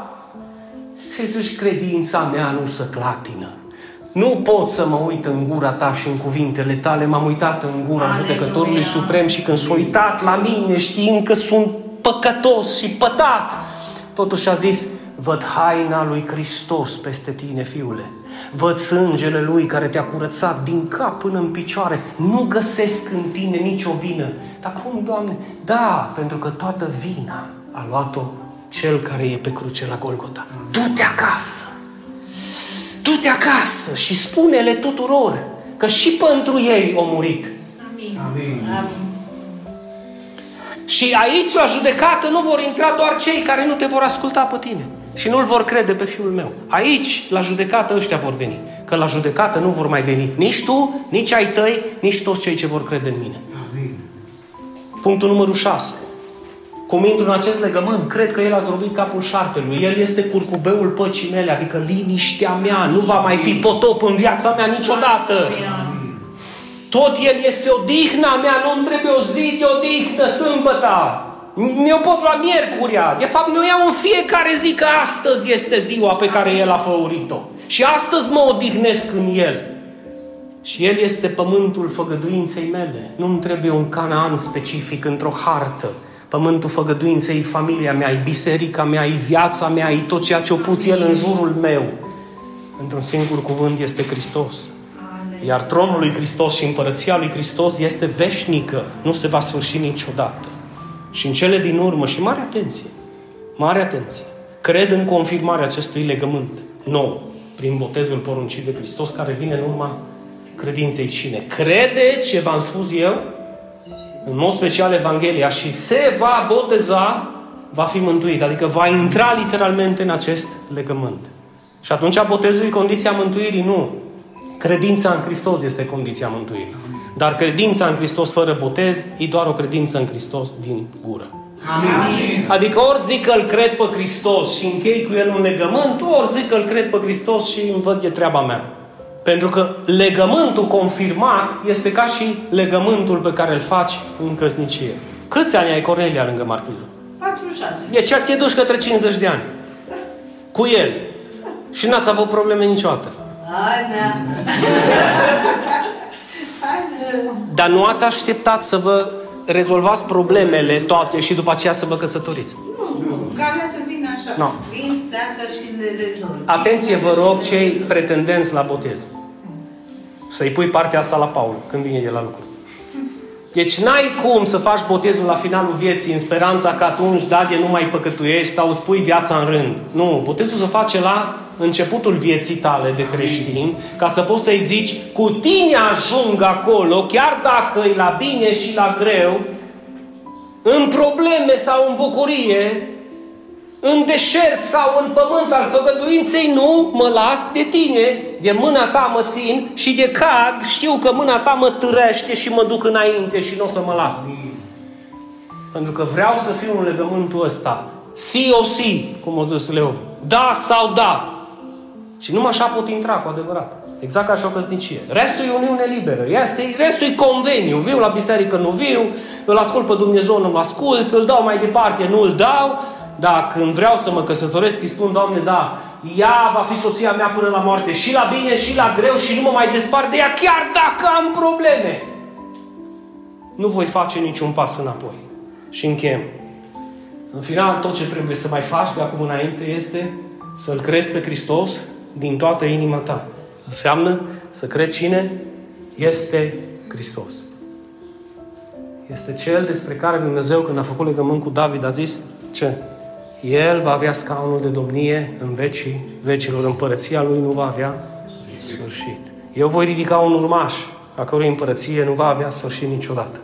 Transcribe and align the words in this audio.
Și 1.14 1.28
zici, 1.28 1.56
credința 1.56 2.20
mea 2.20 2.52
nu 2.60 2.66
să 2.66 2.84
clatină. 2.84 3.50
Nu 4.12 4.28
pot 4.44 4.70
să 4.70 4.86
mă 4.88 5.00
uit 5.08 5.26
în 5.26 5.50
gura 5.50 5.72
ta 5.72 5.94
și 5.94 6.08
în 6.08 6.18
cuvintele 6.18 6.74
tale. 6.74 7.06
M-am 7.06 7.26
uitat 7.26 7.64
în 7.64 7.86
gura 7.90 8.06
Aleluia. 8.06 8.28
judecătorului 8.28 8.84
suprem 8.84 9.28
și 9.28 9.42
când 9.42 9.58
s-a 9.58 9.74
uitat 9.74 10.24
la 10.24 10.36
mine 10.36 10.78
știind 10.78 11.24
că 11.24 11.34
sunt 11.34 11.68
păcătos 12.02 12.78
și 12.78 12.90
pătat, 12.90 13.52
totuși 14.14 14.50
a 14.50 14.54
zis, 14.54 14.88
văd 15.20 15.44
haina 15.44 16.06
lui 16.06 16.26
Hristos 16.28 16.92
peste 16.92 17.32
tine, 17.32 17.64
fiule. 17.64 18.10
Văd 18.56 18.78
sângele 18.78 19.42
Lui 19.42 19.66
care 19.66 19.88
te-a 19.88 20.04
curățat 20.04 20.64
din 20.64 20.88
cap 20.88 21.20
până 21.20 21.40
în 21.40 21.52
picioare. 21.52 22.04
Nu 22.16 22.46
găsesc 22.50 23.12
în 23.12 23.24
tine 23.32 23.58
nicio 23.58 23.92
vină. 23.92 24.34
Dar 24.62 24.74
cum, 24.84 25.04
Doamne? 25.04 25.38
Da, 25.66 26.14
pentru 26.16 26.38
că 26.38 26.50
toată 26.50 26.92
vina 27.00 27.50
a 27.72 27.86
luat-o 27.90 28.22
Cel 28.70 29.00
care 29.00 29.24
e 29.24 29.38
pe 29.38 29.52
cruce 29.52 29.88
la 29.88 29.96
Golgota. 29.96 30.48
Du-te 30.72 31.02
acasă! 31.02 31.66
Du-te 33.02 33.28
acasă 33.28 33.96
și 33.96 34.14
spune-le 34.14 34.74
tuturor 34.74 35.44
că 35.78 35.88
și 35.88 36.10
pentru 36.10 36.60
ei 36.60 36.94
au 36.98 37.06
murit. 37.06 37.50
Amin. 37.92 38.20
Amin. 38.26 38.70
Amin. 38.78 39.06
Și 40.86 41.16
aici, 41.22 41.54
la 41.54 41.66
judecată, 41.66 42.28
nu 42.28 42.42
vor 42.42 42.60
intra 42.60 42.94
doar 42.98 43.18
cei 43.20 43.42
care 43.42 43.66
nu 43.66 43.74
te 43.74 43.86
vor 43.86 44.02
asculta 44.02 44.42
pe 44.42 44.58
tine 44.58 44.86
și 45.18 45.30
nu-L 45.30 45.46
vor 45.46 45.64
crede 45.64 45.94
pe 45.94 46.06
Fiul 46.06 46.32
meu. 46.32 46.52
Aici, 46.68 47.26
la 47.30 47.42
judecată, 47.42 47.96
ăștia 47.96 48.18
vor 48.18 48.36
veni. 48.36 48.60
că 48.86 48.96
la 48.96 49.06
judecată 49.06 49.60
nu 49.60 49.70
vor 49.70 49.88
mai 49.88 50.02
veni 50.02 50.32
nici 50.36 50.64
tu, 50.66 51.06
nici 51.10 51.34
ai 51.34 51.52
tăi, 51.52 51.80
nici 52.00 52.22
toți 52.22 52.42
cei 52.42 52.56
ce 52.56 52.68
vor 52.68 52.84
crede 52.84 53.10
în 53.10 53.16
mine. 53.22 53.42
Amin. 53.72 53.98
Punctul 55.02 55.28
numărul 55.28 55.54
6. 55.54 55.96
Cum 56.88 57.06
intru 57.06 57.26
în 57.26 57.32
acest 57.32 57.60
legământ, 57.60 58.10
cred 58.10 58.32
că 58.32 58.42
El 58.42 58.54
a 58.54 58.60
zdrobit 58.60 58.96
capul 58.96 59.22
șarpelui. 59.22 59.80
El 59.82 59.98
este 59.98 60.24
curcubeul 60.24 60.88
păcii 60.88 61.30
mele, 61.32 61.52
adică 61.52 61.84
liniștea 61.88 62.54
mea. 62.54 62.86
Nu 62.86 63.00
va 63.00 63.20
mai 63.20 63.36
fi 63.38 63.54
potop 63.54 64.04
în 64.04 64.16
viața 64.16 64.54
mea 64.58 64.66
niciodată. 64.66 65.34
Tot 66.90 67.18
El 67.18 67.44
este 67.46 67.70
odihna 67.82 68.36
mea, 68.36 68.54
nu-mi 68.66 68.86
trebuie 68.86 69.12
o 69.12 69.22
zi 69.22 69.56
de 69.60 69.66
odihnă, 69.78 70.28
sâmbătă. 70.28 71.27
Mi-o 71.60 71.98
pot 71.98 72.20
lua 72.22 72.42
miercuria. 72.42 73.16
De 73.20 73.26
fapt, 73.26 73.52
mi-o 73.52 73.64
iau 73.64 73.88
în 73.88 73.94
fiecare 73.94 74.50
zi, 74.62 74.74
că 74.74 74.86
astăzi 75.02 75.52
este 75.52 75.80
ziua 75.80 76.14
pe 76.14 76.26
care 76.26 76.52
El 76.52 76.72
a 76.72 76.78
făurit-o. 76.78 77.40
Și 77.68 77.84
astăzi 77.84 78.30
mă 78.30 78.46
odihnesc 78.50 79.06
în 79.14 79.30
El. 79.34 79.62
Și 80.62 80.86
El 80.86 80.98
este 80.98 81.28
pământul 81.28 81.90
făgăduinței 81.90 82.70
mele. 82.72 83.12
Nu-mi 83.16 83.40
trebuie 83.40 83.72
un 83.72 83.90
canaan 83.90 84.38
specific 84.38 85.06
într-o 85.06 85.34
hartă. 85.46 85.92
Pământul 86.28 86.70
făgăduinței, 86.70 87.42
familia 87.42 87.94
mea, 87.94 88.12
e 88.12 88.22
biserica 88.24 88.84
mea, 88.84 89.06
e 89.06 89.14
viața 89.28 89.68
mea, 89.68 89.92
e 89.92 90.00
tot 90.08 90.24
ceea 90.24 90.42
ce 90.42 90.54
a 90.54 90.56
pus 90.56 90.86
El 90.86 91.02
în 91.10 91.16
jurul 91.16 91.56
meu. 91.62 91.84
Într-un 92.82 93.02
singur 93.02 93.42
cuvânt 93.42 93.80
este 93.80 94.04
Hristos. 94.04 94.56
Iar 95.46 95.62
tronul 95.62 96.00
lui 96.00 96.14
Hristos 96.14 96.56
și 96.56 96.66
împărăția 96.66 97.18
lui 97.18 97.30
Hristos 97.30 97.80
este 97.80 98.06
veșnică. 98.06 98.86
Nu 99.02 99.14
se 99.14 99.28
va 99.28 99.40
sfârși 99.40 99.78
niciodată. 99.78 100.48
Și 101.12 101.28
în 101.28 101.34
cele 101.34 101.58
din 101.58 101.78
urmă, 101.78 102.06
și 102.06 102.22
mare 102.22 102.40
atenție, 102.40 102.90
mare 103.56 103.82
atenție, 103.82 104.26
cred 104.62 104.92
în 104.92 105.06
confirmarea 105.06 105.66
acestui 105.66 106.04
legământ 106.04 106.52
nou, 106.84 107.32
prin 107.56 107.78
botezul 107.78 108.18
poruncit 108.18 108.66
de 108.66 108.74
Hristos, 108.74 109.10
care 109.10 109.36
vine 109.40 109.54
în 109.54 109.64
urma 109.70 109.98
credinței 110.56 111.08
cine 111.08 111.44
crede 111.48 112.20
ce 112.30 112.40
v-am 112.40 112.60
spus 112.60 112.88
eu, 112.94 113.22
în 114.26 114.38
mod 114.38 114.54
special 114.54 114.94
Evanghelia, 114.94 115.50
și 115.50 115.74
se 115.74 116.16
va 116.20 116.48
boteza, 116.50 117.32
va 117.70 117.84
fi 117.84 118.00
mântuit. 118.00 118.42
Adică 118.42 118.66
va 118.66 118.88
intra 118.88 119.34
literalmente 119.44 120.04
în 120.04 120.10
acest 120.10 120.48
legământ. 120.74 121.20
Și 121.82 121.92
atunci 121.92 122.26
botezul 122.28 122.66
e 122.66 122.70
condiția 122.70 123.12
mântuirii? 123.12 123.62
Nu. 123.62 123.94
Credința 124.60 125.14
în 125.14 125.22
Hristos 125.22 125.62
este 125.62 125.86
condiția 125.86 126.28
mântuirii. 126.28 126.76
Dar 127.18 127.36
credința 127.36 127.86
în 127.86 127.96
Hristos 127.96 128.32
fără 128.32 128.58
botez 128.60 129.06
e 129.18 129.28
doar 129.28 129.48
o 129.48 129.54
credință 129.54 129.98
în 129.98 130.08
Hristos 130.08 130.50
din 130.66 130.88
gură. 131.08 131.30
Amin. 131.76 132.46
Adică 132.48 132.80
ori 132.80 133.02
zic 133.02 133.26
că 133.26 133.34
îl 133.38 133.44
cred 133.44 133.76
pe 133.76 133.84
Hristos 133.94 134.58
și 134.58 134.66
închei 134.66 135.04
cu 135.04 135.14
el 135.14 135.34
un 135.36 135.42
legământ, 135.42 136.02
ori 136.20 136.32
zic 136.32 136.50
că 136.50 136.56
îl 136.56 136.64
cred 136.64 136.90
pe 136.90 136.98
Hristos 137.02 137.50
și 137.50 137.60
îmi 137.74 137.82
văd 137.82 138.02
de 138.02 138.10
treaba 138.10 138.42
mea. 138.42 138.64
Pentru 139.24 139.50
că 139.50 139.76
legământul 139.86 140.68
confirmat 140.68 141.52
este 141.68 141.92
ca 141.92 142.06
și 142.06 142.38
legământul 142.50 143.18
pe 143.18 143.34
care 143.34 143.54
îl 143.54 143.60
faci 143.60 144.00
în 144.28 144.36
căsnicie. 144.36 144.92
Câți 145.28 145.56
ani 145.56 145.72
ai 145.72 145.82
Cornelia 145.82 146.26
lângă 146.26 146.44
martiză? 146.44 146.84
46. 147.20 147.74
Deci 147.92 148.14
te 148.26 148.36
duci 148.36 148.54
către 148.54 148.78
50 148.78 149.16
de 149.16 149.28
ani. 149.28 149.42
Cu 150.52 150.68
el. 150.68 150.90
Și 151.74 151.88
n-ați 151.88 152.10
avut 152.10 152.30
probleme 152.30 152.66
niciodată. 152.66 153.14
Dar 157.54 157.70
nu 157.70 157.84
ați 157.84 158.04
așteptat 158.04 158.64
să 158.64 158.78
vă 158.78 159.12
rezolvați 159.46 160.04
problemele 160.04 160.80
toate 160.80 161.20
și 161.20 161.34
după 161.34 161.52
aceea 161.52 161.74
să 161.74 161.86
vă 161.86 161.98
căsătoriți. 161.98 162.56
Nu, 162.78 163.10
nu. 163.10 163.16
Care 163.36 163.72
să 163.76 163.82
vină 163.88 164.08
așa. 164.16 164.36
No. 164.38 164.50
Vin, 164.72 165.10
dacă 165.12 165.52
și 165.54 165.78
le 165.80 166.06
rezolv. 166.06 166.42
Atenție, 166.46 166.96
vă 166.96 167.14
rog, 167.18 167.42
cei 167.42 167.70
pretendenți 167.70 168.54
la 168.54 168.62
botez. 168.62 169.06
Să-i 170.30 170.50
pui 170.50 170.68
partea 170.68 171.00
asta 171.00 171.18
la 171.18 171.26
Paul 171.26 171.56
când 171.70 171.84
vine 171.84 172.00
de 172.00 172.10
la 172.10 172.22
lucru. 172.22 172.42
Deci 173.58 173.80
n-ai 173.80 174.12
cum 174.24 174.46
să 174.46 174.58
faci 174.58 174.80
botezul 174.88 175.26
la 175.26 175.34
finalul 175.34 175.76
vieții 175.78 176.14
în 176.14 176.20
speranța 176.20 176.74
că 176.74 176.84
atunci, 176.84 177.24
da, 177.24 177.46
de 177.50 177.56
nu 177.62 177.68
mai 177.68 177.82
păcătuiești 177.82 178.54
sau 178.54 178.70
îți 178.70 178.82
pui 178.82 179.00
viața 179.00 179.36
în 179.38 179.46
rând. 179.46 179.78
Nu, 179.92 180.22
botezul 180.24 180.58
se 180.58 180.66
face 180.66 181.00
la 181.00 181.38
începutul 181.58 182.14
vieții 182.14 182.56
tale 182.56 182.94
de 182.96 183.08
creștin, 183.08 183.78
ca 183.98 184.08
să 184.08 184.22
poți 184.22 184.44
să-i 184.44 184.60
zici, 184.60 184.96
cu 185.14 185.30
tine 185.30 185.76
ajung 185.92 186.42
acolo, 186.42 187.06
chiar 187.06 187.40
dacă 187.44 187.88
e 187.88 187.96
la 187.96 188.16
bine 188.18 188.54
și 188.54 188.76
la 188.76 188.96
greu, 189.00 189.40
în 190.62 190.88
probleme 190.88 191.56
sau 191.56 191.86
în 191.90 191.96
bucurie, 191.96 192.90
în 193.92 194.06
deșert 194.06 194.62
sau 194.62 195.04
în 195.04 195.12
pământ 195.14 195.52
al 195.52 195.70
făgăduinței, 195.72 196.52
nu 196.54 196.90
mă 196.94 197.08
las 197.14 197.50
de 197.54 197.68
tine, 197.70 198.22
de 198.42 198.52
mâna 198.52 198.88
ta 198.88 199.12
mă 199.14 199.24
țin 199.24 199.70
și 199.74 199.96
de 199.96 200.12
cad 200.12 200.62
știu 200.68 200.94
că 201.04 201.12
mâna 201.14 201.40
ta 201.40 201.52
mă 201.52 201.70
târește 201.70 202.36
și 202.36 202.50
mă 202.50 202.64
duc 202.68 202.84
înainte 202.84 203.40
și 203.40 203.56
nu 203.58 203.64
o 203.64 203.68
să 203.68 203.82
mă 203.86 203.94
las. 203.94 204.16
Pentru 205.74 205.92
că 205.92 206.08
vreau 206.14 206.34
să 206.46 206.52
fiu 206.52 206.78
în 206.78 206.84
legământul 206.84 207.44
ăsta. 207.44 207.84
Si 208.14 208.50
o 208.62 208.64
si, 208.64 209.16
cum 209.24 209.38
o 209.38 209.44
zis 209.44 209.72
Leo. 209.72 209.94
Da 210.28 210.52
sau 210.54 210.94
da. 210.94 211.32
Și 212.20 212.34
numai 212.34 212.50
așa 212.50 212.66
pot 212.66 212.90
intra 212.90 213.14
cu 213.14 213.30
adevărat. 213.30 213.88
Exact 214.00 214.28
ca 214.28 214.36
și 214.36 214.46
o 214.46 214.50
căsnicie. 214.50 215.00
Restul 215.08 215.46
e 215.46 215.58
uniune 215.58 215.84
liberă. 215.98 216.24
Este, 216.42 216.76
restul 216.78 217.08
e 217.08 217.16
conveniu. 217.16 217.78
Viu 217.78 218.00
la 218.00 218.08
biserică, 218.08 218.58
nu 218.58 218.70
viu. 218.70 219.16
Îl 219.46 219.58
ascult 219.58 219.86
pe 219.86 219.94
Dumnezeu, 219.94 220.40
nu-l 220.40 220.58
ascult. 220.58 221.12
Îl 221.12 221.26
dau 221.26 221.44
mai 221.44 221.58
departe, 221.58 222.08
nu 222.10 222.22
îl 222.22 222.34
dau. 222.36 222.80
Da, 223.20 223.50
când 223.54 223.74
vreau 223.74 223.96
să 223.96 224.12
mă 224.12 224.24
căsătoresc, 224.24 224.82
îi 224.82 224.88
spun, 224.88 225.12
Doamne, 225.12 225.40
da, 225.40 225.78
ea 226.18 226.52
va 226.54 226.66
fi 226.70 226.78
soția 226.78 227.12
mea 227.12 227.28
până 227.28 227.50
la 227.50 227.58
moarte. 227.58 227.94
Și 227.94 228.14
la 228.14 228.30
bine, 228.34 228.58
și 228.58 228.76
la 228.76 228.94
greu, 228.98 229.16
și 229.16 229.36
nu 229.36 229.42
mă 229.42 229.50
mai 229.54 229.72
despart 229.72 230.10
de 230.10 230.18
ea, 230.18 230.34
chiar 230.34 230.72
dacă 230.74 231.14
am 231.18 231.32
probleme. 231.32 232.04
Nu 233.56 233.68
voi 233.68 233.86
face 233.86 234.20
niciun 234.20 234.52
pas 234.52 234.78
înapoi. 234.78 235.16
Și 235.70 235.86
închem. 235.86 236.22
În 237.32 237.42
final, 237.42 237.76
tot 237.76 237.96
ce 237.96 238.08
trebuie 238.08 238.36
să 238.36 238.48
mai 238.48 238.62
faci 238.62 238.94
de 238.96 239.02
acum 239.02 239.26
înainte 239.26 239.64
este 239.64 240.14
să-L 240.58 240.82
crezi 240.82 241.10
pe 241.10 241.22
Hristos, 241.22 241.80
din 242.14 242.38
toată 242.38 242.66
inima 242.66 242.98
ta. 242.98 243.28
Înseamnă 243.66 244.22
să 244.52 244.66
crezi 244.66 244.98
cine 244.98 245.42
este 245.96 246.54
Hristos. 246.88 247.32
Este 249.12 249.34
Cel 249.34 249.64
despre 249.64 249.96
care 249.96 250.18
Dumnezeu, 250.18 250.62
când 250.62 250.78
a 250.78 250.84
făcut 250.84 251.06
legământ 251.06 251.42
cu 251.42 251.50
David, 251.50 251.86
a 251.86 251.90
zis 251.90 252.20
ce? 252.52 252.78
El 253.42 253.82
va 253.82 253.92
avea 253.92 254.12
scaunul 254.12 254.62
de 254.62 254.68
domnie 254.68 255.38
în 255.40 255.54
vecii 255.54 256.06
vecilor. 256.22 256.64
Împărăția 256.64 257.24
lui 257.24 257.40
nu 257.40 257.52
va 257.52 257.66
avea 257.66 258.04
sfârșit. 258.58 259.20
Eu 259.54 259.68
voi 259.68 259.86
ridica 259.86 260.18
un 260.18 260.34
urmaș 260.34 260.74
a 261.16 261.24
cărui 261.24 261.48
împărăție 261.48 262.04
nu 262.04 262.14
va 262.14 262.28
avea 262.28 262.50
sfârșit 262.50 262.88
niciodată. 262.88 263.40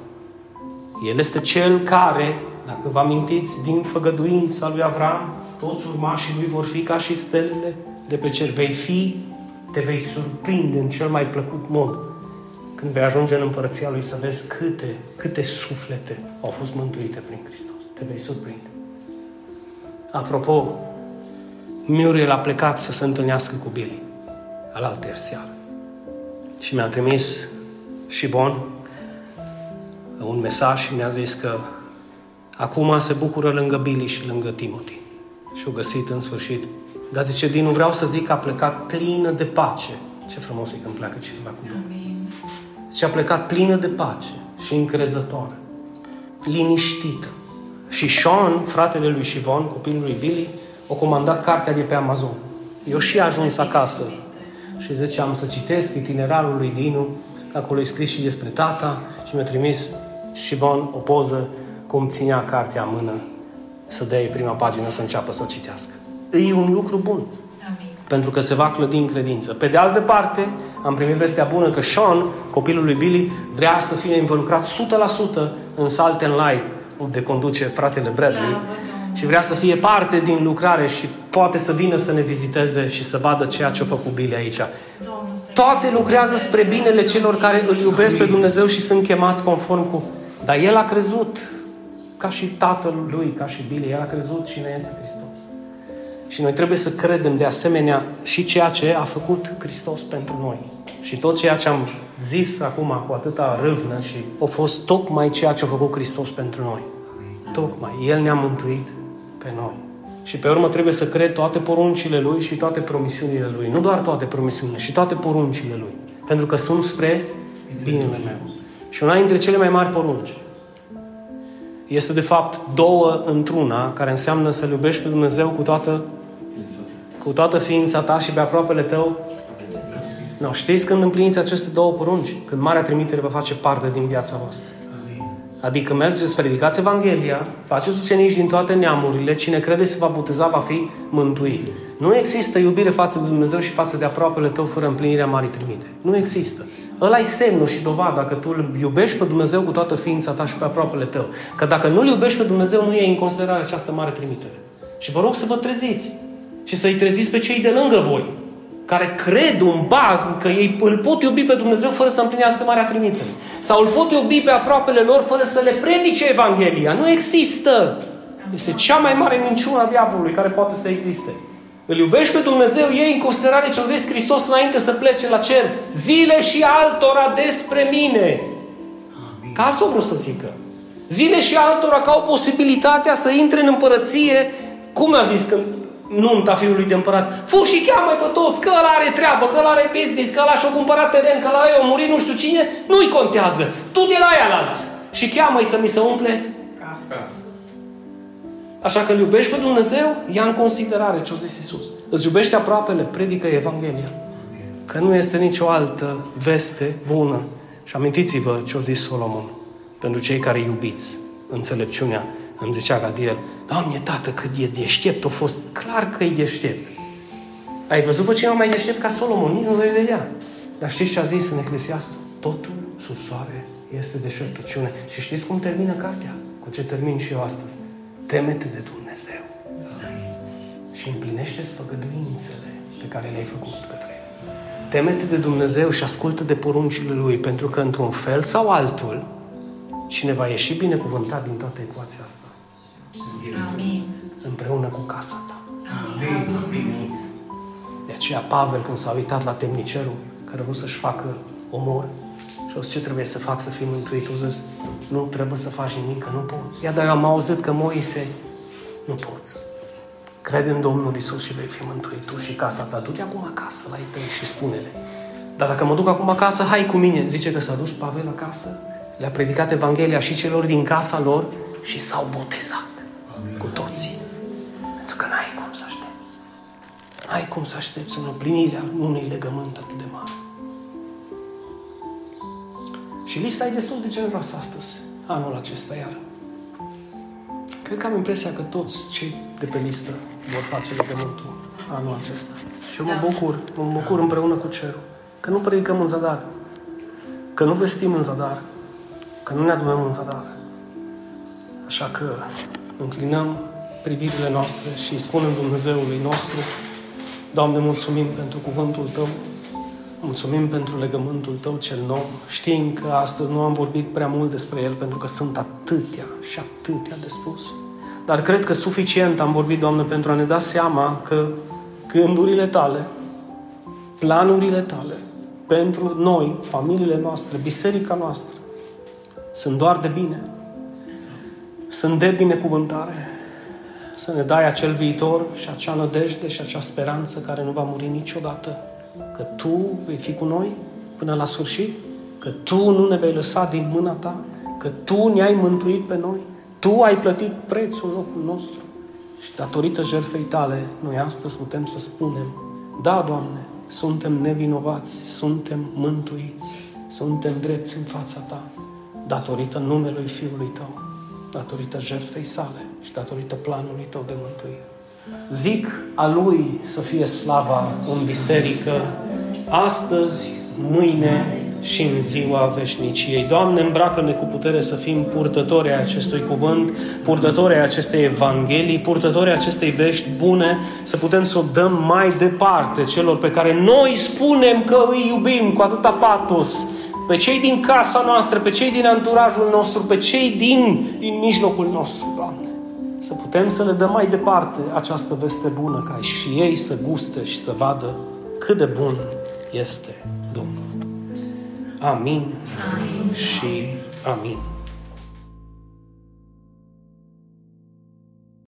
El 1.09 1.19
este 1.19 1.39
Cel 1.39 1.79
care, 1.79 2.39
dacă 2.65 2.89
vă 2.91 2.99
amintiți 2.99 3.63
din 3.63 3.81
făgăduința 3.81 4.69
lui 4.69 4.83
Avram, 4.83 5.33
toți 5.59 5.87
urmașii 5.87 6.33
lui 6.35 6.47
vor 6.47 6.65
fi 6.65 6.81
ca 6.81 6.97
și 6.97 7.15
stelele 7.15 7.75
de 8.07 8.15
pe 8.15 8.29
cer. 8.29 8.49
Vei 8.49 8.73
fi, 8.73 9.15
te 9.71 9.79
vei 9.79 9.99
surprinde 9.99 10.79
în 10.79 10.89
cel 10.89 11.07
mai 11.07 11.27
plăcut 11.27 11.65
mod 11.69 11.97
când 12.75 12.91
vei 12.91 13.03
ajunge 13.03 13.35
în 13.35 13.41
împărăția 13.41 13.89
Lui 13.89 14.01
să 14.01 14.17
vezi 14.21 14.47
câte, 14.47 14.95
câte 15.15 15.41
suflete 15.41 16.19
au 16.41 16.49
fost 16.49 16.75
mântuite 16.75 17.19
prin 17.27 17.39
Hristos. 17.43 17.75
Te 17.93 18.05
vei 18.07 18.19
surprinde. 18.19 18.72
Apropo, 20.13 20.79
Muriel 21.85 22.31
a 22.31 22.39
plecat 22.39 22.79
să 22.79 22.91
se 22.91 23.03
întâlnească 23.05 23.55
cu 23.63 23.69
Billy 23.69 24.01
al 24.73 24.83
alter 24.83 25.17
seară. 25.17 25.49
Și 26.59 26.75
mi-a 26.75 26.87
trimis 26.87 27.37
și 28.07 28.27
Bon 28.27 28.63
un 30.19 30.39
mesaj 30.39 30.81
și 30.81 30.93
mi-a 30.93 31.09
zis 31.09 31.33
că 31.33 31.57
acum 32.57 32.99
se 32.99 33.13
bucură 33.13 33.49
lângă 33.49 33.77
Billy 33.77 34.07
și 34.07 34.27
lângă 34.27 34.49
Timothy. 34.49 34.99
Și-au 35.55 35.71
găsit 35.71 36.09
în 36.09 36.19
sfârșit 36.19 36.63
dar 37.13 37.25
zice, 37.25 37.47
din 37.47 37.63
nu 37.63 37.71
vreau 37.71 37.91
să 37.91 38.05
zic 38.05 38.25
că 38.25 38.31
a 38.31 38.35
plecat 38.35 38.85
plină 38.85 39.31
de 39.31 39.45
pace. 39.45 39.99
Ce 40.29 40.39
frumos 40.39 40.71
e 40.71 40.75
când 40.83 40.95
pleacă 40.95 41.17
cineva 41.19 41.49
cu 41.49 41.55
Domnul. 41.67 42.27
Zice, 42.91 43.05
a 43.05 43.09
plecat 43.09 43.47
plină 43.47 43.75
de 43.75 43.87
pace 43.87 44.33
și 44.65 44.73
încrezătoare. 44.73 45.57
Liniștită. 46.43 47.27
Și 47.93 48.07
Sean, 48.07 48.61
fratele 48.65 49.07
lui 49.07 49.23
Shivon, 49.23 49.67
copilul 49.67 50.01
lui 50.01 50.15
Billy, 50.19 50.49
a 50.91 50.93
comandat 50.93 51.43
cartea 51.43 51.73
de 51.73 51.81
pe 51.81 51.93
Amazon. 51.93 52.33
Eu 52.89 52.97
și 52.97 53.19
ajuns 53.19 53.57
acasă 53.57 54.03
și 54.77 54.95
ziceam 54.95 55.33
să 55.33 55.45
citesc 55.45 55.95
itinerarul 55.95 56.55
lui 56.57 56.71
Dinu, 56.75 57.07
acolo 57.53 57.79
e 57.79 57.83
scris 57.83 58.09
și 58.09 58.21
despre 58.21 58.49
tata 58.49 59.01
și 59.27 59.35
mi-a 59.35 59.43
trimis 59.43 59.89
Shivon 60.33 60.89
o 60.91 60.99
poză 60.99 61.49
cum 61.87 62.07
ținea 62.07 62.43
cartea 62.43 62.83
în 62.83 62.89
mână 62.91 63.21
să 63.87 64.03
dea 64.03 64.19
prima 64.31 64.51
pagină 64.51 64.89
să 64.89 65.01
înceapă 65.01 65.31
să 65.31 65.43
o 65.43 65.45
citească 65.45 65.93
e 66.37 66.53
un 66.53 66.71
lucru 66.73 66.97
bun. 66.97 67.19
Amin. 67.65 67.87
Pentru 68.07 68.29
că 68.29 68.39
se 68.39 68.53
va 68.53 68.69
clădi 68.69 68.97
în 68.97 69.07
credință. 69.07 69.53
Pe 69.53 69.67
de 69.67 69.77
altă 69.77 70.01
parte, 70.01 70.53
am 70.83 70.95
primit 70.95 71.15
vestea 71.15 71.43
bună 71.53 71.69
că 71.69 71.81
Sean, 71.81 72.25
copilul 72.51 72.83
lui 72.83 72.93
Billy, 72.93 73.31
vrea 73.55 73.79
să 73.79 73.95
fie 73.95 74.17
involucrat 74.17 74.65
100% 74.65 74.67
în 75.75 75.89
Salt 75.89 76.21
and 76.21 76.33
Light, 76.33 76.63
unde 76.97 77.21
conduce 77.21 77.63
fratele 77.63 78.11
Bradley. 78.15 78.49
Slavă, 78.49 78.61
și 79.13 79.25
vrea 79.25 79.41
să 79.41 79.53
fie 79.53 79.75
parte 79.75 80.19
din 80.19 80.39
lucrare 80.43 80.87
și 80.87 81.07
poate 81.29 81.57
să 81.57 81.71
vină 81.71 81.97
să 81.97 82.11
ne 82.11 82.21
viziteze 82.21 82.89
și 82.89 83.03
să 83.03 83.17
vadă 83.17 83.45
ceea 83.45 83.69
ce 83.69 83.81
a 83.81 83.85
făcut 83.85 84.11
Billy 84.11 84.35
aici. 84.35 84.57
Domnul 85.03 85.37
Toate 85.53 85.91
lucrează 85.91 86.35
spre 86.35 86.63
binele 86.63 87.03
celor 87.03 87.37
care 87.37 87.63
îl 87.67 87.77
iubesc 87.77 88.17
pe 88.17 88.25
Dumnezeu 88.25 88.65
și 88.65 88.81
sunt 88.81 89.07
chemați 89.07 89.43
conform 89.43 89.91
cu... 89.91 90.03
Dar 90.45 90.57
el 90.57 90.75
a 90.75 90.85
crezut, 90.85 91.37
ca 92.17 92.29
și 92.29 92.45
tatăl 92.45 92.93
lui, 93.09 93.33
ca 93.37 93.47
și 93.47 93.65
Bile, 93.67 93.87
el 93.87 93.99
a 94.01 94.05
crezut 94.05 94.47
și 94.47 94.59
ne 94.59 94.71
este 94.75 94.91
Hristos. 94.97 95.37
Și 96.27 96.41
noi 96.41 96.53
trebuie 96.53 96.77
să 96.77 96.89
credem 96.89 97.37
de 97.37 97.45
asemenea 97.45 98.05
și 98.23 98.43
ceea 98.43 98.69
ce 98.69 98.95
a 98.99 99.03
făcut 99.03 99.45
Hristos 99.59 99.99
pentru 100.01 100.37
noi. 100.41 100.59
Și 101.01 101.17
tot 101.17 101.37
ceea 101.37 101.55
ce 101.55 101.69
am 101.69 101.87
zis 102.25 102.61
acum 102.61 103.03
cu 103.07 103.13
atâta 103.13 103.59
râvnă 103.61 103.99
și 103.99 104.15
a 104.41 104.45
fost 104.45 104.85
tocmai 104.85 105.29
ceea 105.29 105.53
ce 105.53 105.65
a 105.65 105.67
făcut 105.67 105.93
Hristos 105.93 106.29
pentru 106.29 106.63
noi. 106.63 106.81
Tocmai. 107.53 107.91
El 108.07 108.21
ne-a 108.21 108.33
mântuit 108.33 108.87
pe 109.37 109.53
noi. 109.55 109.75
Și 110.23 110.37
pe 110.37 110.49
urmă 110.49 110.67
trebuie 110.67 110.93
să 110.93 111.07
cred 111.07 111.33
toate 111.33 111.59
poruncile 111.59 112.19
Lui 112.19 112.41
și 112.41 112.55
toate 112.55 112.79
promisiunile 112.79 113.51
Lui. 113.55 113.69
Nu 113.69 113.79
doar 113.79 113.99
toate 113.99 114.25
promisiunile, 114.25 114.77
și 114.77 114.91
toate 114.91 115.13
poruncile 115.13 115.75
Lui. 115.79 115.95
Pentru 116.27 116.45
că 116.45 116.55
sunt 116.55 116.83
spre 116.83 117.23
binele 117.83 118.17
meu. 118.25 118.55
Și 118.89 119.03
una 119.03 119.15
dintre 119.15 119.37
cele 119.37 119.57
mai 119.57 119.69
mari 119.69 119.89
porunci 119.89 120.37
este 121.87 122.13
de 122.13 122.21
fapt 122.21 122.59
două 122.73 123.23
într-una, 123.25 123.93
care 123.93 124.09
înseamnă 124.09 124.49
să-L 124.49 124.69
iubești 124.69 125.01
pe 125.01 125.09
Dumnezeu 125.09 125.49
cu 125.49 125.61
toată, 125.61 126.03
cu 127.23 127.29
toată 127.29 127.57
ființa 127.57 128.01
ta 128.01 128.19
și 128.19 128.31
pe 128.31 128.39
aproapele 128.39 128.83
tău. 128.83 129.17
No, 130.43 130.53
știți 130.53 130.85
când 130.85 131.03
împliniți 131.03 131.37
aceste 131.37 131.69
două 131.73 131.91
porunci? 131.91 132.35
Când 132.45 132.61
Marea 132.61 132.81
Trimitere 132.81 133.21
va 133.21 133.29
face 133.29 133.53
parte 133.53 133.89
din 133.93 134.07
viața 134.07 134.39
voastră. 134.41 134.71
Adică 135.61 135.93
mergeți, 135.93 136.35
predicați 136.35 136.79
Evanghelia, 136.79 137.47
faceți 137.65 137.97
ucenici 138.01 138.33
din 138.33 138.47
toate 138.47 138.73
neamurile, 138.73 139.35
cine 139.35 139.59
crede 139.59 139.85
se 139.85 139.97
va 139.99 140.07
boteza 140.07 140.47
va 140.47 140.59
fi 140.59 140.89
mântuit. 141.09 141.67
Nu 141.97 142.15
există 142.15 142.59
iubire 142.59 142.89
față 142.89 143.19
de 143.19 143.27
Dumnezeu 143.27 143.59
și 143.59 143.69
față 143.69 143.97
de 143.97 144.05
aproapele 144.05 144.47
tău 144.49 144.65
fără 144.65 144.87
împlinirea 144.87 145.25
Marii 145.25 145.49
Trimite. 145.49 145.85
Nu 146.01 146.15
există. 146.15 146.65
Ăla 147.01 147.17
e 147.17 147.23
semnul 147.23 147.67
și 147.67 147.81
dovada 147.81 148.25
că 148.25 148.35
tu 148.35 148.53
îl 148.57 148.75
iubești 148.79 149.17
pe 149.17 149.25
Dumnezeu 149.25 149.61
cu 149.61 149.71
toată 149.71 149.95
ființa 149.95 150.31
ta 150.31 150.45
și 150.45 150.55
pe 150.55 150.63
aproapele 150.63 151.05
tău. 151.05 151.25
Că 151.55 151.65
dacă 151.65 151.87
nu-L 151.87 152.07
iubești 152.07 152.37
pe 152.37 152.43
Dumnezeu, 152.43 152.85
nu 152.85 152.93
e 152.93 153.07
în 153.07 153.15
considerare 153.15 153.63
această 153.63 153.91
mare 153.91 154.11
trimitere. 154.11 154.59
Și 154.99 155.11
vă 155.11 155.19
rog 155.19 155.35
să 155.35 155.45
vă 155.47 155.55
treziți. 155.55 156.11
Și 156.63 156.75
să-i 156.75 156.95
treziți 156.95 157.29
pe 157.29 157.39
cei 157.39 157.61
de 157.61 157.69
lângă 157.69 158.05
voi. 158.09 158.41
Care 158.93 159.15
cred 159.15 159.61
un 159.61 159.85
bază 159.87 160.37
că 160.41 160.47
ei 160.47 160.77
îl 160.79 160.97
pot 160.97 161.21
iubi 161.21 161.43
pe 161.43 161.55
Dumnezeu 161.55 161.89
fără 161.89 162.09
să 162.09 162.21
împlinească 162.21 162.63
Marea 162.65 162.85
Trimitere. 162.85 163.29
Sau 163.59 163.79
îl 163.79 163.87
pot 163.87 164.11
iubi 164.11 164.41
pe 164.41 164.51
aproapele 164.51 164.99
lor 164.99 165.25
fără 165.27 165.43
să 165.43 165.61
le 165.63 165.71
predice 165.71 166.25
Evanghelia. 166.29 166.93
Nu 166.93 167.09
există. 167.09 168.01
Este 168.53 168.71
cea 168.71 168.95
mai 168.95 169.13
mare 169.13 169.41
minciună 169.47 169.81
a 169.81 169.85
diavolului 169.85 170.31
care 170.31 170.49
poate 170.49 170.73
să 170.75 170.87
existe. 170.87 171.31
Îl 171.85 171.97
iubești 171.97 172.33
pe 172.33 172.39
Dumnezeu, 172.39 172.85
ei 172.93 173.13
în 173.13 173.19
considerare 173.19 173.69
ce 173.69 173.79
a 173.79 173.95
zis 173.95 174.09
Hristos 174.09 174.47
înainte 174.47 174.77
să 174.77 174.91
plece 174.91 175.29
la 175.29 175.37
cer. 175.37 175.69
Zile 175.91 176.41
și 176.41 176.65
altora 176.83 177.33
despre 177.45 177.87
mine. 177.91 178.41
Ca 179.53 179.63
asta 179.63 179.85
vreau 179.85 180.01
să 180.01 180.15
zică. 180.15 180.53
Zile 181.09 181.41
și 181.41 181.55
altora 181.55 182.01
ca 182.01 182.13
o 182.17 182.29
posibilitatea 182.31 183.15
să 183.15 183.29
intre 183.29 183.59
în 183.61 183.67
împărăție, 183.67 184.53
cum 184.93 185.13
a 185.13 185.25
zis 185.25 185.45
când 185.45 185.63
nunta 186.15 186.55
fiului 186.55 186.85
de 186.85 186.93
împărat. 186.93 187.25
Fu 187.49 187.63
și 187.63 187.85
cheamă 187.87 188.11
pe 188.21 188.27
toți, 188.33 188.61
că 188.61 188.69
ăla 188.79 188.91
are 188.97 189.09
treabă, 189.19 189.45
că 189.45 189.57
ăla 189.59 189.69
are 189.69 189.91
business, 189.97 190.33
că 190.33 190.39
ăla 190.41 190.55
și-a 190.61 190.71
cumpărat 190.77 191.11
teren, 191.11 191.41
că 191.41 191.47
ăla 191.51 191.63
a 191.81 191.85
murit 191.91 192.09
nu 192.09 192.19
știu 192.19 192.35
cine, 192.43 192.61
nu-i 192.87 193.09
contează. 193.17 193.63
Tu 193.91 194.01
de 194.11 194.17
la 194.23 194.27
aia 194.33 194.47
alți. 194.59 194.79
Și 195.11 195.25
cheamă-i 195.35 195.71
să 195.73 195.77
mi 195.81 195.87
se 195.87 195.99
umple 195.99 196.31
casa. 196.79 197.17
Așa 198.81 198.99
că 198.99 199.11
îl 199.11 199.19
iubești 199.19 199.51
pe 199.51 199.57
Dumnezeu, 199.57 200.15
ia 200.31 200.43
în 200.43 200.53
considerare 200.53 201.21
ce 201.21 201.31
a 201.33 201.35
zis 201.45 201.57
Isus. 201.57 201.85
Îți 202.09 202.25
iubește 202.25 202.55
aproapele, 202.55 203.03
predică 203.03 203.47
Evanghelia. 203.47 204.11
Că 204.85 204.97
nu 204.99 205.15
este 205.15 205.37
nicio 205.37 205.69
altă 205.69 206.25
veste 206.43 206.95
bună. 207.11 207.41
Și 207.83 207.95
amintiți-vă 207.95 208.61
ce 208.67 208.77
a 208.77 208.79
zis 208.79 209.01
Solomon. 209.01 209.43
Pentru 209.99 210.21
cei 210.21 210.39
care 210.39 210.59
iubiți 210.59 211.17
înțelepciunea, 211.49 212.25
îmi 212.63 212.73
zicea 212.73 212.99
Gadiel, 212.99 213.37
Doamne, 213.67 213.99
tată, 214.03 214.29
cât 214.29 214.51
e 214.57 214.67
deștept 214.67 215.25
a 215.25 215.27
fost. 215.27 215.55
Clar 215.71 216.09
că 216.09 216.23
e 216.23 216.29
deștept. 216.29 216.87
Ai 217.87 218.01
văzut 218.01 218.25
pe 218.25 218.33
cineva 218.33 218.55
mai 218.55 218.69
deștept 218.69 218.99
ca 219.01 219.09
Solomon? 219.09 219.51
Nici 219.53 219.65
nu 219.65 219.73
vei 219.73 219.89
vedea. 219.89 220.31
Dar 220.79 220.91
știți 220.91 221.11
ce 221.11 221.19
a 221.19 221.23
zis 221.23 221.49
în 221.49 221.57
Eclesiastul? 221.57 222.15
Totul 222.39 222.71
sub 223.05 223.15
soare 223.27 223.65
este 223.97 224.17
deșertăciune. 224.17 224.91
Și 225.09 225.21
știți 225.21 225.45
cum 225.45 225.59
termină 225.59 225.93
cartea? 225.93 226.35
Cu 226.59 226.69
ce 226.69 226.83
termin 226.83 227.17
și 227.17 227.33
eu 227.33 227.43
astăzi? 227.43 227.73
Temete 228.25 228.65
de 228.65 228.83
Dumnezeu. 228.93 229.41
Și 230.91 231.09
împlinește 231.09 231.61
făgăduințele 231.61 232.69
pe 233.01 233.07
care 233.07 233.29
le-ai 233.31 233.43
făcut 233.43 233.73
către 233.89 234.11
El. 234.17 234.23
Temete 234.89 235.25
de 235.25 235.37
Dumnezeu 235.37 235.89
și 235.89 236.03
ascultă 236.03 236.43
de 236.43 236.55
poruncile 236.55 237.13
Lui, 237.13 237.37
pentru 237.37 237.67
că 237.67 237.81
într-un 237.81 238.11
fel 238.11 238.43
sau 238.43 238.69
altul, 238.69 239.27
cine 240.07 240.33
va 240.33 240.47
ieși 240.47 240.73
binecuvântat 240.73 241.43
din 241.43 241.53
toată 241.53 241.81
ecuația 241.81 242.19
asta? 242.25 242.47
Amin. 243.71 244.07
Împreună 244.43 244.87
cu 244.87 244.99
casa 244.99 245.43
ta. 245.47 245.61
Amin. 246.67 247.11
De 248.07 248.13
aceea 248.13 248.39
Pavel, 248.39 248.81
când 248.81 248.97
s-a 248.97 249.11
uitat 249.11 249.43
la 249.43 249.51
temnicerul 249.51 250.15
care 250.45 250.59
a 250.59 250.63
vrut 250.63 250.75
să-și 250.75 250.97
facă 250.97 251.37
omor, 251.69 252.05
și 252.69 252.77
o 252.77 252.81
ce 252.81 252.99
trebuie 252.99 253.25
să 253.25 253.39
fac 253.39 253.59
să 253.59 253.69
fii 253.69 253.87
mântuit? 253.89 254.29
O 254.29 254.35
zis, 254.35 254.61
nu 255.07 255.21
trebuie 255.21 255.59
să 255.59 255.69
faci 255.69 255.91
nimic, 255.91 256.23
că 256.23 256.29
nu 256.33 256.39
poți. 256.39 256.83
Ia, 256.83 256.91
dar 256.91 257.05
eu 257.05 257.11
am 257.11 257.25
auzit 257.25 257.61
că 257.61 257.71
Moise, 257.71 258.27
nu 259.05 259.13
poți. 259.13 259.57
Crede 260.41 260.69
în 260.69 260.81
Domnul 260.81 261.15
Isus 261.15 261.43
și 261.43 261.53
vei 261.53 261.67
fi 261.67 261.83
mântuit 261.85 262.25
tu 262.25 262.37
și 262.37 262.53
casa 262.53 262.83
ta. 262.83 262.99
Du-te 262.99 263.21
acum 263.21 263.43
acasă 263.43 263.85
la 263.89 263.97
ei 263.97 264.05
tăi 264.11 264.21
și 264.37 264.45
spune-le. 264.45 264.91
Dar 265.57 265.67
dacă 265.67 265.85
mă 265.85 265.95
duc 265.95 266.07
acum 266.07 266.29
acasă, 266.29 266.63
hai 266.63 266.85
cu 266.85 266.97
mine. 266.97 267.27
Zice 267.27 267.51
că 267.51 267.59
s-a 267.59 267.75
dus 267.75 267.91
Pavel 267.91 268.27
acasă, 268.27 268.79
le-a 269.17 269.29
predicat 269.29 269.71
Evanghelia 269.71 270.19
și 270.19 270.35
celor 270.35 270.65
din 270.65 270.83
casa 270.83 271.19
lor 271.19 271.45
și 271.81 271.99
s-au 271.99 272.27
botezat 272.37 272.92
Amin. 272.92 272.92
Cu 273.57 273.67
toții. 273.67 274.17
Pentru 274.95 275.15
că 275.15 275.25
n-ai 275.25 275.53
cum 275.55 275.73
să 275.73 275.83
aștepți. 275.85 276.33
N-ai 277.29 277.47
cum 277.47 277.63
să 277.63 277.75
aștepți 277.77 278.19
în 278.19 278.25
împlinirea 278.31 278.83
unui 278.99 279.27
legământ 279.29 279.77
atât 279.77 279.97
de 279.97 280.03
mare. 280.11 280.31
Și 283.25 283.39
lista 283.39 283.65
e 283.65 283.69
destul 283.69 283.97
de 284.01 284.07
generoasă 284.07 284.55
astăzi, 284.55 284.99
anul 285.25 285.55
acesta 285.55 285.95
iar. 285.95 286.17
Cred 287.83 287.97
că 287.97 288.07
am 288.07 288.15
impresia 288.15 288.53
că 288.53 288.61
toți 288.61 288.97
cei 289.11 289.35
de 289.59 289.65
pe 289.65 289.77
listă 289.77 290.11
vor 290.53 290.79
face 290.79 290.93
legământul 290.93 291.53
anul 291.91 292.17
acesta. 292.21 292.53
Și 292.93 292.99
eu 292.99 293.05
mă 293.05 293.11
da. 293.11 293.27
bucur, 293.27 293.59
mă 293.75 293.91
bucur 293.93 294.19
împreună 294.19 294.55
cu 294.55 294.67
cerul. 294.67 294.99
Că 295.39 295.49
nu 295.49 295.59
predicăm 295.59 296.01
în 296.01 296.07
zadar. 296.07 296.45
Că 297.53 297.63
nu 297.63 297.73
vestim 297.73 298.13
în 298.13 298.21
zadar. 298.21 298.61
Că 299.43 299.53
nu 299.53 299.63
ne 299.63 299.71
adunăm 299.71 300.03
în 300.03 300.11
zadar. 300.11 300.45
Așa 301.85 302.09
că 302.09 302.35
înclinăm 302.97 303.57
privirile 304.03 304.49
noastre 304.51 304.89
și 305.05 305.17
spunem 305.17 305.49
Dumnezeului 305.61 306.17
nostru, 306.23 306.59
Doamne, 307.53 307.79
mulțumim 307.79 308.25
pentru 308.25 308.59
cuvântul 308.59 309.09
Tău, 309.13 309.27
Mulțumim 310.25 310.67
pentru 310.67 310.97
legământul 310.99 311.57
Tău 311.61 311.77
cel 311.77 311.97
nou. 312.07 312.25
Știm 312.47 312.93
că 312.93 313.07
astăzi 313.07 313.51
nu 313.51 313.59
am 313.59 313.73
vorbit 313.73 314.07
prea 314.07 314.27
mult 314.27 314.51
despre 314.51 314.81
el 314.81 314.91
pentru 314.91 315.17
că 315.17 315.27
sunt 315.27 315.57
atâtea 315.57 316.23
și 316.51 316.59
atâtea 316.59 317.17
de 317.21 317.27
spus. 317.27 317.61
Dar 318.25 318.41
cred 318.41 318.65
că 318.65 318.73
suficient 318.73 319.39
am 319.39 319.51
vorbit, 319.51 319.79
Doamne, 319.79 320.03
pentru 320.03 320.31
a 320.31 320.35
ne 320.35 320.43
da 320.43 320.59
seama 320.59 321.21
că 321.23 321.47
gândurile 322.07 322.67
Tale, 322.67 323.07
planurile 324.19 324.81
Tale, 324.81 325.13
pentru 325.67 326.15
noi, 326.17 326.59
familiile 326.61 327.19
noastre, 327.21 327.57
biserica 327.57 328.15
noastră, 328.15 328.57
sunt 329.53 329.77
doar 329.77 329.97
de 329.97 330.07
bine. 330.07 330.52
Sunt 331.93 332.19
de 332.19 332.29
binecuvântare. 332.37 333.13
Să 334.17 334.33
ne 334.35 334.41
dai 334.41 334.67
acel 334.67 334.93
viitor 334.93 335.45
și 335.55 335.69
acea 335.69 335.93
nădejde 335.93 336.47
și 336.47 336.61
acea 336.61 336.79
speranță 336.79 337.39
care 337.39 337.63
nu 337.63 337.71
va 337.71 337.81
muri 337.81 338.07
niciodată 338.07 338.77
că 339.35 339.43
Tu 339.43 339.99
vei 340.05 340.17
fi 340.17 340.33
cu 340.33 340.45
noi 340.45 340.67
până 341.17 341.33
la 341.33 341.45
sfârșit, 341.45 341.97
că 342.39 342.49
Tu 342.49 342.89
nu 342.89 343.07
ne 343.07 343.15
vei 343.15 343.33
lăsa 343.33 343.65
din 343.65 343.89
mâna 343.93 344.11
Ta, 344.11 344.35
că 344.77 344.89
Tu 344.89 345.33
ne-ai 345.33 345.53
mântuit 345.61 346.07
pe 346.07 346.17
noi, 346.17 346.39
Tu 346.79 347.01
ai 347.01 347.17
plătit 347.17 347.51
prețul 347.67 348.09
locul 348.09 348.41
nostru. 348.45 348.83
Și 349.39 349.55
datorită 349.55 350.01
jertfei 350.01 350.41
Tale, 350.41 350.79
noi 351.03 351.17
astăzi 351.17 351.57
putem 351.57 351.85
să 351.85 351.99
spunem, 351.99 352.47
da, 353.01 353.23
Doamne, 353.27 353.67
suntem 353.87 354.41
nevinovați, 354.41 355.11
suntem 355.11 355.85
mântuiți, 355.93 356.71
suntem 357.07 357.53
drepți 357.61 357.97
în 357.97 358.03
fața 358.03 358.39
Ta, 358.39 358.61
datorită 359.27 359.77
numelui 359.77 360.27
Fiului 360.27 360.71
Tău, 360.73 361.11
datorită 361.53 361.99
jertfei 361.99 362.43
sale 362.43 362.83
și 363.03 363.13
datorită 363.13 363.55
planului 363.55 364.07
Tău 364.09 364.23
de 364.27 364.33
mântuire. 364.41 364.85
Zic 365.53 365.87
a 366.15 366.27
Lui 366.27 366.79
să 366.83 366.99
fie 366.99 367.25
slava 367.25 367.91
în 368.11 368.25
biserică, 368.25 368.91
astăzi, 369.69 370.49
mâine 370.91 371.57
și 371.81 372.01
în 372.01 372.21
ziua 372.21 372.73
veșniciei. 372.77 373.43
Doamne, 373.43 373.81
îmbracă-ne 373.81 374.31
cu 374.31 374.45
putere 374.45 374.81
să 374.81 374.95
fim 374.95 375.23
purtători 375.23 375.91
ai 375.91 376.01
acestui 376.01 376.43
cuvânt, 376.49 376.91
purtători 377.23 377.73
ai 377.73 377.83
acestei 377.83 378.23
evanghelii, 378.23 378.99
purtători 378.99 379.49
ai 379.49 379.55
acestei 379.55 379.89
vești 379.89 380.29
bune, 380.37 380.77
să 381.03 381.17
putem 381.17 381.43
să 381.43 381.57
o 381.57 381.63
dăm 381.73 382.03
mai 382.07 382.31
departe 382.37 383.03
celor 383.03 383.37
pe 383.37 383.51
care 383.51 383.81
noi 383.81 384.15
spunem 384.15 384.83
că 384.83 385.03
îi 385.09 385.25
iubim 385.27 385.71
cu 385.71 385.81
atâta 385.81 386.11
patos, 386.11 386.87
pe 387.27 387.37
cei 387.37 387.59
din 387.59 387.81
casa 387.81 388.23
noastră, 388.25 388.59
pe 388.59 388.69
cei 388.69 388.91
din 388.91 389.05
anturajul 389.05 389.69
nostru, 389.71 390.03
pe 390.03 390.17
cei 390.17 390.51
din, 390.51 391.09
din 391.19 391.39
mijlocul 391.39 391.89
nostru, 391.91 392.33
Doamne. 392.35 392.67
Să 393.17 393.33
putem 393.33 393.69
să 393.69 393.83
le 393.83 393.91
dăm 393.91 394.11
mai 394.11 394.27
departe 394.27 394.79
această 394.93 395.37
veste 395.39 395.67
bună, 395.67 396.03
ca 396.07 396.17
și 396.21 396.47
ei 396.49 396.75
să 396.75 396.97
guste 397.07 397.45
și 397.45 397.57
să 397.57 397.73
vadă 397.77 398.15
cât 398.59 398.77
de 398.77 398.85
bun 398.85 399.15
este 399.71 400.25
Domnul. 400.53 400.83
Amin, 401.99 402.53
amin. 402.93 403.33
și 403.33 403.85
amin. 404.37 404.57